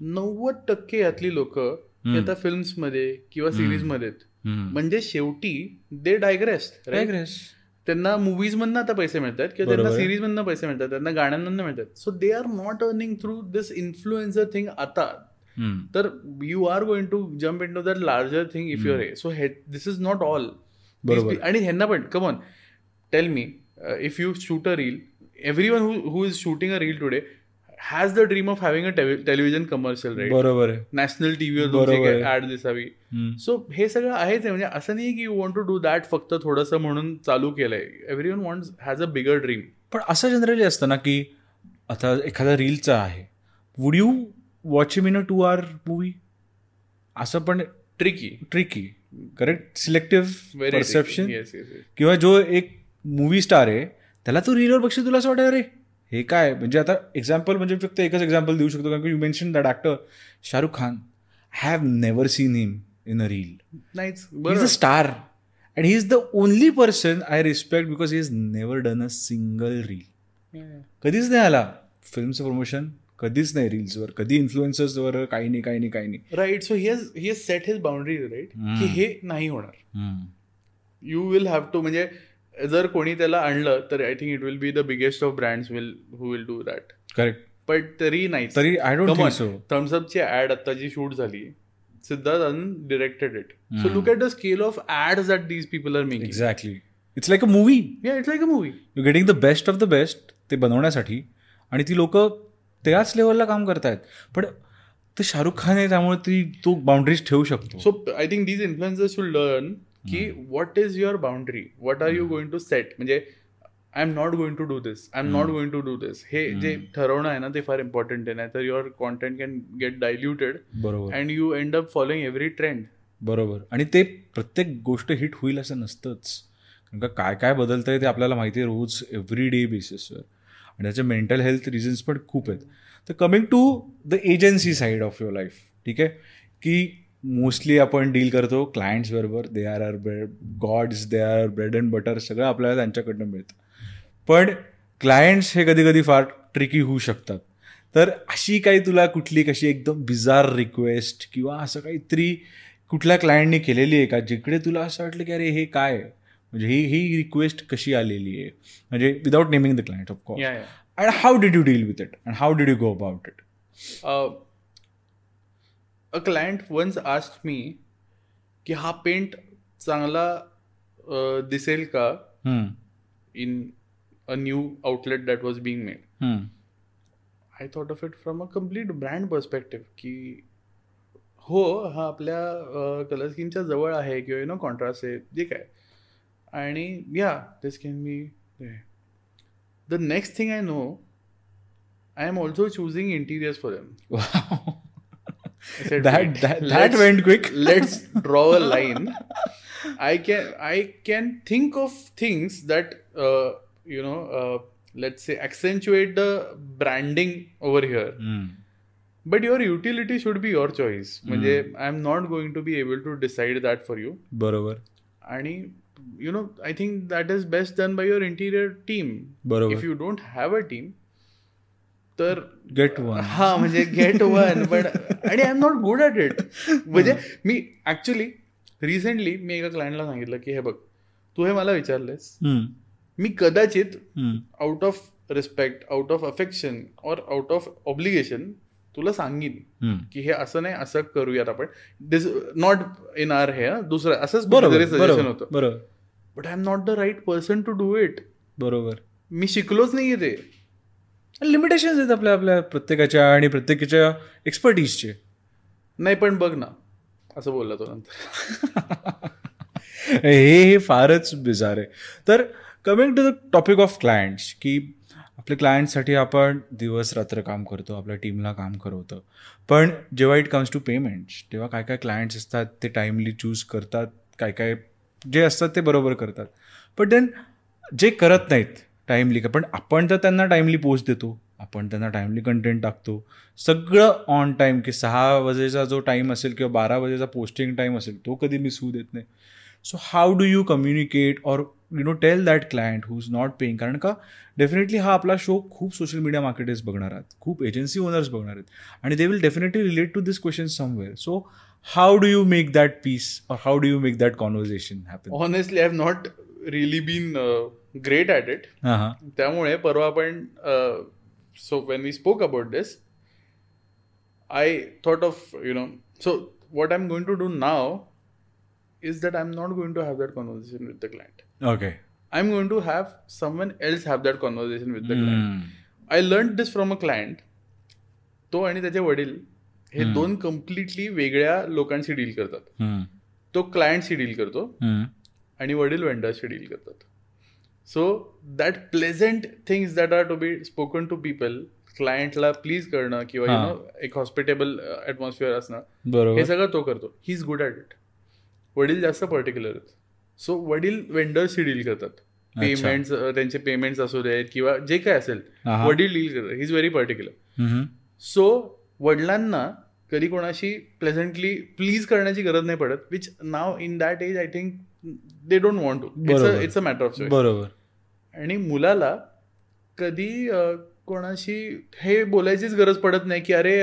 [0.00, 4.24] नव्वद टक्के यातली लोक आता फिल्म्समध्ये किंवा सिरीजमध्ये आहेत.
[4.46, 5.52] म्हणजे शेवटी
[5.92, 6.88] दे डायग्रेस्ट
[7.86, 9.94] त्यांना मुव्हीज मधनं आता पैसे मिळतात किंवा त्यांना.
[9.96, 11.98] सिरीज मधनं पैसे मिळतात त्यांना गाण्यांमधनं मिळतात.
[11.98, 15.06] So they are not earning through this influencer thing आता.
[15.94, 16.08] तर
[16.42, 19.88] you are going to jump into that larger thing if your हे सो हे दिस
[19.88, 20.48] इज नॉट ऑल.
[21.04, 22.34] आणि ह्यांना पण come on
[23.12, 23.44] tell me
[24.00, 24.98] if you shoot a reel
[25.70, 27.20] everyone who is shooting a reel today
[27.80, 28.90] has the dream of having a
[29.26, 30.84] television commercial right बरोबर आहे.
[30.92, 32.22] National टीव्हीवर.
[32.34, 32.84] Add दिसावी.
[33.38, 34.50] So हे सगळं आहेच आहे.
[34.50, 37.84] म्हणजे असं नाही की you want to do that फक्त थोडंसं म्हणून चालू केलंय.
[38.30, 39.60] Everyone want has a bigger dream
[39.92, 41.24] पण असं जनरली असतं ना की
[41.88, 43.24] आता एखादा रीलचा आहे.
[43.78, 44.12] Would you
[44.64, 46.12] watch him in a two hour movie
[47.16, 47.60] असं पण
[47.98, 48.86] tricky tricky
[49.38, 51.30] correct selective perception
[51.96, 52.72] किंवा जो एक
[53.04, 53.84] मूवी स्टार आहे
[54.26, 55.60] त्याला तो रीलवर बघशील तुला असं वाटतं अरे
[56.12, 56.52] हे काय?
[56.54, 59.94] म्हणजे आता एक्झाम्पल म्हणजे फक्त एकच एक्झाम्पल देऊ शकतो कारण की you mention that actor
[60.44, 60.96] Shahrukh Khan.
[61.52, 66.08] Have never seen him in a reel नाहीच he is a star and he is
[66.08, 70.60] the only person I respect because he is never done a single reel
[71.04, 71.66] कधीच नाही आला.
[72.04, 76.20] फिल्मचं promotion कधीच नाही रील्सवर कधी इन्फ्लुएन्सर्सवर काही नाही काही नाही काही नाही.
[76.32, 78.48] Right so he he set his boundary right.
[78.78, 80.22] की हे नाही होणार.
[81.02, 82.06] यू विल हॅव टू म्हणजे
[82.70, 85.92] जर कोणी त्याला आणलं तर I think it will be the biggest of brands will
[86.12, 88.46] who will do that correct but तरी नाही.
[88.56, 91.44] तरी आय डोंट थिंक सो थम्सअपची ऍड आता जी शूट झाली
[92.04, 92.56] Siddharth
[92.88, 93.52] directed it
[93.82, 96.72] so look at the scale of ads that these people are making exactly
[97.16, 99.84] it's like a movie yeah it's like a movie you getting the best of the
[99.90, 101.22] best ते बनवण्यासाठी
[101.72, 102.16] आणि ती लोक
[102.84, 103.98] त्याच लेवलला काम करतायत.
[104.36, 104.44] पण
[105.16, 107.78] ते शाहरुख खान आहे त्यामुळे ती तो बाउंड्रीज ठेवू शकतो.
[107.78, 109.72] So I think these influencers should learn
[110.04, 113.20] की what is your boundary what are you going to set म्हणजे
[113.94, 116.48] I am not going to do this I am not going to do this हे
[116.60, 118.36] जे ठरवणं आहे ना ते फार important आहे.
[118.36, 121.14] नाही तर your content can get diluted बरोबर.
[121.14, 122.84] And you end up following every trend
[123.20, 123.58] बरोबर.
[123.70, 124.02] आणि ते
[124.34, 126.40] प्रत्येक गोष्ट हिट होईल असं नसतंच.
[126.92, 131.02] कारण का काय काय बदलतंय ते आपल्याला माहिती आहे रोज एव्हरी डे बेसिसवर आणि त्याचे
[131.02, 132.60] मेंटल हेल्थ रिझन्स पण खूप आहेत.
[133.08, 136.08] तर coming to the agency side of your life ठीक आहे?
[136.62, 140.30] की मोस्टली आपण डील करतो क्लायंट्स बरोबर they are are bread
[140.60, 143.54] gods they are bread and butter सगळं आपल्याला त्यांच्याकडनं मिळतं.
[144.28, 144.50] पण
[145.00, 146.24] क्लायंट्स हे कधी कधी फार
[146.54, 147.38] ट्रिकी होऊ शकतात.
[147.94, 152.34] तर अशी काही तुला कुठली कशी एकदम बिजार रिक्वेस्ट किंवा असं काहीतरी
[152.90, 155.96] कुठल्या क्लायंटने केलेली आहे का जिकडे तुला असं वाटलं की अरे हे काय?
[156.52, 158.50] म्हणजे ही ही रिक्वेस्ट कशी आलेली आहे?
[158.90, 160.42] म्हणजे without naming the client of course
[160.98, 163.42] and how did you deal with it and how did you go about it
[166.14, 167.58] a client once asked me
[168.66, 169.34] की हा पेंट
[169.80, 172.06] चांगला uh, दिसेल का
[173.34, 173.72] in
[174.28, 176.04] a new outlet that was being made
[177.60, 180.14] I thought of it from a complete brand perspective की
[181.46, 181.64] हो
[181.94, 182.40] हा आपल्या
[183.10, 185.64] colour स्कीमच्या जवळ आहे किंवा यु नो कॉन्ट्रास्ट आहे जे काय
[186.52, 186.86] आणि
[187.16, 188.22] yeah this can be
[189.88, 190.80] the next thing I know
[192.16, 194.70] I am also choosing interiors for them
[195.89, 197.95] said, That- "Wait, that- that let's- went quick." let's
[198.27, 199.13] draw a line.
[199.99, 200.75] I can I
[201.09, 201.93] can think of
[202.23, 202.97] things that
[203.27, 203.47] uh,
[203.97, 204.19] you know.
[204.41, 204.57] Uh,
[205.01, 206.25] let's say accentuate the
[206.79, 208.13] branding over here.
[209.25, 211.11] But your utility should be your choice.
[211.25, 211.53] म्हणजे
[211.87, 214.13] I'm not going to be able to decide that for you.
[214.43, 214.79] बरोबर
[215.35, 215.53] आणि
[216.25, 219.11] you know I think that is best done by your interior team.
[219.53, 220.89] बरोबर If you don't have a team,
[222.18, 222.40] तर
[222.76, 226.40] get one हा म्हणजे get one पण आणि I am not good at it
[226.86, 227.14] म्हणजे
[227.44, 228.30] मी ऍक्च्युली
[228.82, 230.74] रिसेंटली मी एका क्लायंटला सांगितलं की हे बघ
[231.36, 233.96] तू हे मला विचारलेस मी कदाचित
[234.60, 235.00] out of
[235.30, 238.50] respect out of affection और आउट ऑफ ऑब्लिगेशन
[238.94, 239.52] तुला सांगीन
[240.12, 241.66] की हे असं नाही असं करूयात आपण.
[242.00, 242.26] दिस
[242.56, 242.78] नॉट
[243.18, 245.46] इन आर हे दुसरं असंच बरोबर सजेशन होतं.
[245.52, 245.76] बरोबर.
[246.36, 248.20] But I am not the right person to do it
[248.58, 248.94] बरोबर.
[249.30, 250.36] मी शिकलोच नाहीये ते.
[251.44, 254.12] लिमिटेशन आहेत आपल्या आपल्या प्रत्येकाच्या आणि प्रत्येकाच्या
[254.46, 255.12] एक्सपर्टीजचे
[255.98, 256.66] नाही पण बघ ना
[257.36, 259.26] असं बोलला तो नंतर.
[260.24, 261.86] हे हे फारच बिजार आहे.
[262.28, 262.42] तर
[262.84, 264.78] coming to the topic of clients की
[265.38, 269.20] आपल्या क्लायंटसाठी आपण दिवस रात्र काम करतो आपल्या टीमला काम करवतं.
[269.68, 274.06] पण जेव्हा इट कम्स टू पेमेंट्स तेव्हा काय काय क्लायंट्स असतात ते टाईमली चूज करतात
[274.38, 274.74] काय काय
[275.22, 276.46] जे असतात ते बरोबर करतात.
[276.98, 277.26] पण देन
[277.98, 278.74] जे करत नाहीत
[279.08, 281.38] टाईमली पण आपण तर त्यांना टाईमली पोस्ट देतो.
[281.60, 283.24] आपण त्यांना टाईमली कंटेंट टाकतो.
[283.58, 288.16] सगळं ऑन टाईम की सहा वाजेचा जो टाईम असेल किंवा बारा वाजेचा पोस्टिंग टाईम असेल
[288.26, 289.24] तो कधी मिस होऊ देत नाही.
[289.84, 291.60] So how do you communicate or
[291.92, 294.12] you know tell that client who is not paying कारण का
[294.58, 297.24] डेफिनेटली हा आपला शो खूप सोशल मीडिया मार्केटर्स बघणार आहेत.
[297.40, 298.64] खूप एजन्सी ओनर्स बघणार आहेत.
[299.02, 301.38] आणि they will definitely relate to this question somewhere so
[301.86, 305.80] how do you make that peace और how do you make that conversation happen honestly
[305.80, 306.28] I have not
[306.70, 307.32] really been
[308.04, 308.66] great at it
[309.36, 310.44] त्यामुळे परवा आपण
[311.56, 312.96] so when we spoke about this
[314.50, 315.86] I thought of you know
[316.24, 316.36] so
[316.72, 317.96] what I am going to do now
[319.02, 321.86] is that I am not going to have that conversation with the client okay
[322.32, 326.54] I am going to have someone else have that conversation with the client I learn
[326.54, 327.36] this from a client
[328.52, 329.36] तो आणि त्याचे वडील
[329.92, 332.60] हे दोन completely वेगळ्या लोकांशी deal करतात.
[333.54, 334.66] तो क्लायंटशी डील करतो.
[335.64, 337.04] आणि वडील वेंडर्सशी डील करतात.
[337.88, 338.02] So
[338.58, 341.62] that pleasant things that are to be spoken to people
[341.96, 343.58] क्लायंटला प्लीज करणं किंवा यु.
[343.58, 344.76] नो एक हॉस्पिटेबल
[345.06, 347.14] ॲटमॉस्फिअर असणं हे सगळं तो करतो.
[347.26, 347.94] He is good at it
[348.76, 349.90] वडील जास्त पर्टिक्युलर आहेत.
[350.40, 352.10] सो वडील वेंडर्सशी डील करतात.
[352.54, 355.40] पेमेंट्स त्यांचे पेमेंट्स असू देत किंवा जे काय असेल.
[355.66, 356.56] वडील डील करतात.
[356.56, 357.82] He is very particular
[358.22, 358.46] so
[359.00, 359.68] वडिलांना
[360.12, 364.74] कधी कोणाशी प्लेझंटली प्लीज करण्याची गरज नाही पडत which now in that age I think
[365.48, 366.60] they don't want to.
[366.62, 367.68] It's a matter of बरोबर.
[368.34, 369.16] आणि मुलाला
[369.98, 370.48] कधी
[371.06, 371.56] कोणाशी
[372.00, 373.80] हे बोलायचीच गरज पडत नाही की अरे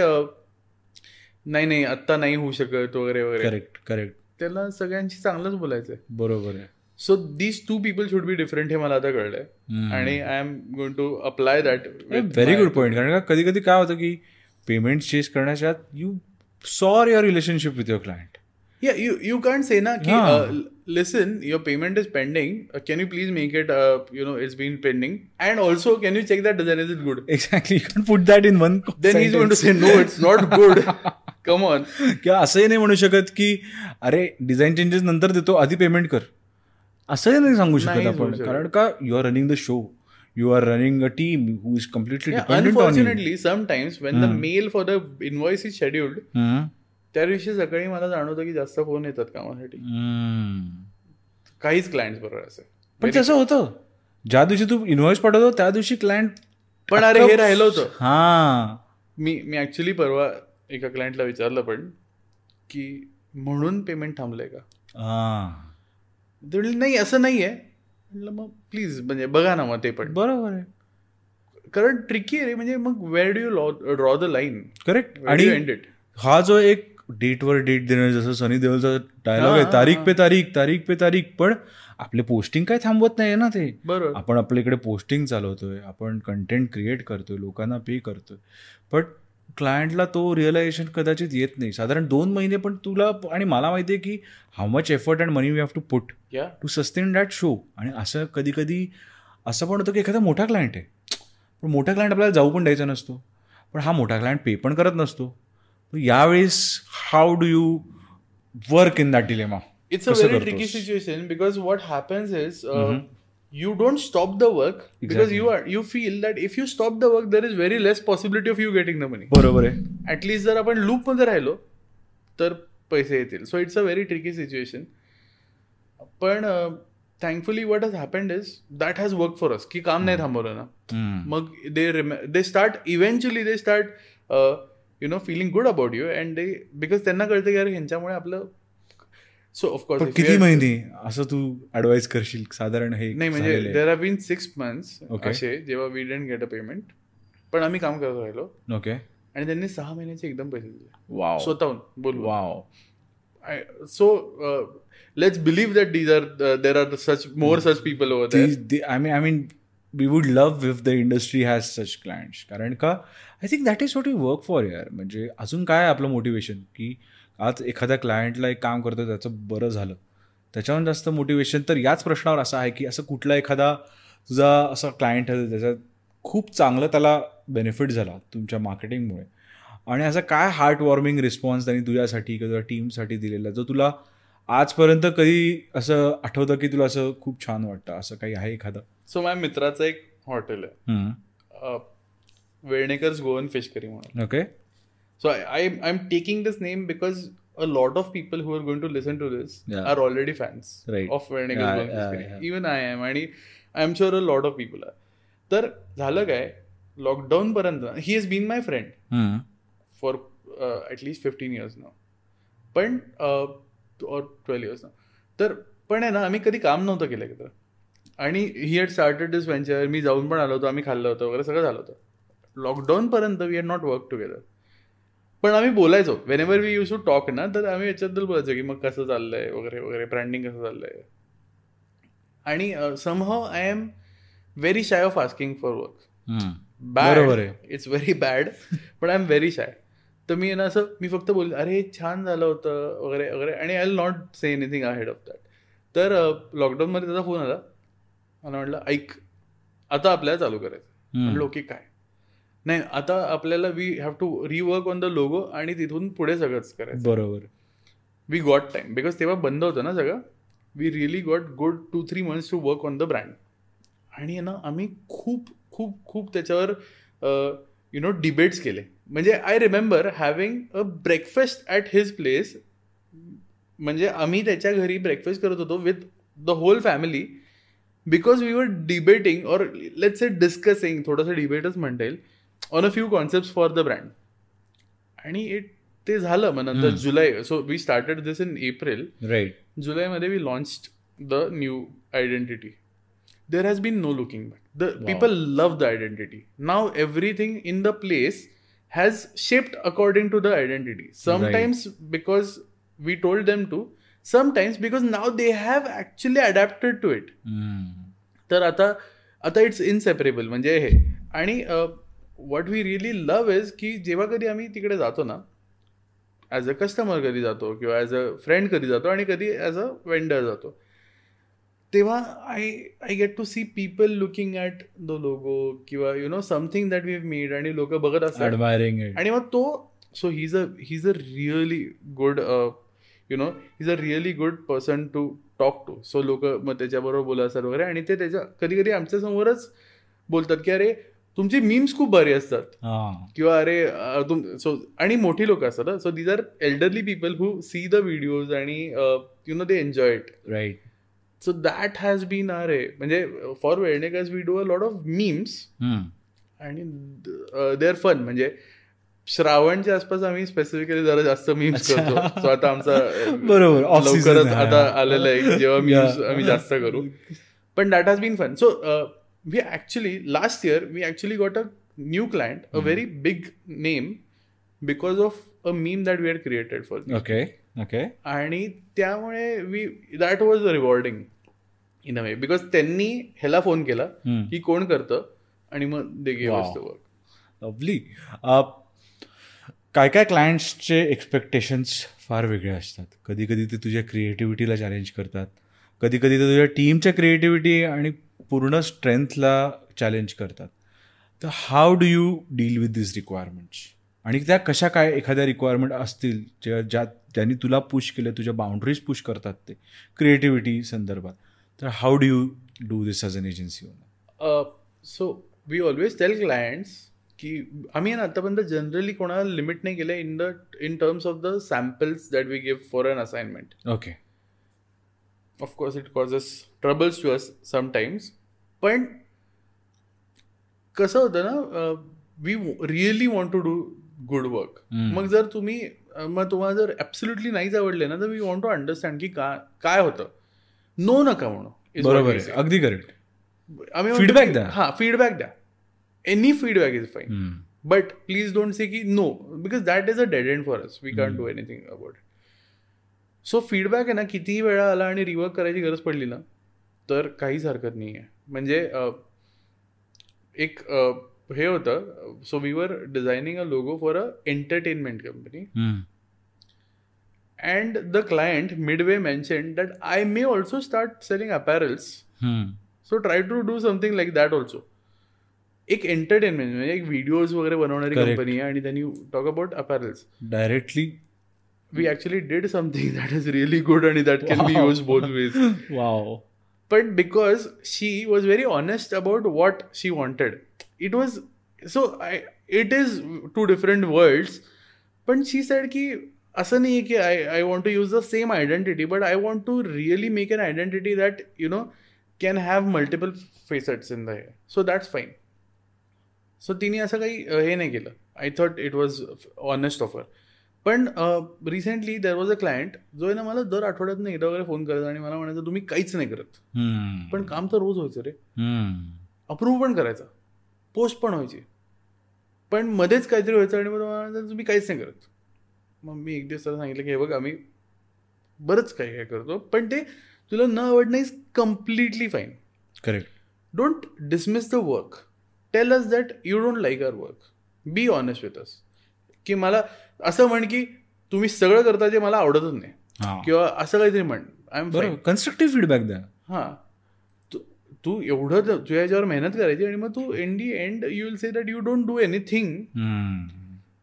[1.45, 3.43] नाही नाही आत्ता नाही होऊ शकत वगैरे वगैरे.
[3.43, 5.95] करेक्ट करेक्ट त्याला सगळ्यांशी चांगलंच बोलायचंय.
[6.09, 6.65] बरोबर आहे.
[6.99, 9.45] So these two people should be different हे मला आता कळलंय.
[9.95, 13.81] आणि I am going to apply that very good point कारण का कधी कधी काय
[13.81, 14.15] होतं की
[14.67, 16.13] पेमेंट चेस करण्याच्या you
[16.65, 18.37] sour your relationship with your client
[18.83, 20.29] Yeah, you you can't say na ki, Yeah.
[20.35, 20.53] uh,
[20.98, 22.54] listen, your payment is pending.
[22.74, 23.70] Uh, can you please make it?
[23.70, 25.14] Uh, you know, it's been pending.
[25.48, 27.22] And also, can you check that design is it good?
[27.36, 30.46] Exactly you can put that in one Then he's going to say no, it's not
[30.54, 30.82] good.
[31.48, 31.84] Come on.
[32.22, 33.50] किंवा असंही नाही म्हणू शकत की
[34.10, 36.30] अरे design changes नंतर देतो आधी पेमेंट कर
[37.08, 38.46] असंही नाही सांगू शकत नाही आपण सांगू शकत.
[38.46, 39.76] कारण का you are running the show
[40.36, 44.32] you are running a team who is completely Yeah, dependent on unfortunately, sometimes when the
[44.40, 44.96] mail for the
[45.30, 46.18] invoice is scheduled,
[47.13, 49.77] त्या दिवशी सकाळी मला जाणवतं की जास्त फोन येतात कामासाठी.
[51.61, 52.69] काहीच क्लायंट्स बरोबर असे.
[53.01, 53.71] पण तसं होतं.
[54.29, 56.29] ज्या दिवशी तू इन्व्हॉइस पाठवतो त्या दिवशी क्लायंट
[56.91, 57.81] पण अरे हे राहिलं होतं.
[57.81, 58.77] हा.
[59.17, 60.29] मी मी ऍक्च्युली परवा
[60.69, 61.89] एका क्लायंटला विचारलं पण
[62.69, 64.57] की म्हणून पेमेंट थांबलंय का?
[66.75, 67.49] नाही असं नाहीये.
[68.11, 70.13] म्हटलं मग प्लीज म्हणजे बघा ना मग ते पण.
[70.13, 70.63] बरोबर आहे.
[71.73, 73.49] कारण ट्रिकी आहे रे म्हणजे मग where do you
[73.95, 75.75] draw the line correct आणि
[76.17, 79.97] हा जो एक डेटवर डेट देणं जसं सनी देओलचा डायलॉग आहे तारीख.
[80.05, 81.23] पे तारीख तारीख पे तारीख.
[81.39, 81.53] पण
[81.99, 83.79] आपले पोस्टिंग काय थांबवत नाही ना ते.
[83.85, 84.13] बरोबर.
[84.15, 88.37] आपण आपल्याकडे पोस्टिंग चालवतोय आपण कंटेंट क्रिएट करतोय लोकांना पे करतोय.
[88.93, 89.05] बट
[89.57, 91.71] क्लायंटला तो रिअलायझेशन कदाचित येत नाही.
[91.71, 94.17] साधारण दोन महिने पण तुला आणि मला माहिती आहे की
[94.57, 96.11] how much effort and money we have to put
[96.61, 98.85] to sustain that show आणि असं कधी कधी
[99.45, 100.85] असं पण होतं की एखादा मोठा क्लायंट आहे.
[101.63, 103.23] पण मोठा क्लायंट आपल्याला जाऊ पण द्यायचा नसतो.
[103.73, 105.37] पण हा मोठा क्लायंट पे पण करत नसतो.
[105.93, 106.59] यावेळेस
[107.03, 107.77] how do you
[108.69, 109.59] work in that dilemma
[109.91, 110.39] it's a very?
[110.39, 112.65] Tricky situation because what happens is
[113.53, 117.05] you don't stop the work because you are you feel that if you stop the
[117.13, 119.77] work there is very less possibility of you getting the money बरोबर आहे.
[120.09, 121.55] At least जर आपण लूपमध्ये राहिलो
[122.39, 122.53] तर
[122.91, 123.43] पैसे येतील.
[123.45, 124.83] So it's a very tricky situation
[126.21, 126.45] पण
[127.21, 128.47] thankfully what has happened is
[128.79, 130.65] that has work for us की काम नाही थांबवलं ना.
[130.91, 131.29] हम्म.
[131.29, 131.91] मग they
[132.27, 133.87] they start eventually they start
[135.01, 138.45] you know feeling good about you and they because त्यांना कळतं की अरे ह्यांच्यामुळे आपलं
[139.55, 140.73] सो ऑफकोर्स किती महिने
[141.05, 141.37] असं तू
[141.75, 142.43] ऍडवाइस करशील?
[142.53, 144.97] साधारण हे नाही म्हणजे there have been six months.
[145.23, 146.83] असे जेव्हा we didn't get a payment
[147.53, 148.43] पण आम्ही काम करत राहिलो.
[148.75, 150.89] ओके आणि त्यांनी सहा महिन्याचे एकदम पैसे दिले.
[151.09, 152.61] वाव स्वतःहून बोलू wow
[153.91, 154.07] so
[155.17, 158.81] let's believe that these are uh, there are such more such people over there.
[158.87, 159.39] I mean I mean
[159.93, 162.89] we would love if the industry has such clients कारण का?
[162.89, 166.59] I think that is what you work for यार म्हणजे अजून काय आहे आपलं motivation
[166.75, 166.93] की
[167.39, 169.93] आज एखाद्या क्लायंटला एक काम करतो त्याचं बरं झालं.
[170.53, 173.73] त्याच्याहून जास्त मोटिवेशन तर याच प्रश्नावर असं आहे की असं कुठला एखादा
[174.29, 175.75] तुझा असा क्लायंट आहे त्याच्यात
[176.23, 179.23] खूप चांगलं त्याला बेनिफिट झाला तुमच्या मार्केटिंगमुळे
[179.87, 183.91] आणि असा काय हार्ट वॉर्मिंग रिस्पॉन्स त्यांनी तुझ्यासाठी किंवा तुझ्या टीमसाठी दिलेला जो तुला
[184.47, 187.93] आजपर्यंत कधी असं आठवतं की तुला असं खूप छान वाटतं?
[187.93, 188.79] असं काही आहे एखादं?
[189.13, 191.77] सो माझ्या मित्राचं एक हॉटेल आहे.
[192.63, 194.23] वेळणेकर्स गोवन फिश करी म्हणून.
[194.23, 194.43] Okay.
[195.21, 197.27] So I I am taking this name because
[197.57, 199.63] a lot of people who are going to listen to this.
[199.77, 200.83] Are already fans.
[200.89, 202.37] Of Yeah, Velnekars Goan yeah, fish yeah.
[202.37, 203.25] Curry even I am आणि
[203.75, 204.91] I am sure a lot of people are
[205.51, 205.67] तर
[205.97, 206.51] झालं काय?
[206.97, 208.85] Lockdown पर्यंत he is been my friend
[210.03, 210.15] for
[210.89, 211.89] at least fifteen years ना
[212.75, 214.89] पण और twelve years ना
[215.39, 215.53] तर
[215.89, 217.47] पण आहे ना आम्ही कधी काम नव्हतं केलं एकत्र
[218.21, 221.43] आणि he had started this venture मी जाऊन पण आलो होतो आम्ही खाल्लं होतं वगैरे
[221.43, 221.93] सगळं झालं होतं.
[222.57, 224.39] लॉकडाऊनपर्यंत we had not work together
[225.43, 226.15] पण आम्ही बोलायचो.
[226.39, 229.79] Whenever we use to talk ना तर आम्ही याच्याबद्दल बोलायचो की मग कसं चाललंय वगैरे
[229.79, 231.01] वगैरे ब्रँडिंग कसं चाललंय.
[232.45, 233.87] आणि somehow I am
[234.57, 236.07] very shy of asking for work
[236.93, 237.49] bad आहे.
[237.69, 238.49] It's very bad
[239.01, 239.73] but I am very shy
[240.29, 243.51] तर मी ना असं मी फक्त बोल अरे छान झालं होतं वगैरे वगैरे.
[243.53, 245.49] आणि I will not say anything I head of that
[245.95, 246.11] तर
[246.53, 247.59] लॉकडाऊनमध्ये त्याचा फोन आला.
[248.43, 249.11] मला म्हटलं ऐक
[249.91, 251.79] आता आपल्याला चालू करायचं म्हटलं ओके काय?
[252.65, 257.03] नाही आता आपल्याला we have to rework on the logo आणि तिथून पुढे सगळंच करायचं
[257.03, 257.39] बरोबर.
[258.29, 260.19] वी गॉट टाइम बिकॉज तेव्हा बंद होतं ना सगळं.
[260.75, 263.31] We really got good two three months to work on the brand
[264.11, 266.71] आणि ना आम्ही खूप खूप खूप त्याच्यावर
[267.93, 268.83] यु नो डिबेट्स केले.
[269.09, 272.55] म्हणजे I remember having a breakfast at his place
[273.79, 275.93] म्हणजे आम्ही त्याच्या घरी ब्रेकफास्ट करत होतो with
[276.39, 277.25] the whole family
[278.07, 279.65] because we were debating or
[279.97, 282.17] let's say discussing थोडंसं डिबेटच म्हणता येईल
[282.71, 284.09] on a few concept for the brand
[285.17, 285.69] आणि इट
[286.07, 287.43] ते झालं मग नंतर जुलै.
[287.43, 291.83] So we started this in April right जुलैमध्ये we launch the new
[292.13, 292.69] identity
[293.49, 297.87] there has been no looking back the people love the identity now everything in the
[298.01, 298.47] place
[298.91, 302.57] has shaped according to the identity sometimes because
[302.99, 303.83] we told them to
[304.25, 307.29] sometimes because now they have actually adapted to it
[308.51, 308.91] तर आता
[309.43, 310.89] आता it's inseparable म्हणजे हे.
[311.33, 311.63] आणि
[312.39, 315.37] what we really love is की जेव्हा कधी आम्ही तिकडे जातो ना
[316.51, 319.85] ॲज अ कस्टमर कधी जातो किंवा ॲज अ फ्रेंड कधी जातो आणि कधी ॲज अ
[320.05, 320.77] वेंडर जातो
[321.93, 322.17] तेव्हा
[322.47, 322.69] I
[323.01, 325.55] I get to see people looking at the logo
[325.87, 328.39] किंवा you know something that we have made आणि लोक बघत असतात.
[329.17, 329.63] आणि मग तो
[330.15, 331.83] so he is a he is a really
[332.15, 332.39] good
[333.31, 333.51] you know
[333.81, 335.27] is a really good person to
[335.59, 339.69] talk to so लोक मग त्याच्याबरोबर असतात वगैरे आणि ते त्याच्या कधी कधी आमच्या समोरच
[340.29, 340.93] बोलतात की अरे
[341.37, 342.63] तुमचे मीम्स खूप भारी असतात.
[343.35, 343.85] किंवा अरे
[344.29, 348.53] तुम सो आणि मोठी लोक असतात so these are elderly people who see the videos
[348.53, 348.79] आणि
[349.47, 350.79] you know they enjoy it right
[351.41, 353.25] so that has been are a म्हणजे
[353.63, 356.83] for Velnekars we do a lot of memes आणि
[357.79, 358.51] दे आर फन म्हणजे
[359.31, 361.91] श्रावणच्या आसपास आम्ही specifically जरा जास्त memes.
[361.93, 362.27] करतो.
[362.41, 362.97] So आता आमचा
[363.43, 364.47] बरोबर, लवकरच.
[364.47, 365.57] आता आलेलं आहे.
[365.59, 366.19] जेव्हा मीम्स.
[366.21, 367.01] आम्ही जास्त करू.
[367.77, 368.69] पण that has been fun so
[369.45, 371.61] we actually last year we actually got a
[371.99, 374.11] new client a very big name
[374.81, 377.41] because of a meme that we are created for okay
[377.81, 378.65] okay आणि
[378.97, 379.85] त्यामुळे we
[380.19, 381.21] that was rewarding
[382.05, 384.43] in a way because त्यांनी ह्याला phone केला हम्म.
[384.45, 385.21] की कोण करतं
[385.71, 386.97] आणि मग दे गेव वर्क
[387.61, 387.99] लवली
[389.95, 391.93] काय काय क्लायंट्सचे एक्सपेक्टेशन्स
[392.27, 393.05] फार वेगळे असतात.
[393.25, 395.47] कधी कधी ते तुझ्या क्रिएटिव्हिटीला चॅलेंज करतात.
[396.01, 398.09] कधी कधी ते तुझ्या टीमच्या क्रिएटिव्हिटी आणि
[398.49, 400.67] पूर्ण स्ट्रेंथला चॅलेंज करतात.
[401.41, 403.79] तर how do you deal with this requirements
[404.25, 408.99] आणि त्या कशा काय एखाद्या रिक्वायरमेंट असतील ज्या ज्या ज्यांनी तुला पुश केलं तुझ्या बाउंड्रीज
[408.99, 409.73] पुश करतात ते
[410.17, 411.33] क्रिएटिव्हिटी संदर्भात.
[411.81, 412.47] तर how do you
[412.87, 413.85] do this as an agency
[415.05, 415.31] so
[415.67, 416.99] we always tell clients
[417.41, 420.51] की आम्ही आतापर्यंत जनरली कोणाला लिमिट नाही केलं in the
[420.81, 424.11] in terms of the samples that we give for an assignment okay
[425.59, 428.31] of course it causes troubles to us sometimes
[428.83, 429.05] पण
[430.95, 431.91] कसं होतं ना
[432.43, 432.55] we
[432.87, 433.81] really want to do
[434.29, 434.79] good work.
[434.91, 435.81] मग जर तुम्ही
[436.29, 440.01] मग तुम्हाला जर ॲब्सोल्युटली नाहीच आवडले ना तर वी वॉन्ट टू अंडरस्टँड की का काय
[440.01, 440.27] होतं.
[440.97, 441.69] नो नका म्हणू.
[441.95, 442.37] Is what बरोबर.
[442.51, 443.11] अगदी करेक्ट
[443.93, 444.65] आम्ही Feedback द्या.
[444.69, 445.47] हा फीडबॅक द्या.
[446.25, 447.51] Any feedback is fine
[447.85, 449.29] but please don't say की no
[449.63, 452.17] because that is a dead end for us we can do anything about
[453.45, 456.37] so feedback आहे ना कितीही वेळा आला आणि रिवर्क करायची गरज पडली ना
[457.09, 458.79] तर काहीच हरकत नाही आहे म्हणजे
[460.55, 460.79] एक
[461.55, 465.65] हे होतं so we were designing a logo for a entertainment company
[467.59, 472.05] and the client midway mention that I may also start selling apparels
[473.11, 474.87] so try to do something like that also
[475.91, 478.15] एक एंटरटेनमेंट म्हणजे एक videos वगैरे बनवणारी.
[478.15, 479.01] Company आहे आणि त्यांनी
[479.33, 481.09] talk about apparels directly
[481.93, 484.73] we actually did something that is really good आणि that can be.
[484.73, 485.57] Use both ways
[485.91, 486.35] wow
[486.91, 490.55] पण because she was very honest about what she wanted
[491.01, 491.39] it was
[491.81, 492.39] so I
[492.79, 493.19] it is
[493.55, 494.59] two different worlds
[495.27, 496.11] पण she said की
[496.55, 499.65] असं नाही आहे की I I want to use the same identity but I want
[499.65, 501.83] to really make an identity that you know
[502.41, 503.31] can have multiple
[503.69, 504.35] facets in the
[504.69, 505.29] so that's fine
[506.61, 508.09] so तिने असं काही हे नाही केलं.
[508.35, 509.21] I thought it was
[509.57, 510.21] honest offer
[510.85, 511.07] पण
[511.67, 515.05] recently there was a client जो आहे ना मला दर आठवड्यात एकदा वगैरे फोन करत
[515.07, 516.57] आणि मला म्हणायचं तुम्ही काहीच नाही करत.
[517.31, 518.31] पण काम तर रोज व्हायचं रे.
[519.49, 520.23] अप्रूव्ह पण करायचा.
[520.95, 521.59] पोस्ट पण व्हायची.
[522.71, 525.27] पण मध्येच काहीतरी व्हायचं आणि मग मला म्हणायचं, तुम्ही काहीच नाही करत.
[526.03, 527.55] मग मी एक दिवस त्याला सांगितलं की हे बघ आम्ही
[528.59, 530.01] बरंच काही काय करतो पण ते
[530.51, 532.49] तुला न आवडणं is completely fine
[533.03, 533.27] correct
[533.73, 535.15] don't dismiss the work
[535.73, 537.37] tell us that you don't like our work
[537.85, 538.67] be honest with us
[539.45, 539.81] की मला
[540.23, 540.85] असं म्हण की
[541.31, 542.93] तुम्ही सगळं करता जे मला आवडतच नाही.
[543.45, 544.41] किंवा असं काहीतरी म्हण.
[544.71, 545.15] आय एम बरोबर.
[545.15, 546.19] कन्स्ट्रक्टिव्ह फीडबॅक द्या.
[546.49, 546.75] हा.
[548.05, 551.51] तू- एवढं तुझ्या याच्यावर मेहनत करायची आणि मग तू in the end you will say
[551.51, 552.77] that you don't do anything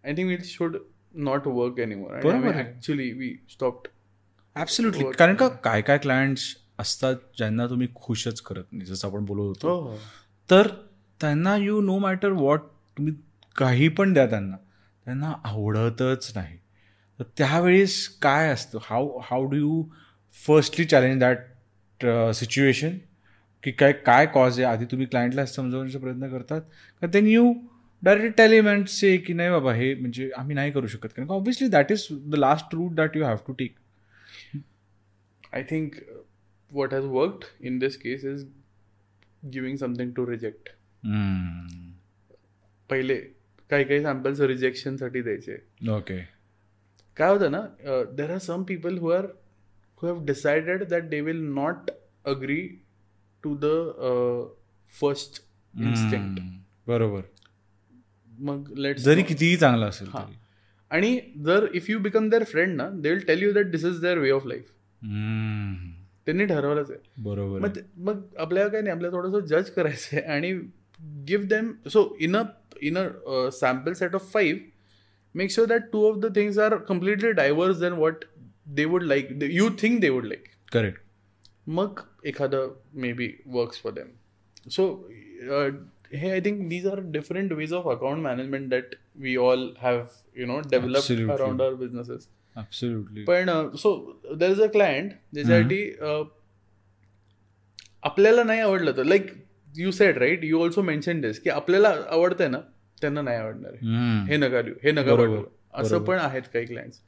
[0.04, 0.76] I think it should
[1.14, 2.54] not work anymore.
[2.54, 3.88] Actually we stopped
[4.60, 5.16] absolutely Work.
[5.16, 9.68] कारण का काय काय क्लायंट्स असतात ज्यांना तुम्ही खुशच करत नाही जसं आपण बोलत होतो.
[9.68, 9.96] हो.
[10.50, 10.66] तर
[11.20, 12.60] त्यांना यू नो मॅटर वॉट
[12.98, 13.12] तुम्ही
[13.56, 14.56] काही पण द्या त्यांना.
[15.06, 16.56] त्यांना आवडतच नाही.
[17.18, 18.78] तर त्यावेळेस काय असतं?
[18.82, 19.82] How how do you
[20.46, 22.96] firstly challenge that situation
[23.62, 24.72] की काय काय कॉज आहे?
[24.72, 26.60] आधी तुम्ही क्लायंटला समजवण्याचा प्रयत्न करतात.
[27.02, 27.52] का then you
[28.02, 31.08] direct tell them say की नाही बाबा हे म्हणजे आम्ही नाही करू शकत.
[31.16, 33.74] कारण obviously that is the last route that you have to take
[35.52, 35.94] I think
[36.70, 38.44] what has worked in this case is
[39.52, 40.68] giving something to reject.
[42.90, 43.16] पहिले
[43.70, 45.56] काही काही सॅम्पल्स रिजेक्शनसाठी द्यायचे.
[45.92, 46.18] ओके
[47.16, 47.60] काय होतं ना
[48.16, 49.26] there are some people who are
[50.00, 51.90] who have decided that they will not
[52.26, 52.60] agree
[53.44, 53.66] to the
[54.92, 55.42] first
[55.74, 56.40] instinct
[56.88, 57.20] बरोबर.
[58.38, 60.24] मग late जरी कितीही चांगला असेल हा.
[60.90, 64.00] आणि जर if you become their friend ना they will tell you that this is
[64.00, 64.64] their way of life.
[66.26, 67.22] त्यांनी ठरवलंच आहे.
[67.22, 70.52] बरोबर मग मग आपल्याला काय नाही आपल्याला थोडंसं जज करायचं आहे आणि
[71.00, 72.42] give them so in a
[72.82, 74.60] in a sample set of five
[75.34, 78.24] make sure that two of the things are completely diverse then what
[78.68, 81.00] they would like you think they would like correct
[81.68, 82.68] मग एखादं
[83.12, 84.08] maybe works for them
[84.70, 85.10] so
[86.14, 90.02] हे I think these are different ways of account management that we all have
[90.36, 91.32] you know develop Absolutely.
[91.32, 92.28] Around our businesses
[93.28, 95.92] पण so there is a client ज्याच्यासाठी
[98.02, 99.26] आपल्याला नाही आवडलं तर like
[99.78, 102.60] you said right you also mention this की आपल्याला आवडतंय ना
[103.00, 103.74] त्यांना नाही आवडणार.
[104.30, 105.42] हे नका लिहू हे नका.
[105.80, 107.00] असं पण आहेत काही क्लायंट्स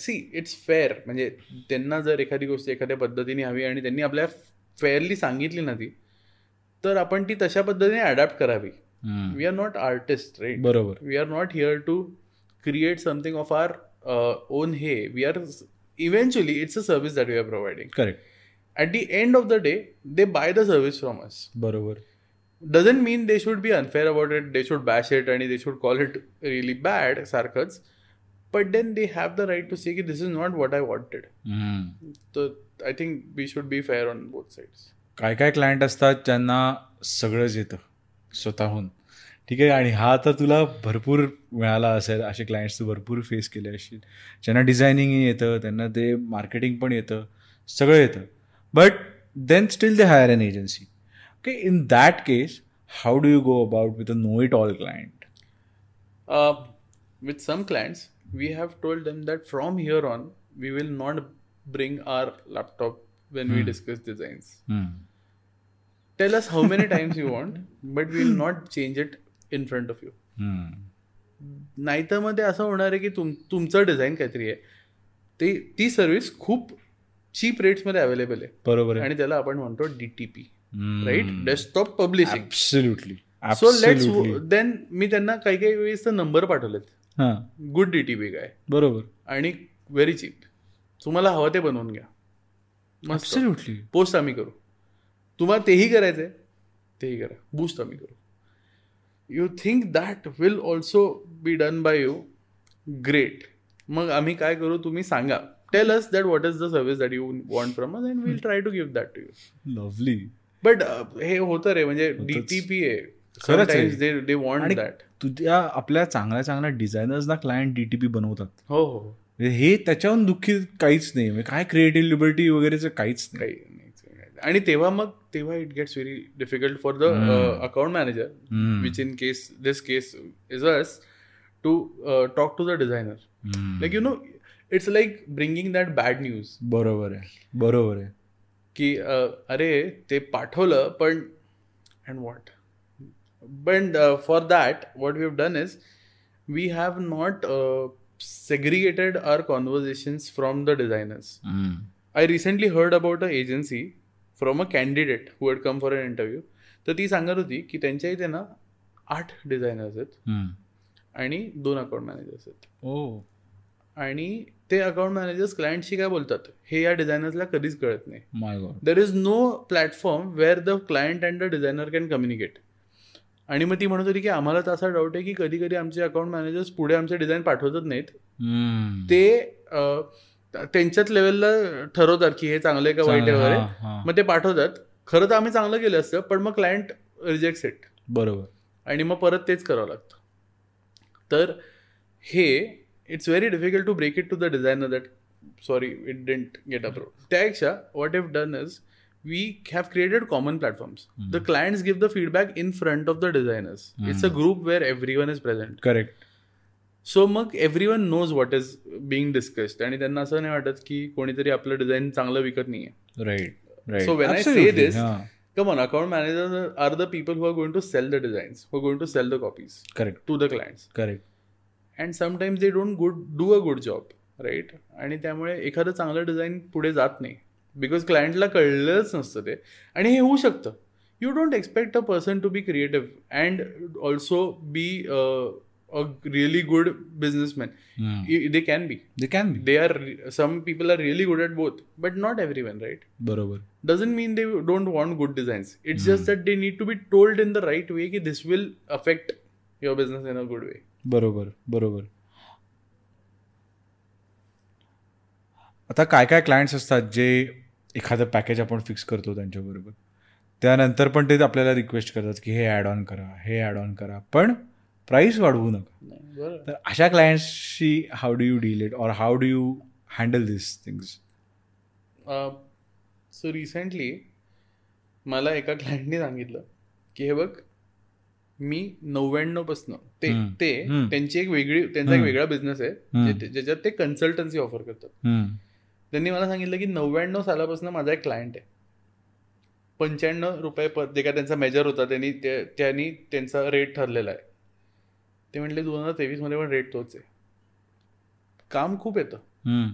[0.00, 1.28] सी इट्स फेअर म्हणजे
[1.68, 4.36] त्यांना जर एखादी गोष्ट एखाद्या पद्धतीने हवी आणि त्यांनी आपल्याला
[4.78, 5.88] फेअरली सांगितली ना ती
[6.84, 8.70] तर आपण ती तशा पद्धतीने अडॅप्ट करावी.
[9.36, 10.94] We are not artist right बरोबर.
[11.02, 11.96] We are not here to
[12.64, 13.74] create something of our
[14.04, 15.00] uh, own hay.
[15.16, 15.42] We are
[15.98, 17.90] eventually it's a service that we are providing.
[17.96, 18.20] Correct
[18.78, 19.72] at the end of the day
[20.06, 21.94] they buy the service from us बरोबर.
[22.62, 25.78] Doesn't mean they should be unfair about it they should bash it आणि they should
[25.78, 27.80] call it really bad सारखंच
[28.52, 31.24] but then they have the right to see की this is not what I wanted
[32.36, 32.48] तर
[32.86, 34.86] I think we should be fair on both sides
[35.18, 36.74] काय काय client असतात ज्यांना
[37.04, 37.76] सगळंच येतं
[38.32, 38.88] स्वतःहून.
[39.48, 43.68] ठीक आहे आणि हा आता तुला भरपूर मिळाला असेल असे क्लायंट्स तू भरपूर फेस केले
[43.68, 43.98] असेल
[44.44, 47.24] ज्यांना डिझायनिंग येतं त्यांना ते मार्केटिंग पण येतं
[47.68, 48.20] सगळं येतं.
[48.73, 48.93] But
[49.51, 52.61] then still they hire an agency okay in that case
[53.03, 55.23] how do you go about with a know it all client
[56.27, 56.53] Uh,
[57.21, 60.21] with some clients, we have told them that from here on,
[60.57, 61.17] we will not
[61.65, 63.01] bring our laptop
[63.31, 64.55] when we discuss designs.
[66.19, 69.17] Tell us how many times you want, but we will not change it
[69.51, 70.13] in front of you.
[71.77, 74.55] नाहीतर मग ते असं होणार आहे की तुम तुमचं design काहीतरी आहे
[75.39, 76.71] ते ती सर्व्हिस खूप
[77.40, 78.52] चीप रेट्समध्ये अवेलेबल आहे.
[78.66, 80.50] बरोबर आणि त्याला आपण म्हणतो DTP
[81.06, 82.44] right desktop publishing
[83.54, 84.06] so let's
[84.48, 86.80] then मी त्यांना काही काही वेळेस नंबर पाठवलेत.
[87.18, 87.72] हां.
[87.72, 89.02] गुड डीटीपी काय बरोबर.
[89.26, 89.52] आणि
[89.90, 90.36] व्हेरी चीप
[91.04, 92.06] तुम्हाला हवं ते बनवून घ्या.
[93.92, 94.50] पोस्ट आम्ही करू.
[95.40, 96.30] तुम्हाला तेही करायचंय.
[97.02, 97.34] तेही करा.
[97.52, 98.14] बूस्ट आम्ही करू.
[99.30, 102.14] You think that will also be done by you
[103.06, 103.42] great
[103.88, 104.78] मग आम्ही काय करू?
[104.78, 105.38] तुम्ही सांगा.
[105.72, 108.60] Tell us that what is the service that you want from us and will try
[108.60, 110.16] to give that to you lovely
[110.62, 110.82] but
[111.22, 114.20] हे होतं रे म्हणजे डीटीपी आहे.
[114.20, 118.46] दे वॉन्ट दॅट तुझ्या आपल्या चांगल्या चांगल्या डिझायनर्सना क्लायंट डीटीपी बनवतात.
[118.68, 118.98] हो हो.
[118.98, 119.08] हो.
[119.38, 121.30] म्हणजे हे त्याच्याहून दुःखी काहीच नाही.
[121.30, 123.54] म्हणजे काय क्रिएटिव्ह लिबर्टी वगैरेचं काहीच नाही.
[124.42, 127.04] आणि तेव्हा मग तेव्हा it gets very difficult for the
[127.62, 128.82] account manager Hmm.
[128.82, 130.14] Which in case this case
[130.50, 130.98] is us
[131.64, 131.72] to
[132.36, 133.14] talk to the designer.
[133.80, 134.14] Like you know
[134.72, 137.28] it's like bringing that bad news बरोबर आहे.
[137.54, 138.10] बरोबर आहे.
[138.76, 139.68] की अरे
[140.10, 141.20] ते पाठवलं पण
[142.08, 142.50] अँड वॉट
[143.66, 143.92] पण
[144.26, 145.76] for that what we have done is
[146.48, 147.46] we have not
[148.20, 151.38] segregated our conversations from the designers.
[152.14, 153.82] I recently heard about a agency
[154.40, 156.40] from a candidate who had come for an interview
[156.86, 158.42] तर ती सांगत होती की त्यांच्या इथे ना
[159.08, 160.06] आठ designers आहेत.
[160.26, 160.48] हम्म.
[161.14, 162.66] आणि दोन अकाउंट मॅनेजर्स आहेत.
[162.82, 163.20] ओ
[163.98, 166.38] आणि ते अकाउंट मॅनेजर्स क्लायंटशी काय बोलतात?
[166.70, 168.20] हे या डिझायनर्सला कधीच कळत नाही.
[168.84, 172.58] There is no platform where the client and the designer can communicate
[173.48, 176.02] आणि मग ती म्हणत होती की आम्हाला तर असा डाऊट आहे की कधी कधी आमचे
[176.02, 178.04] अकाउंट मॅनेजर्स पुढे आमचे डिझाईन पाठवतच नाहीत.
[179.10, 179.38] ते
[180.54, 183.56] त्यांच्याच लेवलला ठरवतात की हे चांगलं आहे का वाईट आहे वगैरे.
[184.06, 184.68] मग ते पाठवतात.
[185.08, 186.92] खरं तर आम्ही चांगलं केलं असतं पण मग क्लायंट
[187.24, 188.44] रिजेक्ट इट बरोबर.
[188.86, 190.16] आणि मग परत तेच करावं लागतं.
[191.30, 191.52] तर
[192.24, 195.06] हे it's very difficult to break it to the designer that
[195.66, 198.78] sorry it didn't get approve त्यापेक्षा what if done is
[199.24, 203.92] we have created common platforms the clients give the feedback in front of the designers
[204.08, 206.24] it's a group where every one is present correct
[207.06, 208.76] so मग every one knows what is
[209.08, 213.56] being discussed आणि त्यांना असं नाही वाटत की कोणीतरी आपलं design चांगलं विकत नाहीये right
[213.86, 214.98] right So when I say this-
[215.56, 218.78] come on account managers are the people who are going to sell the designs who
[218.78, 220.84] are going to sell the copies correct to the clients.
[220.96, 221.22] Correct
[221.98, 226.58] and sometimes they don't good do a good job right आणि त्यामुळे एखादं चांगलं design
[226.72, 227.34] पुढे जात नाही.
[227.76, 229.54] Because क्लायंटला कळलंच नसतं ते.
[229.94, 230.72] आणि हे होऊ शकतं.
[231.20, 233.06] You don't expect a person to be creative
[233.40, 233.62] and
[234.02, 235.24] also be a
[236.32, 236.88] really good
[237.20, 237.68] businessman
[238.52, 239.96] they can be they can be they are
[240.32, 243.58] some people are really good at both but not every one right बरोबर.
[243.88, 245.68] Doesn't mean they don't want good designs.
[245.92, 248.64] It's just that they need to be told in the right way that this will
[248.96, 249.32] affect
[249.82, 250.80] your business in a good way.
[251.08, 252.02] बरोबर बरोबर.
[255.90, 257.26] आता काय काय clients असतात जे
[257.94, 259.90] एखादं package आपण fix करतो त्यांच्याबरोबर?
[260.62, 264.18] त्यानंतर पण ते आपल्याला रिक्वेस्ट करतात की हे ॲड ऑन करा हे ॲड ऑन करा
[264.32, 264.52] पण
[265.08, 266.16] प्राईस वाढवू नका.
[266.66, 269.74] तर अशा क्लायंट्सशी how do you deal it or how do you
[270.18, 271.18] handle this things
[273.32, 274.12] so recently
[275.26, 276.62] मला एका क्लायंटने सांगितलं
[277.16, 277.48] की हे बघ
[278.58, 280.32] मी नव्याण्णव पासन ते.
[280.60, 281.06] ते.
[281.10, 282.22] त्यांची एक वेगळी त्यांचा एक.
[282.22, 285.08] वेगळा बिझनेस आहे ज्याच्यात ते कन्सल्टन्सी ऑफर करतात.
[286.12, 288.66] त्यांनी मला सांगितलं की नव्याण्णव सालापासून माझा एक क्लायंट आहे.
[290.00, 294.38] पंच्याण्णव रुपये पर जे काय त्यांचा मेजर होता त्यांनी त्यांनी त्यांचा रेट ठरलेला आहे.
[295.54, 297.24] ते म्हटले दोन हजार तेवीसमध्ये पण रेट तोच आहे.
[298.70, 299.36] काम खूप येतं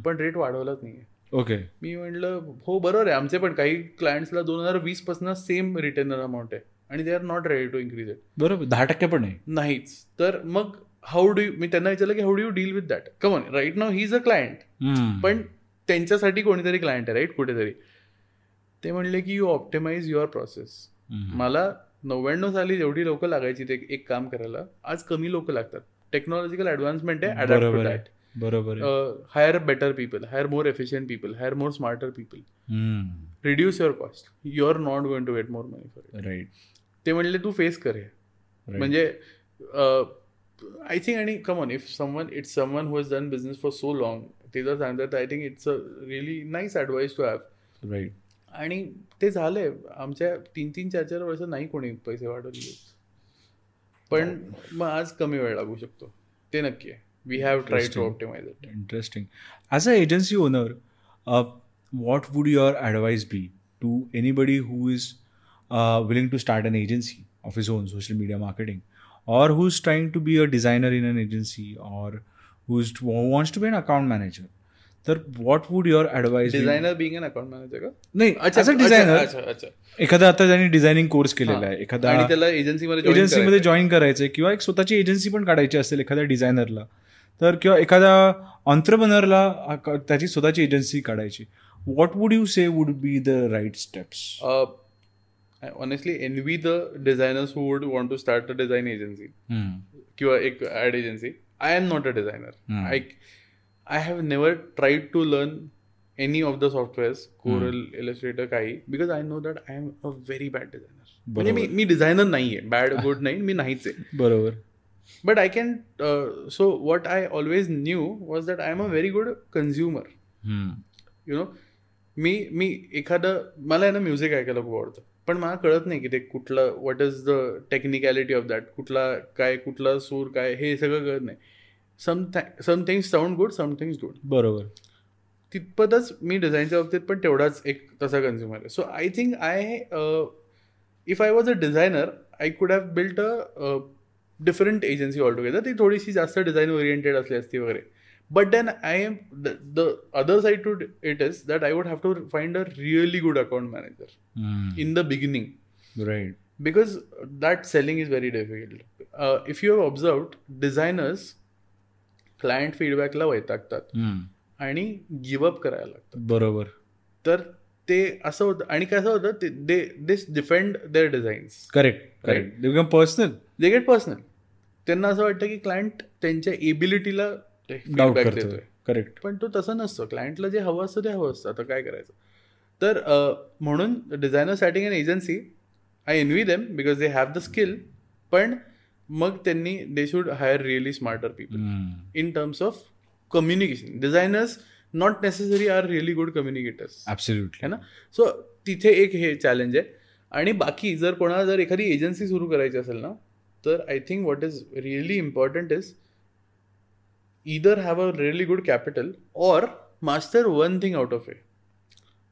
[0.05, 1.57] पण रेट वाढवलाच नाही आहे ओके.
[1.82, 3.16] मी म्हटलं हो बरोबर आहे.
[3.16, 6.62] आमचे पण काही क्लायंट्सला दोन हजार वीसपासून सेम रिटर्नर अमाऊंट आहे.
[6.95, 9.95] आणि they are not ready to increase it बरोबर दहा टक्के पण नाही नाहीच.
[10.19, 10.77] तर मग
[11.07, 13.91] हाऊ डू मी त्यांना विचारलं की how do you deal with that come on right now
[13.91, 14.59] he is a client
[15.23, 15.43] पण
[15.89, 17.73] त्यांच्यासाठी कोणीतरी क्लायंट आहे राईट कुठेतरी.
[18.83, 20.77] ते म्हणले की यू ऑप्टिमाइज युअर प्रोसेस
[21.11, 21.71] मला
[22.05, 25.81] नव्याण्णव साली जेवढी लोक लागायची ते एक काम करायला आज कमी लोक लागतात.
[26.12, 28.79] टेक्नॉलॉजिकल ऍडव्हान्समेंट आहे adapt to बरोबर
[29.35, 32.41] hire better people hire more efficient people hire more smarter people.
[33.45, 34.31] reduce your cost.
[34.57, 36.25] You're not going to get more money for it.
[36.27, 36.49] Right
[37.06, 38.05] ते म्हणले तू फेस कर हे.
[38.66, 39.05] म्हणजे
[40.89, 44.22] आय थिंक आणि come on if someone it's someone who has done business for so long
[44.55, 45.76] ते जर सांगतात I think it's a
[46.09, 47.39] really nice advice to have
[47.90, 48.12] right
[48.52, 49.70] आणि ते झालंय.
[49.90, 52.94] आमच्या तीन तीन चार चार वर्ष नाही कोणी पैसे वाढवले.
[54.10, 54.39] पण
[54.72, 56.14] मग आज कमी वेळ लागू शकतो.
[56.52, 57.01] ते नक्की आहे.
[57.26, 59.18] We have try to optimize it
[59.72, 60.66] an agency owner
[61.26, 61.44] uh,
[61.93, 63.40] what would your advice be
[63.82, 65.23] to anybody who is uh,
[65.70, 68.81] willing to start an agency of his own social media marketing
[69.27, 72.23] or who's trying to be a designer in an agency or
[72.69, 74.45] who's who wants to be an account manager.
[75.07, 76.59] तर what would your advice be?
[76.59, 79.66] Designer being an account manager का नाही अच्छा अच्छा
[79.99, 84.53] एखादा आता ज्यांनी designing course केलेला आहे एखादा आणि त्याला एजन्सीमध्ये एजन्सीमध्ये जॉईन करायचं किंवा
[84.53, 86.85] एक स्वतःची एजन्सी पण काढायची असेल एखाद्या डिझायनरला
[87.41, 88.32] तर किंवा एखाद्या
[88.73, 91.45] ऑन्टरप्रनरला त्याची स्वतःची एजन्सी काढायची.
[91.86, 94.19] What would you say would be the right steps
[95.70, 99.27] honestly envy the designers who would want to start a design agency
[100.19, 101.31] किंवा एक ad agency
[101.61, 103.01] I am not a designer I
[103.86, 105.57] I have never tried to learn
[106.19, 110.49] any of the softwares Corel illustrator काही because I know that I am a very
[110.49, 114.51] bad designer म्हणजे मी मी designer नाही आहे bad good नाही मी नाहीच आहे बरोबर
[115.24, 115.74] but I can
[116.51, 120.03] so what I always knew was that I am a very good consumer
[121.27, 121.45] you know
[122.16, 126.09] मी मी एखादं मला आहे ना म्युझिक ऐकायला खूप आवडतं पण मला कळत नाही की
[126.12, 127.30] ते कुठलं what is the
[127.70, 131.36] technicality of that कुठला काय कुठला सूर काय हे सगळं कळत नाही.
[132.01, 132.24] Some
[132.62, 134.64] some things sound good some things good बरोबर.
[135.52, 138.68] तितपतच मी डिझाईनच्या बाबतीत पण तेवढाच एक तसा कन्झ्युमर आहे.
[138.68, 139.78] So I think I
[141.06, 142.10] if I was a designer
[142.40, 143.76] I could have built a
[144.40, 147.80] different agency all together ती थोडीशी जास्त डिझाईन ओरिएंटेड असली असती वगैरे.
[148.30, 152.14] But then I am the other side to it is that I would have to
[152.32, 156.92] find a really good account manager in the beginning right because
[157.40, 158.82] that selling is very difficult.
[159.18, 161.24] Uh, if you have observed, designers
[162.40, 163.80] client फीडबॅकला वैतागतात.
[164.60, 166.20] आणि give up करायला लागतात.
[166.20, 166.64] बरोबर.
[167.24, 167.40] तर
[167.88, 172.82] ते असं होतं आणि कसं होतं ते they this defend their designs correct correct they
[172.82, 173.30] personal
[173.60, 174.20] they get personal
[174.86, 177.28] त्यांना असं वाटतं की क्लायंट त्यांच्या एबिलिटीला
[177.69, 178.61] डाऊट feedback करतो देतोय.
[178.86, 180.07] करेक्ट पण तो तसं नसतं.
[180.07, 181.49] क्लायंटला जे हवं असतं ते हवं असतं.
[181.49, 182.12] आता काय करायचं?
[182.81, 182.99] तर
[183.61, 185.39] म्हणून designer starting an agency
[186.07, 187.77] I envy them because they have the skill
[188.32, 188.55] पण
[189.09, 192.82] मग त्यांनी they should hire really smarter people in terms of
[193.32, 194.59] communication designers
[194.95, 197.77] not necessary are really good communicators absolutely है ना?
[198.15, 198.31] सो
[198.66, 199.86] तिथे एक हे challenge आहे.
[200.32, 203.12] आणि बाकी जर कोणाला जर एखादी एजन्सी सुरू करायची असेल ना
[203.65, 205.93] तर I think what is really important is
[207.45, 209.69] either have a really good capital or
[210.02, 211.45] master one thing out of it.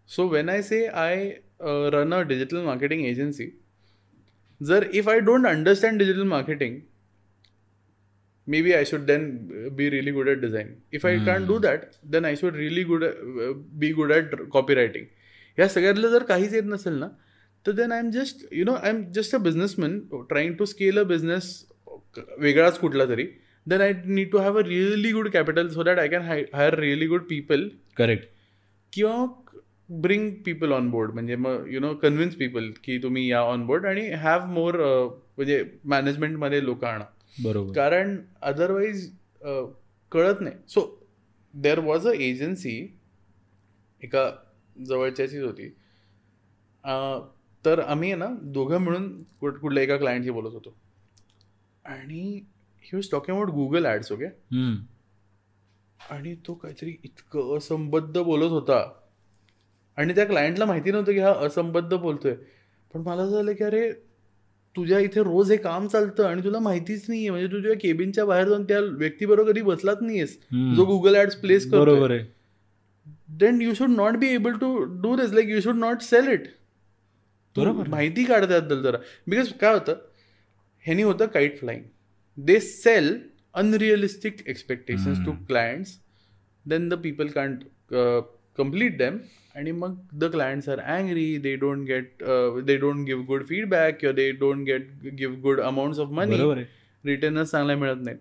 [0.05, 3.53] So when I say I uh, run a digital marketing agency,
[4.61, 6.83] जर if I don't understand digital marketing,
[8.47, 10.81] maybe I should then uh, be really good at design.
[10.91, 14.31] If I can't do that, then I should really good at, uh, be good at
[14.57, 15.07] copywriting.
[15.57, 17.07] ह्या सगळ्यातलं जर काहीच येत नसेल ना
[17.65, 19.99] तर then I am just you know I am just a businessman
[20.29, 21.47] trying to scale a business
[22.39, 23.25] वेगळाच कुठला तरी
[23.70, 26.74] then I need to have a really good capital so that I can hi- hire
[26.74, 27.68] really good people.
[27.96, 28.28] Correct
[28.92, 29.26] किंवा
[29.88, 33.86] bring people on board म्हणजे मग you know convince people की तुम्ही या on board
[33.86, 34.74] आणि हॅव मोर
[35.36, 37.04] म्हणजे मॅनेजमेंटमध्ये लोक आणा.
[37.42, 37.74] बरोबर.
[37.74, 39.12] कारण अदरवाईज
[40.12, 40.56] कळत नाही.
[40.68, 41.06] So
[41.54, 42.98] there was a agency
[44.02, 44.30] एका
[44.86, 45.66] जवळच्याचीच होती.
[46.84, 47.30] अं,
[47.64, 50.76] तर आम्ही आहे ना दोघं मिळून कुठ- कुठल्या एका क्लायंटशी बोलत होतो.
[51.84, 52.40] आणि
[52.82, 54.74] he was talking about Google ads okay hmm.
[56.00, 58.82] आणि तो काहीतरी इतकं असंबद्ध बोलत होता.
[59.98, 62.34] आणि त्या क्लायंटला माहिती नव्हतं की हा असंबद्ध बोलतोय.
[62.94, 63.90] पण मला असं झालं की अरे
[64.76, 67.30] तुझ्या इथे रोज हे काम चालतं आणि तुला माहितीच नाहीये.
[67.30, 70.38] म्हणजे तू तुझ्या केबिनच्या बाहेर जाऊन त्या व्यक्तीबरोबर कधी बसलाच नाहीयेस.
[70.76, 72.24] जो गुगल ऍड्स प्लेस बरोबर करतो आहे
[73.38, 76.48] then you should not be able to do this like you should not sell it
[77.56, 77.88] बरोबर.
[77.88, 78.98] माहिती काढ त्याबद्दल जरा.
[79.26, 79.94] बिकॉज काय होतं?
[80.84, 81.82] ह्यानी होतं kite flying
[82.38, 83.18] they sell
[83.54, 85.98] unrealistic expectations to clients
[86.66, 87.64] then the people can't
[88.58, 89.18] complete them
[89.56, 92.22] आणि मग the clients are angry they don't get
[92.66, 96.56] they don't give good feedback किंवा they don't get give good amounts of money बरोबर
[96.56, 96.66] आहे.
[97.04, 98.18] रिटर्नच चांगला मिळत नाहीत.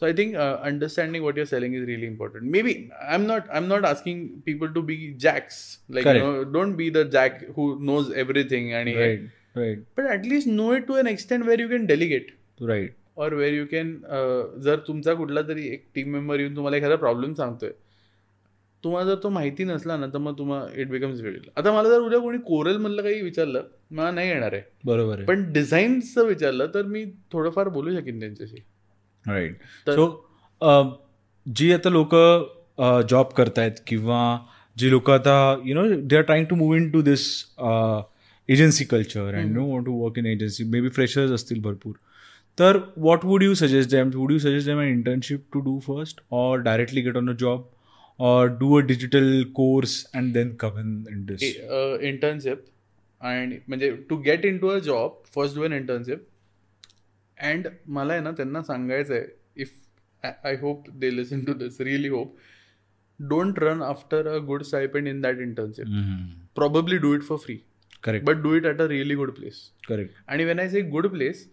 [0.00, 3.58] So I think understanding what your selling is really important maybe I am not I
[3.58, 5.56] am not asking people to be jacks
[5.90, 6.52] like Correct.
[6.52, 9.26] Don't be the jack who knows everything आणि right
[9.56, 12.30] right पण at least know it to an extent where you can delegate
[12.60, 13.92] right or where you can
[14.62, 17.70] जर तुमचा कुठला तरी एक team member येऊन तुम्हाला एखादा प्रॉब्लेम सांगतोय
[18.84, 22.00] तुम्हाला जर तो माहिती नसला ना तर मग तुम्हाला इट बिकम्स वेळ आता मला जर
[22.00, 24.62] उद्या कोणी कोरल मधलं काही विचारलं मला नाही येणार आहे.
[24.84, 25.24] बरोबर आहे.
[25.24, 28.56] पण डिझाईनचं विचारलं तर मी थोडंफार बोलू शकेन त्यांच्याशी.
[29.26, 31.04] राईट तर- सो
[31.46, 32.14] जी आता लोक
[33.10, 34.20] जॉब करतायत किंवा
[34.76, 37.26] जी लोक आता you know they are trying to move in to this
[38.48, 41.94] agency culture and no want to work in agency maybe freshers असतील भरपूर.
[42.58, 46.20] तर what would you suggest them would you suggest them an internship to do first
[46.32, 47.70] or directly get on a job
[48.18, 51.42] or do a digital course and then come in in this
[52.02, 52.64] internship
[53.20, 56.26] आणि म्हणजे to get in to a job first do an internship
[57.38, 59.24] and मला आहे ना त्यांना सांगायचं आहे
[59.56, 59.70] if
[60.44, 62.36] I hope they listen to this really hope
[63.20, 65.86] don't run after a good stipend in that internship.
[66.54, 67.58] Probably do it for free
[68.08, 68.24] correct.
[68.24, 70.10] But do it at a really good place correct.
[70.28, 71.48] आणि when I say good place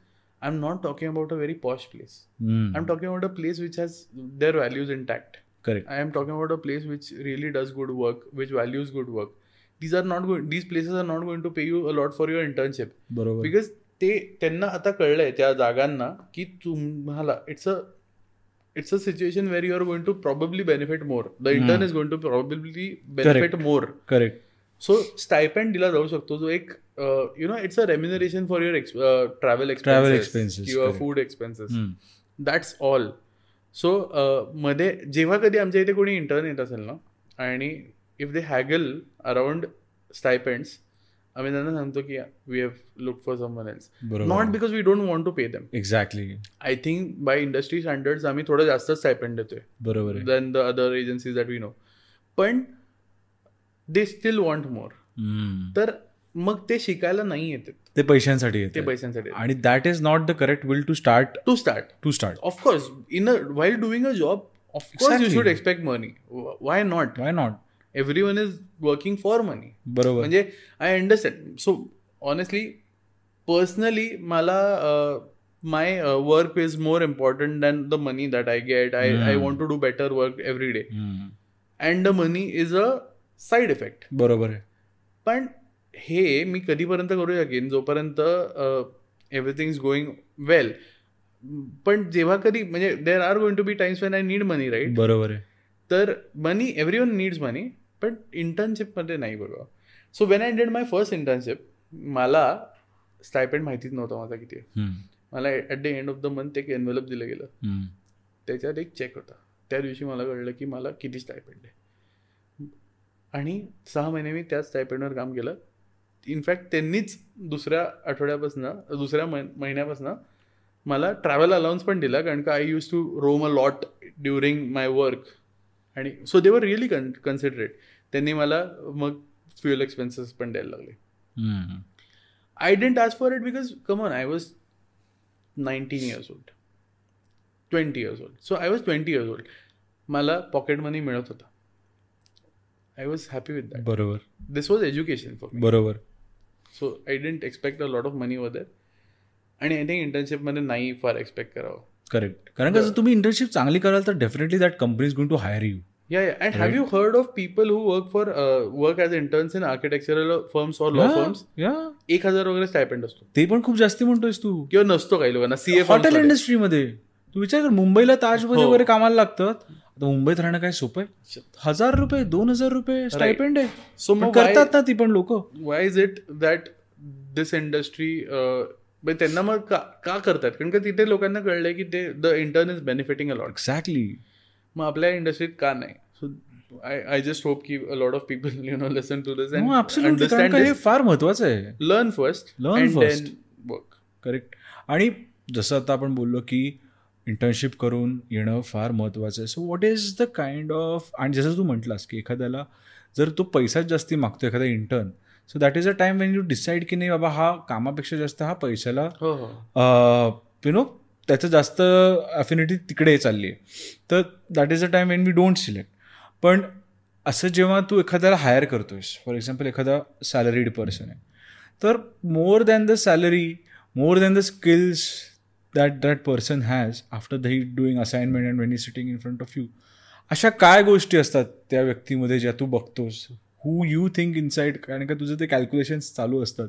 [0.46, 3.60] I am not talking about a very posh place I am talking about a place
[3.60, 3.96] which has
[4.40, 8.28] their values intact correct I am talking about a place which really does good work
[8.34, 9.32] which values good work
[9.82, 12.30] these are not going these places are not going to pay you a lot for
[12.30, 13.42] your internship बरोबर.
[13.42, 13.70] Because
[14.02, 17.76] ते त्यांना आता कळलंय त्या जागांना की तुम्हाला it's a
[18.76, 22.10] it's a situation where you are going to probably benefit more the intern is going
[22.10, 24.44] to probably benefit more correct
[24.82, 26.38] so stipend दिला जाऊ शकतो.
[26.38, 30.92] जो एक you know it's a remuneration for your travel Travel expenses expenses, किंवा.
[31.00, 31.72] Food expenses.
[32.40, 33.10] That's all
[33.76, 33.92] so
[34.56, 36.94] मध्ये जेव्हा कधी आमच्या इथे कोणी इंटर्न येत असेल ना
[37.44, 37.70] आणि
[38.20, 38.92] इफ दे हॅगल
[39.24, 39.66] अराउंड
[40.12, 40.78] स्टायपेंड्स
[41.36, 42.18] आम्ही त्यांना सांगतो की
[42.48, 43.90] we have look for someone else
[44.28, 48.44] not because we don't want to pay them exactly I think by industry standards आम्ही
[48.48, 51.70] थोडं जास्त स्टायपेंड देतोय बरोबर than the other agencies that we know
[52.38, 52.64] पण
[53.88, 54.90] दे स्टील वॉन्ट मोर.
[55.76, 55.92] तर
[56.36, 58.82] मग ते शिकायला नाही येतात ते पैशांसाठी ते येते.
[58.82, 62.90] पैशांसाठी आणि that is not the correct will to start to start to start of course
[63.12, 64.40] in a while doing a job
[64.74, 65.30] of course you.
[65.30, 67.52] Should expect money why not why not
[67.96, 70.20] every one is working for money बरोबर.
[70.20, 70.50] म्हणजे
[70.80, 71.78] I understand so
[72.22, 72.66] honestly
[73.48, 74.60] personally मला
[75.64, 79.66] my work is more important than the money that I get I I want to
[79.66, 80.84] do better work every day.
[81.80, 82.88] And the money is a
[83.42, 84.62] side effect बरोबर आहे.
[85.26, 85.48] पण
[85.98, 87.70] हे मी कधीपर्यंत करू शकेन?
[87.70, 88.20] जोपर्यंत
[89.32, 90.12] एव्हरीथिंग इज गोइंग
[90.48, 90.74] वेल
[91.86, 94.96] पण जेव्हा कधी म्हणजे there are going to be times when I need money right
[94.96, 95.42] बरोबर आहे.
[95.92, 96.14] तर
[96.44, 97.68] money every one needs money
[98.02, 99.64] पण इंटर्नशिपमध्ये नाही बघा.
[100.16, 102.46] So when I did my first internship मला
[103.22, 104.60] स्टायपेंड माहितीच नव्हता माझा किती.
[105.32, 107.86] मला at the end of the month एक एनवेलप दिलं गेलं.
[108.48, 109.34] त्याच्यात एक चेक होता.
[109.70, 111.74] त्या दिवशी मला कळलं की मला किती स्टायपेंड आहे.
[113.34, 115.56] आणि सहा महिने मी त्याच स्टायपेंडवर काम केलं.
[116.26, 117.18] इनफॅक्ट त्यांनीच
[117.50, 118.66] दुसऱ्या आठवड्यापासून
[118.98, 120.08] दुसऱ्या मह महिन्यापासून
[120.86, 123.86] मला ट्रॅव्हल अलाउन्स पण दिला कारण का I use to roam a lot
[124.18, 125.24] during my work
[125.98, 127.76] आणि so they were really kind considerate
[128.14, 128.64] त्यांनी मला
[128.96, 129.20] मग
[129.62, 130.92] फ्युएल एक्सपेन्सेस पण द्यायला लागले.
[132.58, 134.46] I didn't ask for it because come on I was
[135.58, 136.52] nineteen years old
[137.72, 139.46] twenty years old so I was twenty years old
[140.10, 141.46] मला pocket money मिळत होता.
[142.98, 144.18] I was happy with that बरोबर.
[144.50, 145.98] This was education for बरोबर.
[146.80, 148.58] So I didn't expect a lot of money वर
[149.62, 151.82] आणि I think इंटर्नशिपमध्ये नाही फार expect करावं
[152.12, 155.36] करेक्ट कारण का जर तुम्ही इंटर्नशिप चांगली कराल तर definitely that company is going to
[155.36, 155.78] hire you
[156.10, 156.36] Yeah, yeah.
[156.40, 160.44] And have you heard of people who work for uh, work as interns in architectural
[160.54, 161.40] firms or law firms?
[161.58, 163.26] या एक हजार वगैरे स्टायपेंड असतो.
[163.36, 164.68] ते पण खूप जास्ती म्हणतोयस तू.
[164.72, 165.56] किंवा नसतो काही लोकांना.
[165.56, 166.98] सीए हॉटेल इंडस्ट्रीमध्ये
[167.36, 168.70] तू विचार कर मुंबईला ताजमध्ये हो.
[168.70, 171.42] वगैरे कामाला लागतात आता मुंबईत राहणं काय सोपं आहे?
[171.66, 173.68] हजार रुपये दोन हजार रुपये स्टायपेंड आहे.
[174.00, 175.32] सो मग करतात ना ती पण लोक.
[175.62, 176.70] Why is it that
[177.36, 178.20] this industry
[179.04, 180.52] त्यांना मग का का करतात?
[180.52, 184.16] कारण का तिथे लोकांना कळलंय की ते the intern is benefiting a lot exactly
[184.76, 185.94] मग आपल्या इंडस्ट्रीत का नाही?
[186.20, 186.28] So
[186.84, 190.56] I I just hope की a lot of people you know listen to this हो
[190.56, 191.62] हे फार महत्वाचं आहे.
[191.82, 193.00] Learn first first.
[193.00, 193.26] Then
[193.70, 194.56] work correct
[194.88, 195.10] आणि
[195.54, 196.80] जसं आता आपण बोललो की
[197.28, 199.48] इंटर्नशिप करून येणं फार महत्त्वाचं आहे.
[199.48, 202.64] So what is the kind of आणि जसं तू म्हटलास की एखाद्याला
[203.16, 205.10] जर तो पैसाच जास्ती मागतो एखादा intern
[205.50, 208.54] so that is a time when you decide की नाही बाबा हा कामापेक्षा जास्त हा
[208.62, 210.42] पैशाला हो हो.
[210.66, 210.84] यु नो
[211.28, 213.56] त्याचं जास्त अफिनिटी तिकडे चालली आहे.
[214.12, 214.22] तर
[214.56, 215.90] that is a time when we don't select
[216.44, 216.62] पण
[217.26, 221.20] असं जेव्हा तू एखाद्याला हायर करतोयस फॉर एक्झाम्पल एखादा सॅलरीड पर्सन आहे
[221.82, 223.54] तर more than the salary
[223.96, 225.08] more than the skills
[225.76, 229.42] that that person has after the he doing assignment and when he sitting in front
[229.42, 229.66] of you
[230.32, 233.26] अशा काय गोष्टी असतात त्या व्यक्तीमध्ये ज्या तू बघतोस?
[233.66, 236.68] हू यू थिंक इनसाइड कारण का तुझं ते कॅल्क्युलेशन्स चालू असतात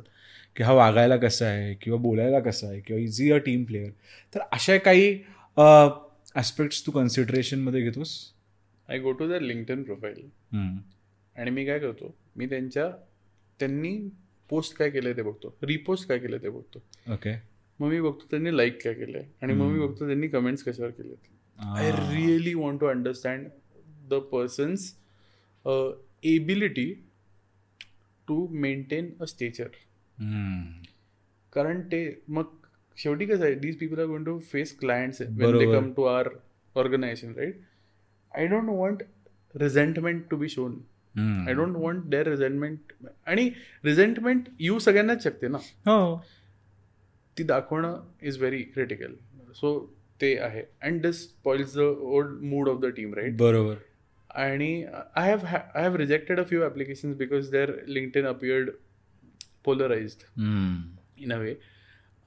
[0.56, 3.90] की हा वागायला कसा आहे किंवा बोलायला कसा आहे किंवा इझी अ टीम प्लेअर
[4.34, 5.18] तर अशा काही
[5.56, 8.14] ॲस्पेक्ट्स तू कन्सिडरेशनमध्ये घेतोस?
[8.88, 10.28] I go to their LinkedIn profile
[11.36, 12.14] आणि मी काय करतो?
[12.36, 12.88] मी त्यांच्या
[13.60, 13.96] त्यांनी
[14.50, 15.56] पोस्ट काय केलंय ते बघतो.
[15.62, 16.82] रिपोस्ट काय केलं ते बघतो.
[17.12, 17.34] ओके
[17.80, 19.24] मग मी बघतो त्यांनी लाईक काय केलंय.
[19.42, 21.16] आणि मग मी बघतो त्यांनी कमेंट्स कशावर केलेत.
[21.58, 23.48] I really want to understand
[24.08, 24.92] the person's
[26.24, 26.92] ability
[28.28, 29.68] to maintain a stature
[31.52, 32.44] कारण ते मग
[32.96, 35.72] शेवटी कसं आहे these people are going to face clients when they.
[35.72, 36.28] Come to our
[36.76, 37.60] organisation right
[38.32, 39.02] I don't want
[39.54, 40.78] resentment to be shown
[41.48, 42.92] I don't want their resentment
[43.26, 43.50] आणि
[43.84, 45.58] resentment you सगळ्यांनाच शकते ना.
[45.86, 46.16] हो.
[47.38, 49.14] ती दाखवणं इज व्हेरी क्रिटिकल
[49.54, 49.78] सो
[50.20, 53.74] ते आहे and this spoils the old mood of the team right बरोबर
[54.30, 54.84] आणि
[55.16, 57.72] I have I have rejected a few applications because their
[58.16, 58.70] LinkedIn appeared
[59.64, 60.22] polarised
[61.32, 61.56] a way.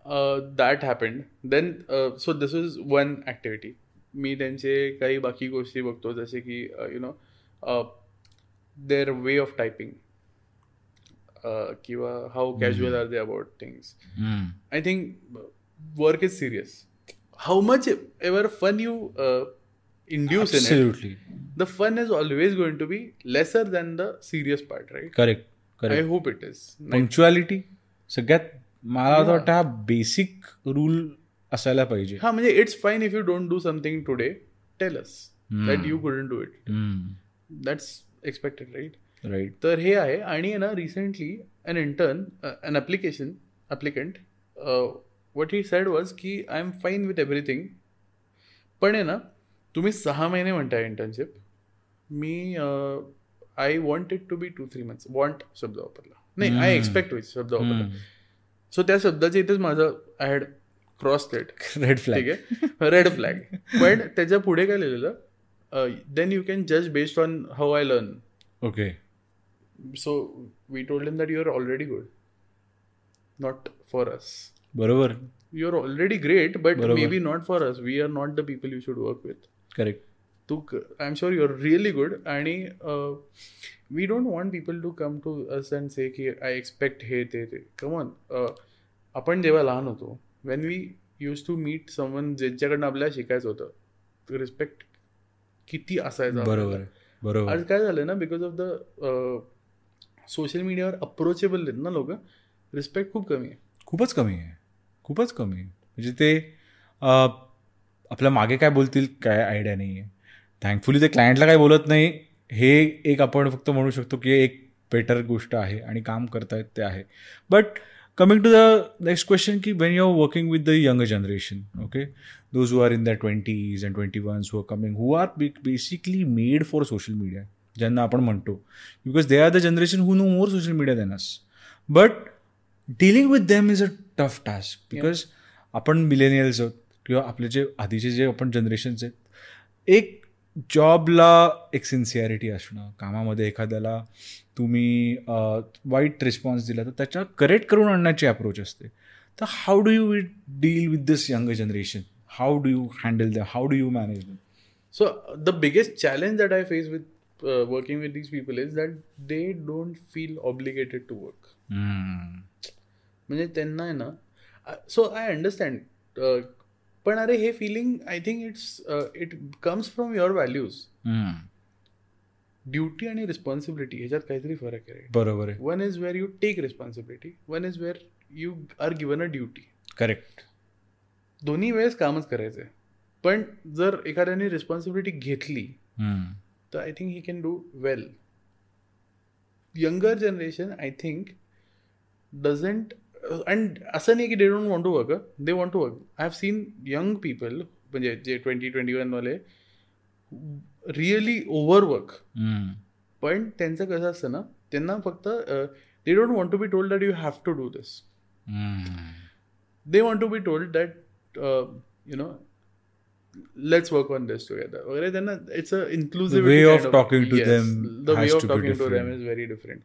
[0.06, 1.26] Uh, that happened.
[1.44, 3.72] Then, uh, so this is one activity.
[4.14, 6.62] मी त्यांचे काही बाकी गोष्टी बघतो जसे की
[6.94, 7.12] you know
[8.78, 9.92] their way of typing
[11.44, 13.96] किंवा how casual are they about things
[14.74, 15.38] I think
[15.98, 16.84] work is serious
[17.40, 18.94] how much ever fun you
[20.10, 21.14] induce in it Absolutely.
[21.58, 25.42] The fun is always going to be lesser than the serious part right correct
[25.84, 27.62] I correct hope it is punctuality
[28.10, 28.50] सगळ्यात
[28.84, 31.10] मला असं वाटतं हा basic rule
[31.52, 32.18] असायला पाहिजे.
[32.22, 34.30] हा म्हणजे it's fine if you don't do something today
[34.80, 35.14] tell us
[35.68, 36.70] that you couldn't do it
[37.66, 37.88] that's
[38.24, 40.18] expected right right तर हे आहे.
[40.18, 41.36] आणि ना recently
[41.68, 43.32] an intern an application
[43.70, 44.18] applicant
[45.36, 47.66] what he said was की I am fine with everything
[48.82, 49.18] पण आहे ना
[49.76, 51.34] तुम्ही सहा महिने म्हणताय internship
[52.10, 56.14] me I want it to be two three months want शब्द वापरला.
[56.38, 57.90] नाही आय एक्सपेक्ट विथ शब्द वापरला.
[58.74, 60.44] सो त्या शब्दाच्या इथेच माझं I had
[61.02, 62.90] cross late red flag ठीक आहे?
[62.90, 63.40] रेड फ्लॅग
[63.82, 65.14] पण त्याच्या पुढे काय लिहिलेलं?
[66.16, 68.12] देन यू कॅन जज based on how I learn
[68.62, 68.90] okay
[69.98, 70.14] so
[70.70, 72.06] we told him that you are already good
[73.40, 75.14] not for us बरोबर
[75.54, 76.78] you are already great but.
[76.78, 80.06] May be not for us we are not the people you should work with correct
[80.50, 82.68] Tu I am sure your really good आणि
[83.92, 87.46] we don't want people to come to us and say की I expect हे ते
[87.46, 88.10] ते come on
[89.16, 94.84] आपण जेव्हा लहान होतो when we use to meet someone ज्यांच्याकडनं आपल्याला शिकायचं होतं रिस्पेक्ट
[95.68, 96.82] किती असायचा बरोबर.
[97.24, 97.52] बरोबर.
[97.52, 98.62] आज काय झालं ना बिकॉज ऑफ द
[100.30, 102.12] सोशल मीडियावर अप्रोचेबल आहेत ना लोक?
[102.74, 103.58] रिस्पेक्ट खूप कमी आहे.
[103.88, 104.52] खूपच कमी आहे.
[105.06, 105.66] खूपच कमी आहे.
[105.66, 106.58] म्हणजे ते
[107.02, 110.10] आपल्या मागे काय बोलतील काय आयडिया नाही आहे.
[110.62, 112.12] थँकफुली ते क्लायंटला काय बोलत नाही.
[112.50, 116.82] हे एक आपण फक्त म्हणू शकतो की एक बेटर गोष्ट आहे आणि काम करतायत ते
[116.84, 117.04] आहे.
[117.50, 117.66] But
[118.18, 118.56] coming to the
[119.06, 122.04] next question की when you are working with the young generation okay
[122.54, 126.24] those who are in the twenties and twenty ones who are coming who are basically
[126.24, 127.44] made for social media
[127.80, 128.54] ज्यांना आपण म्हणतो.
[129.06, 131.28] Because they are the generation who know more social media than us
[131.90, 132.12] but
[133.00, 133.88] dealing with them is a
[134.18, 135.24] tough task because
[135.74, 136.72] आपण millennials आहोत
[137.06, 139.14] किंवा आपले जे आधीचे जे आपण जनरेशन्स आहेत
[139.88, 140.26] एक
[140.76, 144.04] जॉबला एक सिन्सिअरिटी असणं कामामध्ये एखाद्याला
[144.58, 145.16] तुम्ही
[145.86, 148.88] वाईट रिस्पॉन्स दिला तर त्याच्या करेक्ट करून आणण्याची अप्रोच असते.
[149.40, 150.14] तर how do you
[150.48, 154.26] deal with this young generation how do you handle the how do you manage
[155.02, 155.08] uh,
[155.48, 157.04] the biggest challenge that I face with
[157.44, 158.96] uh, working with these people is that
[159.28, 161.56] they don't feel obligated to work.
[163.30, 164.10] म्हणजे त्यांना आहे ना
[164.90, 165.80] so I understand
[167.06, 168.82] पण अरे हे feeling I think it's
[169.16, 170.84] it comes from your values
[172.66, 175.06] duty आणि responsibility ह्याच्यात काहीतरी फरक आहे.
[175.14, 175.58] बरोबर आहे.
[175.60, 177.98] One is where you take responsibility one is where
[178.32, 179.62] you are given a duty
[179.98, 180.42] correct
[181.42, 182.70] दोन्ही वेळेस कामच करायचं आहे
[183.24, 183.44] पण
[183.76, 185.66] जर एखाद्याने रिस्पॉन्सिबिलिटी घेतली
[186.74, 188.08] तर I think he can do well
[189.76, 191.30] younger generation I think
[192.34, 192.94] doesn't
[193.48, 196.32] and असं नाही की they don't want to work they want to work I have
[196.32, 199.38] seen young people म्हणजे जे ट्वेंटी ट्वेंटी वनवाले
[200.98, 202.12] रिअली ओव्हरवर्क
[203.22, 204.42] पण त्यांचं कसं असतं ना
[204.72, 205.28] त्यांना फक्त
[206.06, 208.00] they don't want to be told that you have to do this
[209.86, 210.96] they want to be told that
[211.36, 211.66] uh,
[212.06, 212.16] you
[213.72, 217.74] let's work on this together वगैरे त्यांना it's a inclusive way of talking to them
[218.06, 219.82] the way of talking to them is very different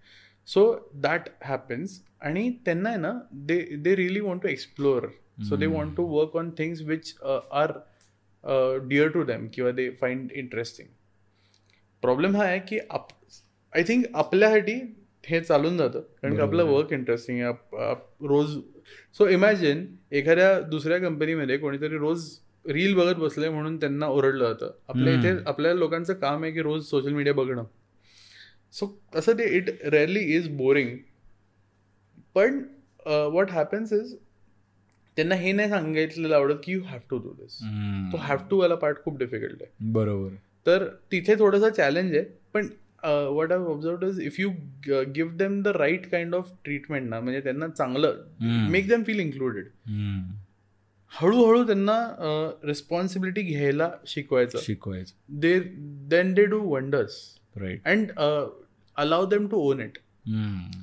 [0.49, 0.65] so
[1.03, 3.13] that happens आणि त्यांना आहे ना
[3.47, 5.07] they really want to explore
[5.49, 7.73] so they want to work on things which are
[8.89, 10.89] dear to them किंवा they find interesting
[12.03, 13.09] problem हा आहे की आप
[13.73, 14.81] I think आपल्यासाठी
[15.29, 17.93] हे चालून जातं कारण की आपलं वर्क इंटरेस्टिंग आहे
[18.29, 18.57] रोज
[19.15, 22.29] सो इमॅजिन एखाद्या दुसऱ्या कंपनीमध्ये कोणीतरी रोज
[22.65, 24.71] रील बघत बसले म्हणून त्यांना ओरडलं जातं.
[24.89, 27.65] आपल्या इथे आपल्या लोकांचं काम आहे की रोज सोशल मीडिया बघणं.
[28.75, 30.97] सो असं ते इट रेअरली इज बोरिंग
[32.35, 32.63] पण
[33.33, 34.15] वॉट हॅपन्स इज
[35.17, 37.59] त्यांना हे नाही सांगितलेलं आवडत की you have to do this
[38.13, 39.71] तो हॅव टू वाला पार्ट खूप डिफिकल्ट आहे.
[39.93, 40.35] बरोबर.
[40.67, 42.25] तर तिथे थोडंसं चॅलेंज आहे.
[42.55, 42.69] पण
[43.05, 44.51] what I observe is if you
[45.15, 48.23] give them the right kind of treatment ना म्हणजे त्यांना चांगलं
[48.71, 49.69] मेक देम फील इन्क्लुडेड
[51.15, 51.97] हळूहळू त्यांना
[52.67, 54.59] रिस्पॉन्सिबिलिटी घ्यायला शिकवायचं.
[54.59, 55.15] शिकवायचं.
[55.41, 55.59] They
[56.11, 57.17] then they do wonders
[57.57, 58.11] right and
[58.97, 59.99] allow them to own it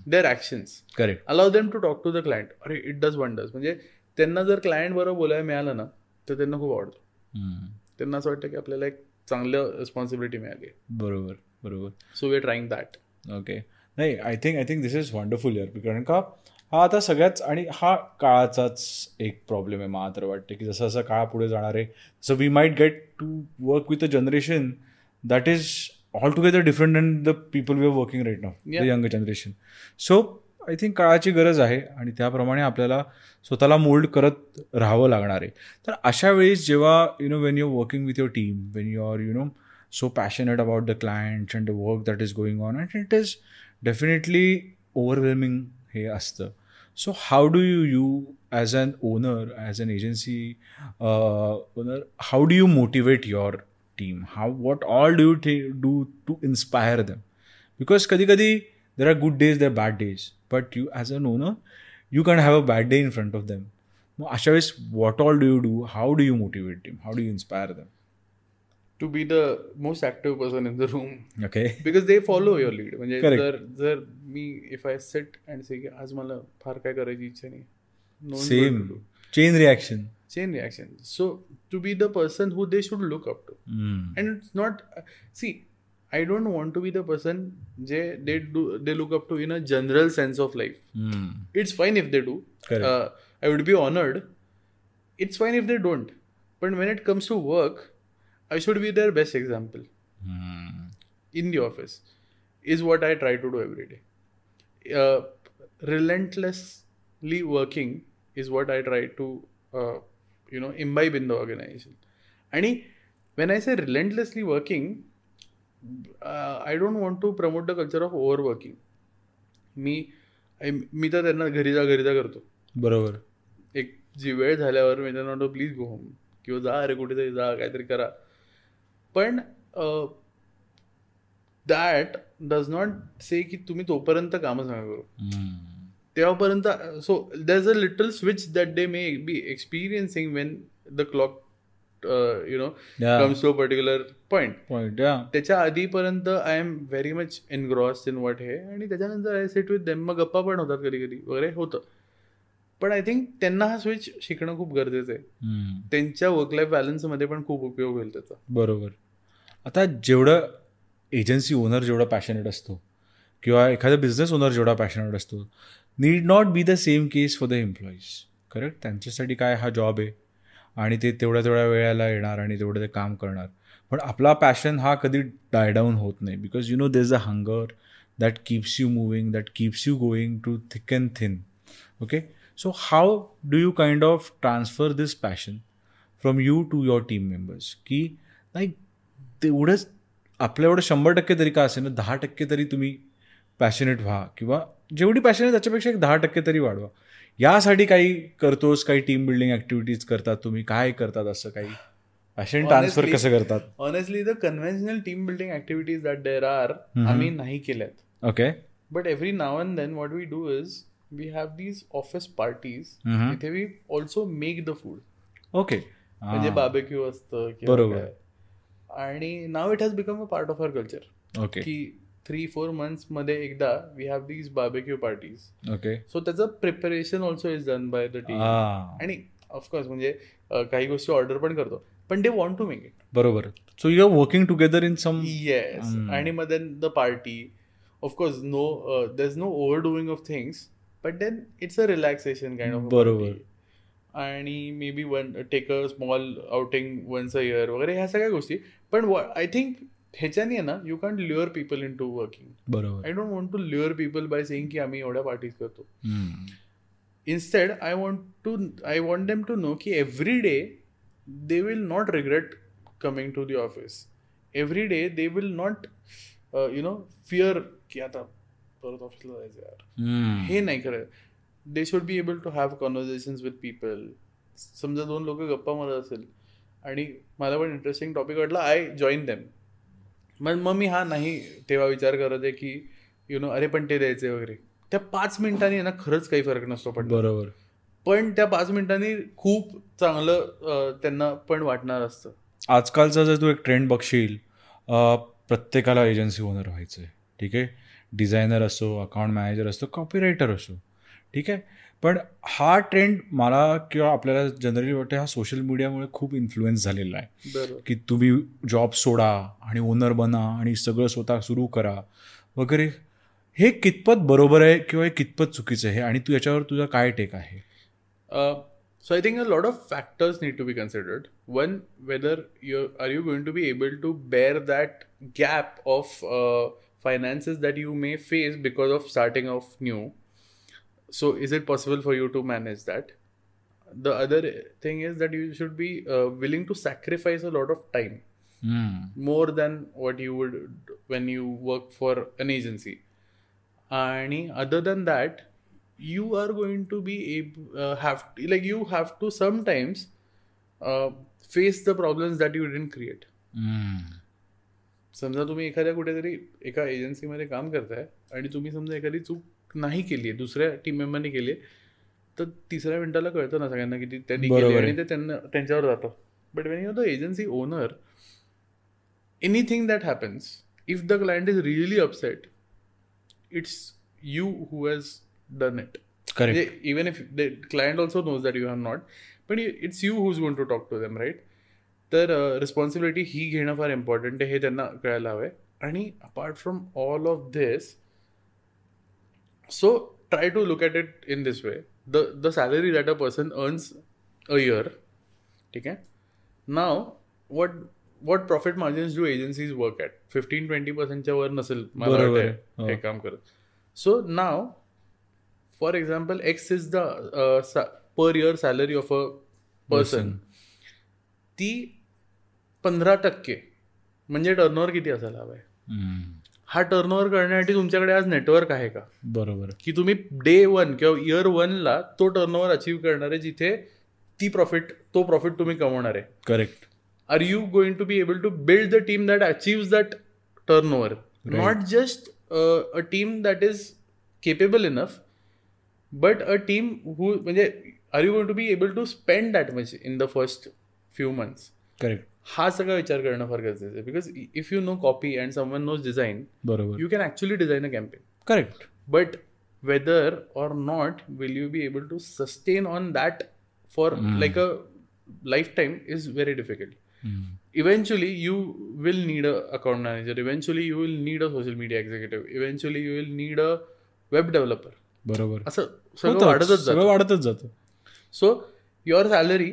[0.08, 3.76] their actions correct allow them to talk to the client अरे इट डज वंडर्स म्हणजे
[4.18, 5.86] त्यांना जर क्लायंट बरोबर बोलायला मिळालं ना
[6.28, 7.68] तर त्यांना खूप आवडतं.
[7.98, 10.68] त्यांना असं वाटतं की आपल्याला एक चांगलं रिस्पॉन्सिबिलिटी मिळाली.
[10.92, 11.34] बरोबर
[11.64, 11.90] बरोबर.
[12.16, 12.98] So we are trying that
[13.32, 13.58] okay
[13.98, 16.22] नाही I think I think this is wonderful यार कारण का?
[16.72, 18.84] हा आता सगळ्याच आणि हा काळाचाच
[19.20, 21.86] एक प्रॉब्लेम आहे मला तर वाटते की जसं जसं काळ पुढे जाणार आहे
[22.24, 24.72] so we might get to work with a generation
[25.24, 25.68] that is
[26.14, 28.84] all together different than the people we are working right now the.
[28.86, 29.52] Young generation
[30.00, 30.22] so
[30.68, 33.04] I think काळाची गरज आहे आणि त्याप्रमाणे आपल्याला
[33.46, 35.50] स्वतःला मोल्ड करत राहावं लागणार आहे.
[35.88, 39.20] तर अशा वेळेस जेव्हा you know when you working with your team when you are
[39.20, 39.50] you know
[39.94, 43.32] so passionate about the clients and the work that is going on and it is
[43.88, 44.44] definitely
[45.02, 45.58] overwhelming
[45.94, 46.50] हे असतं.
[46.94, 50.58] So how do you you as an owner, as an agency
[51.00, 53.66] uh, owner, how do you motivate your
[53.98, 54.24] team?
[54.36, 57.24] How what all do you t- do to inspire them?
[57.80, 58.50] Because kadi kadi
[58.98, 61.56] there are good days, there are bad days, but you as an owner,
[62.10, 63.72] you can't have a bad day in front of them.
[64.18, 65.86] Now, Ashavis, what all do you do?
[65.86, 67.00] How do you motivate them?
[67.04, 67.88] How do you inspire them?
[69.02, 69.42] To be the
[69.86, 71.10] most active person in the room
[71.48, 73.42] okay because they follow your lead म्हणजे Correct.
[73.42, 77.48] जर जर मी if I set and say की आज मला फार काय करायची इच्छा
[77.48, 77.64] नाही
[78.48, 78.82] same
[79.34, 80.04] chain reaction
[80.34, 81.26] chain reaction so
[81.72, 84.20] to be the person who they should look up to mm.
[84.20, 84.82] And it's not
[85.36, 85.50] see
[86.12, 87.42] I don't want to be the person
[87.90, 91.28] जे they do they look up to in a general sense of life Mm.
[91.62, 92.36] it's fine if they do.
[92.68, 92.86] Correct.
[92.86, 93.10] Uh,
[93.44, 94.18] I would be honored.
[95.20, 96.10] It's fine if they don't.
[96.62, 97.04] But when it
[98.52, 99.86] work, I should be their best example
[101.34, 102.02] in the office
[102.66, 104.02] is what I try to do every day.
[104.96, 105.22] Uh,
[105.84, 108.04] relentlessly working
[108.36, 110.00] is what I try to, uh,
[110.52, 111.96] you know, imbibe in the organization.
[112.54, 112.84] And
[113.36, 115.04] when I say relentlessly working,
[116.22, 118.76] uh, I don't want to promote the culture of overworking.
[119.78, 120.06] मी
[120.94, 122.44] मी तर त्यांना घरी जा घरी जा करतो
[122.78, 123.14] बरोबर
[123.76, 126.08] एक जी वेळ झाल्यावर मी त्यांना म्हणतो प्लीज गो होम
[126.46, 128.10] किंवा जा अरे कुठेतरी जा काहीतरी करा
[129.16, 129.40] पण
[131.66, 132.18] दॅट
[132.50, 132.90] डज नॉट
[133.22, 135.02] से की तुम्ही तोपर्यंत कामच नका करू.
[136.18, 136.68] तेव्हापर्यंत
[137.04, 140.56] so there is a little switch that they may be experiencing when
[140.92, 141.40] the clock
[142.50, 142.68] you know.
[143.00, 144.02] Comes to a particular
[144.32, 145.02] point
[145.34, 149.80] त्याच्या आधीपर्यंत I am very much engrossed in what हे आणि त्याच्यानंतर आय सेट विथ
[149.86, 151.80] देम मग गप्पा पण होतात कधी कधी वगैरे होतं.
[152.82, 155.22] पण आय थिंक त्यांना हा स्विच शिकणं खूप गरजेचं आहे.
[155.92, 158.36] त्यांच्या वर्क लाईफ बॅलन्समध्ये पण खूप उपयोग होईल त्याचा.
[158.50, 158.90] बरोबर.
[159.66, 160.48] आता जेवढं
[161.14, 162.82] एजन्सी ओनर जेवढा पॅशनेट असतो
[163.44, 165.48] किंवा एखादा बिझनेस ओनर जेवढा पॅशनेट असतो
[165.98, 168.04] need not be the same case for the employees
[168.52, 170.12] correct त्यांच्यासाठी काय हा जॉब आहे?
[170.76, 173.48] आणि ते तेवढ्या तेवढ्या वेळेला येणार आणि तेवढं ते काम करणार.
[173.92, 175.22] पण आपला पॅशन हा कधी
[175.54, 177.74] डायडाऊन होत नाही because you know there is a hunger
[178.20, 181.42] that keeps you moving that keeps you going to thick and thin
[182.02, 182.20] okay
[182.58, 185.58] so how do you kind of transfer this passion
[186.22, 188.18] from you to your team members की
[188.56, 188.76] like
[189.44, 189.88] तेवढंच
[190.40, 192.98] आपलं एवढं शंभर टक्के तरी का असेल ना दहा टक्के तरी तुम्ही
[193.60, 194.28] पॅशनेट व्हा.
[194.38, 194.66] किंवा
[194.98, 196.88] जेवढी पॅशन आहे त्याच्यापेक्षा एक दहा टक्के तरी वाढवा.
[197.40, 200.64] यासाठी काही करतोस काही टीम बिल्डिंग ऍक्टिव्हिटीज करतात तुम्ही?
[200.64, 201.68] काय करतात असं काही?
[202.38, 203.60] पॅशन ट्रान्सफर Honestly- कसं करतात?
[203.78, 206.72] Honestly the conventional team building activities that there are
[207.08, 208.26] आम्ही नाही केल्यात.
[208.26, 208.52] Okay
[208.92, 212.88] but every now and then what we do is we have these office parties.
[213.06, 215.00] तिथे we also make the food
[215.54, 215.78] okay
[216.22, 218.06] म्हणजे barbecue असतं किंवा बरोबर.
[218.90, 221.76] आणि now it has become a part of our culture okay की
[222.28, 227.70] three four मंथ्समध्ये एकदा we have these barbecue parties okay so त्याचं preparation also is
[227.70, 229.18] done by the team आणि
[229.50, 230.12] ऑफकोर्स म्हणजे
[230.52, 231.84] काही गोष्टी ऑर्डर पण करतो.
[232.10, 233.48] पण they want to make it बरोबर.
[233.80, 235.96] So you are working together in some yes.
[236.12, 237.54] आणि मग then the party
[238.04, 240.68] of course no there is no over doing of things
[241.04, 243.32] but then it's a relaxation kind of बरोबर.
[244.14, 248.58] आणि maybe one take a small outing once a year वगैरे ह्या सगळ्या गोष्टी.
[248.92, 249.76] पण I think
[250.16, 253.06] ह्याच्याने आहे ना you can lure people in to working बरोबर.
[253.06, 255.88] I don't want to lure people by saying की आम्ही एवढ्या पार्टीज करतो.
[257.28, 258.52] i want to
[258.86, 260.60] i want them to know ki every day
[261.50, 262.44] they will not regret
[263.00, 264.08] coming to the office.
[264.56, 265.88] Every day they will not
[266.56, 266.96] uh, you know
[267.32, 267.54] fear
[267.90, 268.24] की आता
[268.84, 270.46] परत ऑफिसला जायचं यार.
[270.50, 271.04] हे नाही खरं
[271.66, 274.08] they should be able to have conversations with people
[274.58, 276.24] समजा दोन लोक गप्पा मारत असेल
[276.86, 277.06] आणि
[277.40, 279.44] मला पण इंटरेस्टिंग टॉपिक वाटला आय जॉईन देम
[280.40, 281.40] मग मग मी हा नाही
[281.70, 282.74] तेव्हा विचार करत आहे की
[283.30, 284.56] यु नो अरे पण ते द्यायचे वगैरे.
[284.92, 287.48] त्या पाच मिनिटांनी ना खरंच काही फरक नसतो पण बरोबर.
[288.06, 292.32] पण त्या पाच मिनिटांनी खूप चांगलं त्यांना पण वाटणार असतं.
[292.70, 294.36] आजकालचा जर तू एक ट्रेंड बघशील
[295.50, 297.68] प्रत्येकाला एजन्सी ओनर व्हायचं आहे ठीक आहे?
[298.14, 300.76] डिझायनर असो अकाउंट मॅनेजर असतो कॉपीरायटर असो.
[301.34, 301.60] ठीक आहे?
[302.02, 307.28] पण हा ट्रेंड मला किंवा आपल्याला जनरली वाटतं हा सोशल मीडियामुळे खूप इन्फ्लुएन्स झालेला आहे.
[307.86, 308.32] की तुम्ही
[308.70, 312.02] जॉब सोडा आणि ओनर बना आणि सगळं स्वतः सुरू करा
[312.56, 312.90] वगैरे.
[313.54, 316.02] हे कितपत बरोबर आहे किंवा हे कितपत चुकीचं आहे?
[316.02, 317.72] आणि तू याच्यावर तुझा काय टेक आहे?
[319.12, 321.24] I think a lot of factors need to be considered.
[321.60, 321.72] One,
[322.10, 322.36] whether
[322.70, 325.04] you are you going to be able to bear that
[325.40, 326.70] gap of uh,
[327.02, 330.14] finances that you may face because of starting off new.
[331.10, 333.12] So is it possible for you to manage that?
[333.94, 334.42] The other
[334.82, 338.22] thing is that you should be uh, willing to sacrifice a lot of time
[339.16, 343.02] more than what you would when you work for an agency.
[343.90, 345.42] And other than that,
[345.98, 350.08] you are going to be able uh, have like you have to sometimes
[350.82, 351.10] uh,
[351.50, 353.26] face the problems that you didn't create
[355.16, 360.30] समजा तुम्ही एखाद्या कुठेतरी एका एजन्सीमध्ये काम करताय आणि तुम्ही समजा एखादी चूक नाही केली
[360.30, 361.80] आहे दुसऱ्या टीम मेंबरने केली आहे
[362.38, 366.10] तर तिसऱ्या मिनिटाला कळतं ना सगळ्यांना की ती त्यांनी केली आणि ते त्यांना त्यांच्यावर जातं.
[366.54, 367.94] But when you the agency owner
[369.42, 370.52] anything that happens
[370.88, 372.48] if the client is really upset
[373.52, 373.76] it's
[374.22, 375.12] you who has
[375.50, 375.98] done it
[376.84, 379.00] even if the client also knows that you have not
[379.50, 381.44] पण it's you who's going to talk to them right
[382.12, 382.32] तर
[382.62, 385.52] responsibility ही घेणं फार important आहे हे त्यांना कळायला हवं आहे
[385.88, 387.96] आणि apart from all of this
[389.70, 389.98] so
[390.32, 391.76] try to look at it in this way
[392.08, 393.92] the the salary that a person earns
[394.50, 394.88] a year
[395.74, 395.96] ठीक आहे?
[396.68, 397.04] Now
[397.52, 397.72] what
[398.22, 402.26] what profit margins do agencies work at fifteen twenty पर्सेंटच्या वर नसेल मला.
[402.26, 402.88] हो.
[402.88, 403.38] हे काम करत.
[403.98, 404.66] So now
[405.82, 406.98] for example X is the
[408.18, 409.24] per year salary of a
[409.90, 410.32] person
[411.58, 411.72] ती
[412.84, 413.56] पंधरा टक्के.
[414.30, 415.60] म्हणजे टर्न किती असायला हवाय?
[416.68, 419.00] हा टर्न करण्यासाठी तुमच्याकडे आज नेटवर्क आहे का?
[419.24, 419.70] बरोबर.
[419.80, 420.14] की तुम्ही
[420.44, 423.76] डे वन किंवा इयर वन ला तो टर्न ओव्हर अचीव्ह करणारे जिथे
[424.40, 426.24] ती प्रॉफिट तो प्रॉफिट तुम्ही कमवणार आहे.
[426.48, 426.86] Correct
[427.30, 430.16] are you going to be able to build the team that achieve that
[430.68, 430.94] turn
[431.46, 433.86] not just a team that is
[434.44, 435.20] capable enough
[436.14, 437.72] but a team who म्हणजे
[438.14, 440.70] are you going to be able to spend that much in the first
[441.16, 441.70] few months
[442.02, 444.02] correct हा सगळा विचार करणं फार गरजेचं आहे.
[444.02, 447.00] Because if you know copy and someone knows design बरोबर.
[447.02, 449.36] You can actually design a campaign correct but
[449.84, 453.44] whether or not will you be able to sustain on that
[453.96, 454.68] for like a
[455.78, 456.94] lifetime is very difficult
[457.76, 458.56] eventually you
[459.04, 463.14] will need a account manager eventually you will need a social media executive eventually you
[463.16, 463.76] will need a
[464.32, 464.90] web developer
[465.26, 465.62] बरोबर.
[465.68, 465.86] असं
[466.18, 467.06] सगळं वाढतच जातं.
[467.06, 467.68] वाढतच जातं.
[468.34, 468.54] So
[469.06, 469.72] your salary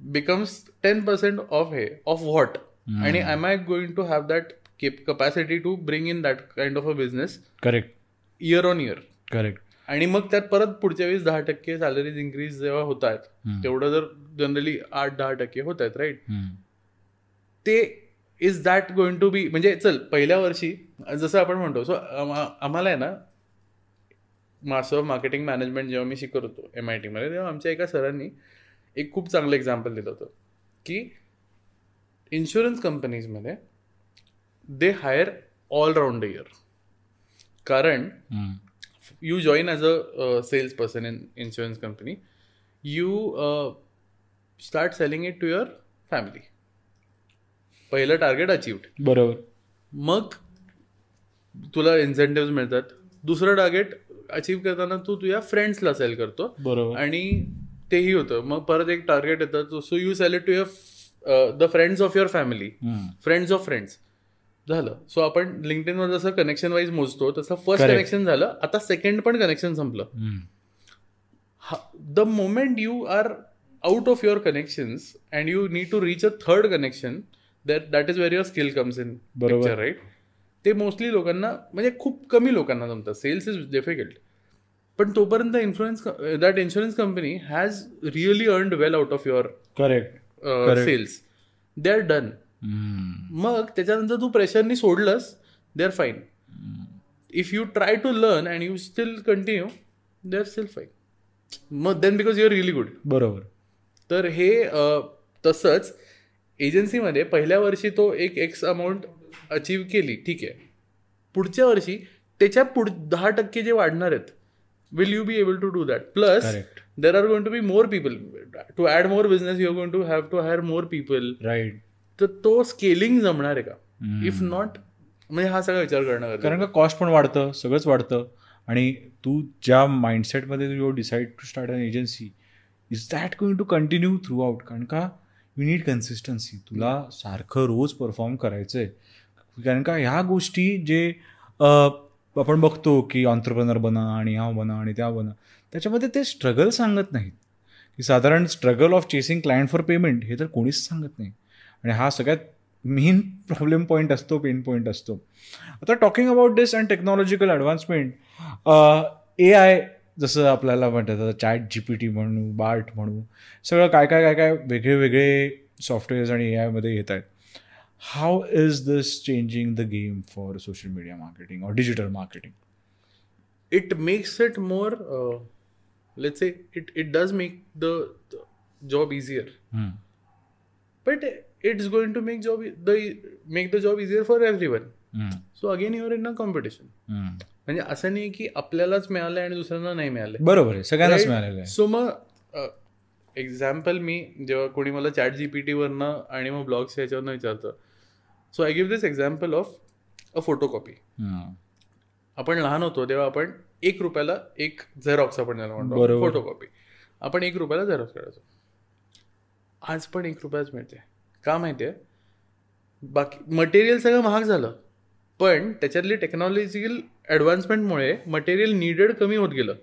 [0.00, 2.58] becomes ten percent of हे of what
[3.04, 4.52] आणि am I going to have that
[5.06, 7.90] capacity to bring in that kind of a business correct
[8.40, 9.00] year on year
[9.32, 13.90] correct आणि मग त्यात परत पुढच्या वेळेस दहा टक्के सॅलरीज इन्क्रीज जेव्हा होत आहेत तेवढं
[13.90, 14.04] जर
[14.38, 16.22] जनरली आठ दहा टक्के होत आहेत राईट
[17.66, 17.78] ते
[18.40, 20.74] is that going to be म्हणजे चल पहिल्या वर्षी
[21.18, 23.12] जसं आपण म्हणतो सो आम्हाला आहे ना
[24.62, 28.28] मास्टर ऑफ मार्केटिंग मॅनेजमेंट जेव्हा मी शिकत होतो एम आय टीमध्ये तेव्हा आमच्या एका सरांनी
[28.96, 30.26] एक खूप चांगलं एक्झाम्पल दिलं होतं
[30.86, 31.16] की
[32.32, 33.56] इन्शुरन्स कंपनीजमध्ये
[34.68, 35.30] they hire
[35.70, 36.42] all round year
[37.66, 38.08] कारण
[39.22, 39.92] join as a
[40.24, 42.16] uh, salesperson in insurance company
[42.84, 43.74] you uh,
[44.60, 45.66] start selling it to your
[46.12, 46.42] family.
[47.92, 49.34] पहिलं टार्गेट अचीव्ड बरोबर.
[49.92, 50.34] मग
[51.74, 52.82] तुला इन्सेंटिव्ह मिळतात.
[53.22, 53.94] दुसरं टार्गेट
[54.30, 56.56] अचीव्ह करताना तू तुझ्या फ्रेंड्सला सेल करतो.
[56.58, 56.98] बरोबर.
[56.98, 57.46] आणि
[57.90, 58.44] तेही होतं.
[58.44, 59.80] मग परत एक टार्गेट येतं.
[59.80, 62.70] So you sell it to your the friends of your family
[63.24, 63.98] friends of friends
[64.66, 64.94] झालं.
[65.08, 67.86] सो आपण लिंक्डइनवर जसं कनेक्शन वाईज मोजतो तसं फर्स्ट.
[67.86, 68.54] कनेक्शन झालं.
[68.62, 70.04] आता सेकंड पण कनेक्शन संपलं.
[72.14, 73.28] The moment you are
[73.84, 77.20] out of your connections and you need to reach a third connection
[77.66, 79.74] that that is where your skill comes in बरोबर.
[79.78, 80.00] राईट
[80.64, 84.18] ते mostly लोकांना म्हणजे खूप कमी लोकांना जमतात सेल्स इज डिफिकल्ट
[85.00, 86.02] पण तोपर्यंत influence
[86.40, 89.46] that insurance company has really earned well out of your
[89.78, 91.20] correct sales
[91.76, 92.30] they are done
[93.32, 95.34] मग त्याच्यानंतर तू प्रेशरनी सोडलंस
[95.74, 96.20] they are fine
[97.34, 99.66] if you try to learn and you still continue
[100.24, 100.88] they are still fine
[101.70, 103.40] मग then because you are really good बरोबर.
[104.10, 104.98] तर हे अ,
[105.46, 105.92] तसंच
[106.60, 109.06] एजन्सीमध्ये पहिल्या वर्षी तो एक एक्स अमाऊंट
[109.50, 110.68] अचीव केली ठीक आहे.
[111.34, 111.96] पुढच्या वर्षी
[112.40, 114.30] त्याच्या पुढ दहा टक्के जे वाढणार आहेत
[114.92, 116.78] will you be able to do that plus Correct.
[117.16, 118.14] Are going to be more people
[118.76, 121.80] to add more business you are going to have to hire more people right
[122.18, 123.74] तर तो स्केलिंग जमणार आहे का?
[124.26, 124.78] इफ नॉट
[125.30, 128.24] म्हणजे हा सगळा विचार करणं गरजेचं कारण का कॉस्ट पण वाढतं सगळंच वाढतं.
[128.68, 128.92] आणि
[129.24, 132.30] तू ज्या माइंडसेटमध्ये you decide to start an agency
[132.90, 135.08] is that going to continue throughout कारण का
[135.56, 138.86] यू नीड कन्सिस्टन्सी तुला सारखं रोज परफॉर्म करायचं आहे
[139.56, 141.06] कारण का ह्या गोष्टी जे
[141.60, 141.88] अ,
[142.40, 145.30] आपण बघतो की ऑन्टरप्रनर बना आणि हा बना आणि त्या बना.
[145.72, 147.32] त्याच्यामध्ये ते स्ट्रगल सांगत नाहीत.
[147.98, 151.30] की साधारण struggle of chasing client for payment हे तर कोणीच सांगत नाही.
[151.84, 152.38] आणि हा सगळ्यात
[152.84, 155.14] मेन प्रॉब्लेम पॉईंट असतो पेन पॉईंट असतो.
[155.82, 158.12] आता talking about this and technological advancement
[159.38, 159.80] A I
[160.20, 163.22] जसं आपल्याला म्हणतात चॅट जी पी टी म्हणू बार्ट म्हणू
[163.64, 165.50] सगळं काय काय काय काय वेगळे वेगळे
[165.82, 167.22] सॉफ्टवेअर्स आणि ए आयमध्ये येत आहेत.
[168.00, 172.52] How is this changing the game for social media marketing or digital marketing
[173.72, 175.34] it makes it more uh,
[176.16, 176.46] let's say
[176.78, 177.90] it, it does make the,
[178.30, 178.38] the
[178.82, 179.44] job easier.
[181.06, 181.26] But
[181.62, 182.96] it's going to make job e- the
[183.56, 184.88] make the job easier for everyone.
[185.54, 186.88] So again you're in a competition.
[187.08, 190.44] म्हणजे असं नाही की आपल्यालाच मिळालंय आणि दुसऱ्यांना नाही मिळालंय.
[190.44, 190.82] बरोबर आहे.
[190.84, 192.08] सगळ्यांनाच मिळालेलं आहे सो मग
[193.36, 194.18] एक्झाम्पल मी
[194.48, 197.76] जेव्हा कोणी मला चॅट जी पी टीवरनं आणि मग ब्लॉग्स याच्यावरनं विचारतं
[198.54, 199.74] so I give this example of
[200.36, 201.52] a photo copy hmm.
[202.36, 203.50] आपण लहान होतो तेव्हा आपण
[203.82, 205.94] एक रुपयाला एक झेरॉक्स आपण त्याला म्हणतो.
[205.94, 206.26] बरोबर.
[206.28, 206.66] फोटो कॉपी
[207.20, 208.40] आपण एक रुपयाला झेरॉक्स काढायचो.
[209.82, 210.96] आज पण एक रुपयाच मिळते.
[211.44, 211.92] का माहितीये
[213.02, 214.72] बाकी मटेरियल सगळं महाग झालं.
[215.40, 216.98] पण त्याच्यातली टेक्नॉलॉजिकल
[217.28, 219.74] ॲडव्हान्समेंटमुळे मटेरियल निडेड कमी होत गेलं.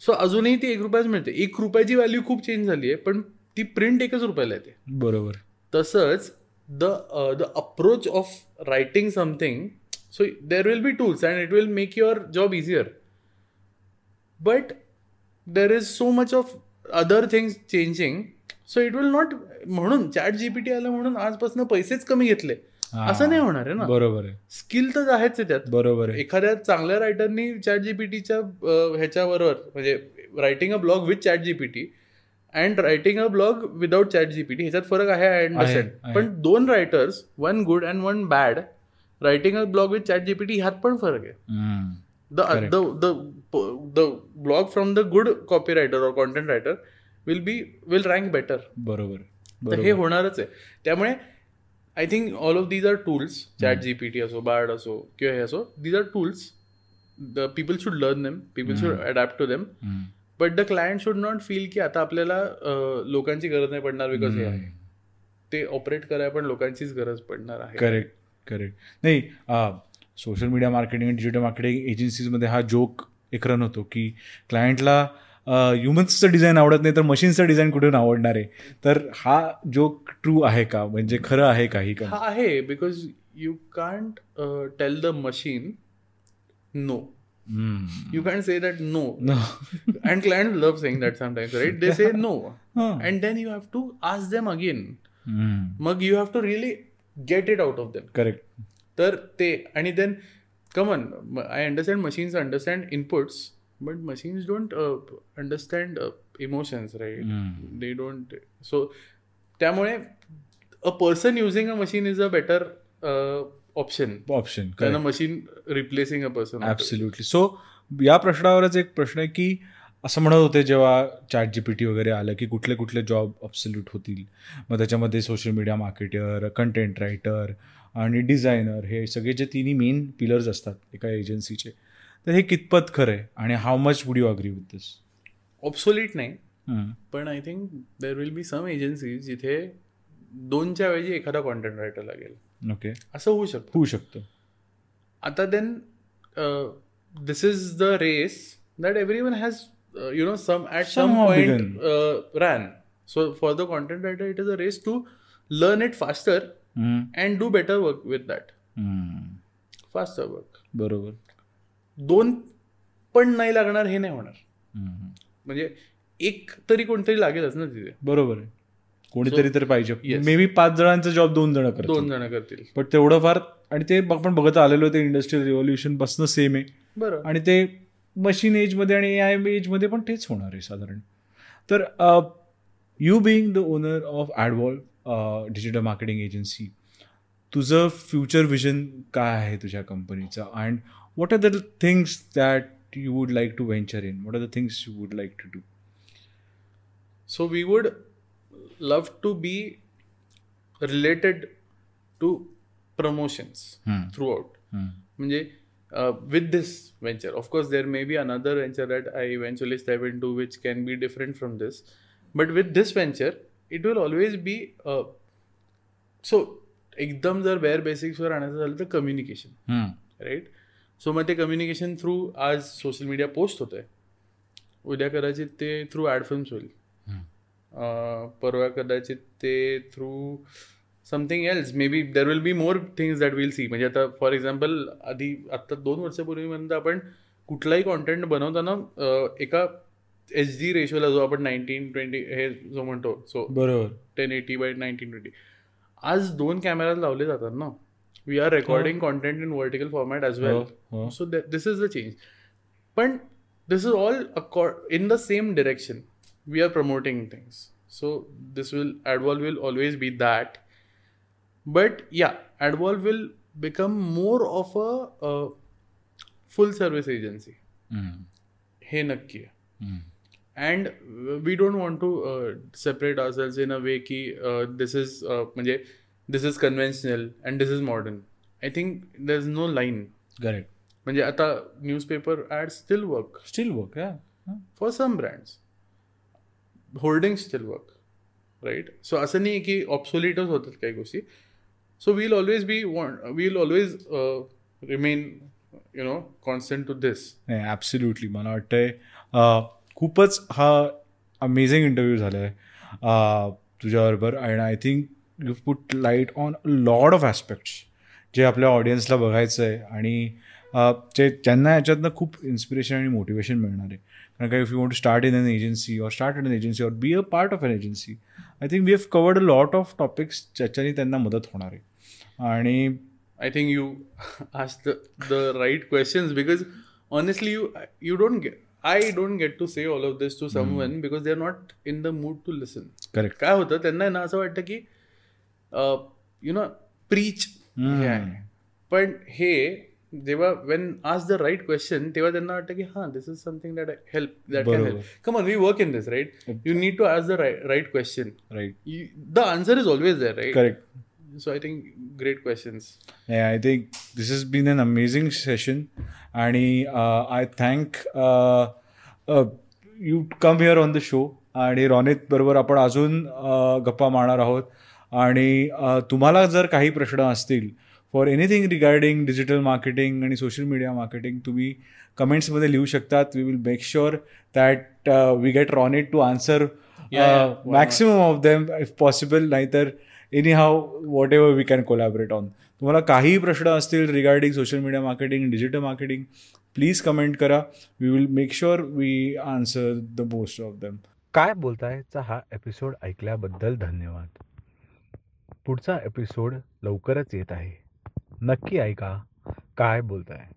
[0.00, 1.32] सो अजूनही ती एक रुपयाच मिळते.
[1.34, 3.20] एक रुपयाची व्हॅल्यू खूप चेंज झाली आहे पण
[3.56, 4.74] ती प्रिंट एकच रुपयाला येते.
[4.86, 5.32] बरोबर.
[5.74, 6.30] तसंच
[6.70, 8.28] the uh, the approach of
[8.66, 9.72] writing something
[10.10, 12.86] so there will be tools and it will make your job easier
[14.40, 14.76] but
[15.46, 16.56] there is so much of
[16.92, 18.32] other things changing
[18.64, 19.34] so it will not
[19.66, 22.54] म्हणून chat GPT आलं म्हणून आजपासून पैसेच कमी घेतले
[23.08, 26.54] असं नाही होणार आहे ना बरोबर आहे स्किल तर आहेच आहे त्यात बरोबर आहे एखाद्या
[26.54, 28.38] चांगल्या रायटरनी चॅट जीपीटीच्या
[28.96, 29.96] ह्याच्याबरोबर म्हणजे
[30.38, 31.86] writing a blog with chat GPT
[32.54, 35.46] and writing a blog without chat GPT ह्याच्यात फरक आहे आय.
[35.46, 38.58] अंडरस्टँड पण दोन writers one good and one bad
[39.20, 41.32] writing a blog with chat GPT ह्यात पण फरक आहे.
[42.30, 42.40] The
[43.94, 44.00] the
[44.36, 46.74] blog from the good copy writer or content writer
[47.26, 49.16] will be will rank better बरोबर
[49.70, 50.48] तर हे होणारच आहे.
[50.84, 51.14] त्यामुळे
[51.96, 55.62] I think all of these are tools chat GPT असो बार्ड असो किंवा हे असो
[55.78, 56.50] these are tools
[57.18, 59.64] the people should learn them people should adapt to them.
[60.40, 62.38] But the client should not feel की आता आपल्याला
[63.06, 64.68] लोकांची गरज नाही पडणार बिकॉज हे आहे.
[65.52, 67.76] ते ऑपरेट करायला पण लोकांचीच गरज पडणार आहे.
[67.78, 68.10] करेक्ट
[68.46, 69.22] करेक्ट नाही
[70.18, 73.02] सोशल मीडिया मार्केटिंग आणि डिजिटल मार्केटिंग एजन्सीजमध्ये हा जोक
[73.32, 74.08] एक रन होतो की
[74.50, 75.00] क्लायंटला
[75.46, 78.44] ह्युमन्सचं डिझाईन आवडत नाही तर मशीनचं डिझाईन कुठून आवडणार आहे?
[78.84, 79.40] तर हा
[79.74, 80.84] जोक ट्रू आहे का?
[80.86, 83.06] म्हणजे खरं आहे का ही का हा आहे because
[83.36, 84.20] you can't
[84.78, 85.70] tell the machine
[86.74, 86.98] no
[87.50, 88.14] hmm.
[88.14, 89.36] You can't say that no No.
[90.10, 92.32] and clients love saying that sometimes right they say no
[92.78, 92.90] Huh.
[93.08, 94.82] and then you have to ask them again
[95.26, 95.84] हम्म.
[95.84, 96.72] मग you have to really
[97.16, 98.62] get it out of them correct
[98.98, 100.14] तर ते आणि then
[100.74, 101.04] come on
[101.48, 103.36] I understand machines understand inputs
[103.82, 105.98] but machines don't understand
[106.42, 107.24] emotions right.
[107.80, 108.84] They don't so
[109.60, 109.96] त्यामुळे
[110.82, 112.62] a person using a machine is a better
[113.76, 117.46] option option त्यांना machine replacing a person absolutely so
[117.90, 119.56] या प्रश्नावरच एक प्रश्न आहे की
[120.04, 123.88] असं म्हणत होते जेव्हा चॅट जी पी टी वगैरे आलं की कुठले कुठले जॉब अब्सल्यूट
[123.92, 124.24] होतील.
[124.70, 127.52] मग त्याच्यामध्ये social media marketer content writer
[127.94, 131.70] आणि डिझायनर हे सगळे जे तिन्ही मेन पिलर्स असतात एका एजन्सीचे
[132.26, 134.94] तर हे कितपत खरं आहे आणि how much would you agree with this
[135.62, 136.36] obsolete नाही.
[137.12, 137.70] पण I think
[138.02, 139.56] there will be some agencies जिथे
[140.32, 142.34] दोनच्या ऐवजी एखादा कॉन्टेंट रायटर लागेल.
[142.62, 142.92] ओके.
[143.14, 143.70] असं होऊ शकतं.
[143.74, 144.20] होऊ शकतं.
[145.22, 145.74] आता then
[147.14, 148.38] this is the race
[148.78, 149.60] that everyone has
[150.14, 151.78] you know some at some point
[152.40, 152.68] ran
[153.08, 155.02] so for the content writer it is a race to
[155.50, 156.38] learn it faster.
[156.76, 158.52] And do better work with that.
[159.94, 161.12] Faster work बरोबर.
[161.98, 162.34] दोन
[163.14, 164.32] पण नाही लागणार हे नाही होणार.
[165.46, 165.74] म्हणजे
[166.20, 167.90] एक तरी कोणतरी लागेलच ना तिथे.
[168.02, 168.46] बरोबर आहे.
[169.14, 169.94] कोणीतरी तर पाहिजे.
[170.24, 172.62] मे बी पाच जणांचा जॉब दोन जण करतात दोन जण करतील.
[172.76, 173.38] पण तेवढं फार
[173.70, 176.64] आणि ते आपण बघत आलेलो ते इंडस्ट्रियल रिव्हॉल्युशनपासून सेम आहे.
[176.96, 177.22] बरं.
[177.24, 177.64] आणि ते
[178.16, 180.98] मशीन एजमध्ये आणि ए आय एजमध्ये पण तेच होणार आहे साधारण.
[181.68, 181.84] तर
[183.00, 184.78] you being the owner of Adwall
[185.52, 186.68] digital marketing agency
[187.52, 188.84] तुझं फ्युचर विजन
[189.14, 190.78] काय आहे तुझ्या कंपनीचं and
[191.16, 192.64] what are the things that
[192.96, 195.60] you would like to venture in what are the things you would like to do
[197.28, 197.86] So we would
[198.80, 199.56] love to be
[200.82, 201.44] related
[202.20, 202.34] to
[202.98, 203.62] promotions
[204.30, 204.56] throughout
[205.18, 205.48] म्हणजे
[206.32, 210.34] with this venture of course there may be another venture that I eventually step in to
[210.34, 211.82] which can be different from this
[212.34, 213.30] but with this venture
[213.70, 214.56] it will always be
[216.24, 216.40] so
[216.98, 219.72] एकदम जर bare बेसिक्सवर आणायचं झालं तर communication
[220.20, 220.48] right
[221.00, 223.82] so मग ते communication through आज social media post होतोय.
[224.84, 226.68] उद्या कदाचित ते थ्रू ॲड फिल्म्स होईल.
[227.72, 230.36] परवा कदाचित ते through
[231.06, 234.84] something else maybe there will be more things that will see म्हणजे आता फॉर एक्झाम्पल
[235.10, 236.98] आधी आत्ता दोन वर्षापूर्वीपर्यंत आपण
[237.48, 238.74] कुठलाही कॉन्टेंट बनवताना
[239.42, 239.66] एका
[240.30, 243.88] एच डी रेशोला जो आपण नाईन्टीन ट्वेंटी हे जो म्हणतो सो बरोबर.
[244.16, 245.30] Ten eighty by nineteen twenty
[246.02, 247.68] आज दोन कॅमेरा लावले जातात ना.
[248.26, 250.62] We are recording content in vertical format as well.
[251.10, 252.12] So this is the change
[252.96, 253.16] पण
[253.68, 254.22] this is all
[254.92, 256.00] in the same direction
[256.50, 257.56] we are promoting things
[257.90, 258.12] so
[258.54, 260.58] this will Adwall will always be that
[261.66, 263.26] but yeah Adwall will
[263.60, 265.34] become more of a
[266.50, 267.56] full service agency
[268.82, 269.98] हे नक्की आहे
[270.56, 270.88] and
[271.44, 272.10] we don't want to
[272.76, 274.24] separate असेल्स in a way की
[274.76, 275.82] this is म्हणजे
[276.28, 278.20] this is conventional and this is modern
[278.62, 280.04] I think there is no line
[280.42, 280.68] correct
[281.06, 284.10] म्हणजे आता newspaper ad still work still work yeah
[284.78, 285.58] for some brands
[286.92, 287.92] holding still work
[288.62, 291.20] right so असं नाही की ऑप्सोलिटच होतात काही गोष्टी.
[292.02, 293.96] So will always be want will always
[294.82, 295.20] remain
[295.96, 299.62] you know constant to this नाही ॲब्सल्युटली मला वाटतंय uh,
[299.96, 300.70] खूपच हा
[301.42, 302.50] अमेझिंग इंटरव्ह्यू झाला आहे
[303.82, 304.34] तुझ्याबरोबर.
[304.36, 305.06] And I think
[305.46, 307.72] you put light on lot of aspects
[308.34, 310.38] जे आपल्या ऑडियन्सला बघायचं आहे आणि
[310.74, 314.09] uh, जे ज्यांना याच्यातनं खूप इन्स्पिरेशन आणि मोटिवेशन मिळणार आहे.
[314.48, 316.90] का if you want to start in an agency or start in an agency or
[317.04, 318.16] be a part of an agency
[318.62, 322.96] I think we have covered a lot of topics ज्याच्याने त्यांना मदत होणार आहे आणि
[323.38, 323.84] I think you
[324.62, 324.92] asked the,
[325.28, 326.64] the right questions because
[327.10, 327.68] honestly, you
[328.08, 328.58] you don't get.
[328.84, 332.12] I don't get to say all of this to someone because they're not in the
[332.12, 332.84] mood to listen.
[333.14, 334.76] Correct काय होतं त्यांना ना असं वाटतं की
[336.42, 336.64] you know
[337.10, 337.46] preach
[337.78, 338.42] हे आहे
[338.92, 339.54] पण हे
[340.12, 343.90] जेव्हा when ask the right question तेव्हा त्यांना वाटतं की हां this is something that
[344.14, 344.84] help that can.
[344.84, 346.32] Help come on we work in this right
[346.66, 351.38] you need to ask the right question right the answer is always there right correct
[351.40, 351.82] so I think
[352.20, 352.92] great questions
[353.30, 353.84] I think
[354.16, 355.82] this is been an amazing session
[356.34, 357.96] आणि I thank
[359.98, 364.62] you come here on the show आणि रॉनित बरोबर आपण अजून uh, गप्पा मारणार आहोत.
[365.12, 367.68] आणि uh, तुम्हाला जर काही प्रश्न असतील
[368.12, 371.74] for anything regarding digital marketing आणि सोशल मीडिया मार्केटिंग तुम्ही
[372.18, 373.24] कमेंट्समध्ये लिहू शकतात.
[373.34, 374.16] We will make sure
[374.54, 375.08] that
[375.38, 376.66] we get Ronit to answer?
[377.66, 379.88] Maximum of them if possible नाहीतर
[380.52, 380.80] anyhow
[381.32, 386.22] whatever we can collaborate on तुम्हाला काहीही प्रश्न असतील regarding social media marketing digital marketing
[386.74, 387.62] please comment करा.
[388.00, 390.96] We will make sure we answer the most of them
[391.34, 394.42] काय बोलतायचा हा episode ऐकल्याबद्दल धन्यवाद.
[395.66, 397.89] पुढचा एपिसोड लवकरच येत आहे.
[398.40, 399.12] नक्की ऐका.
[399.76, 400.48] काय बोलताय?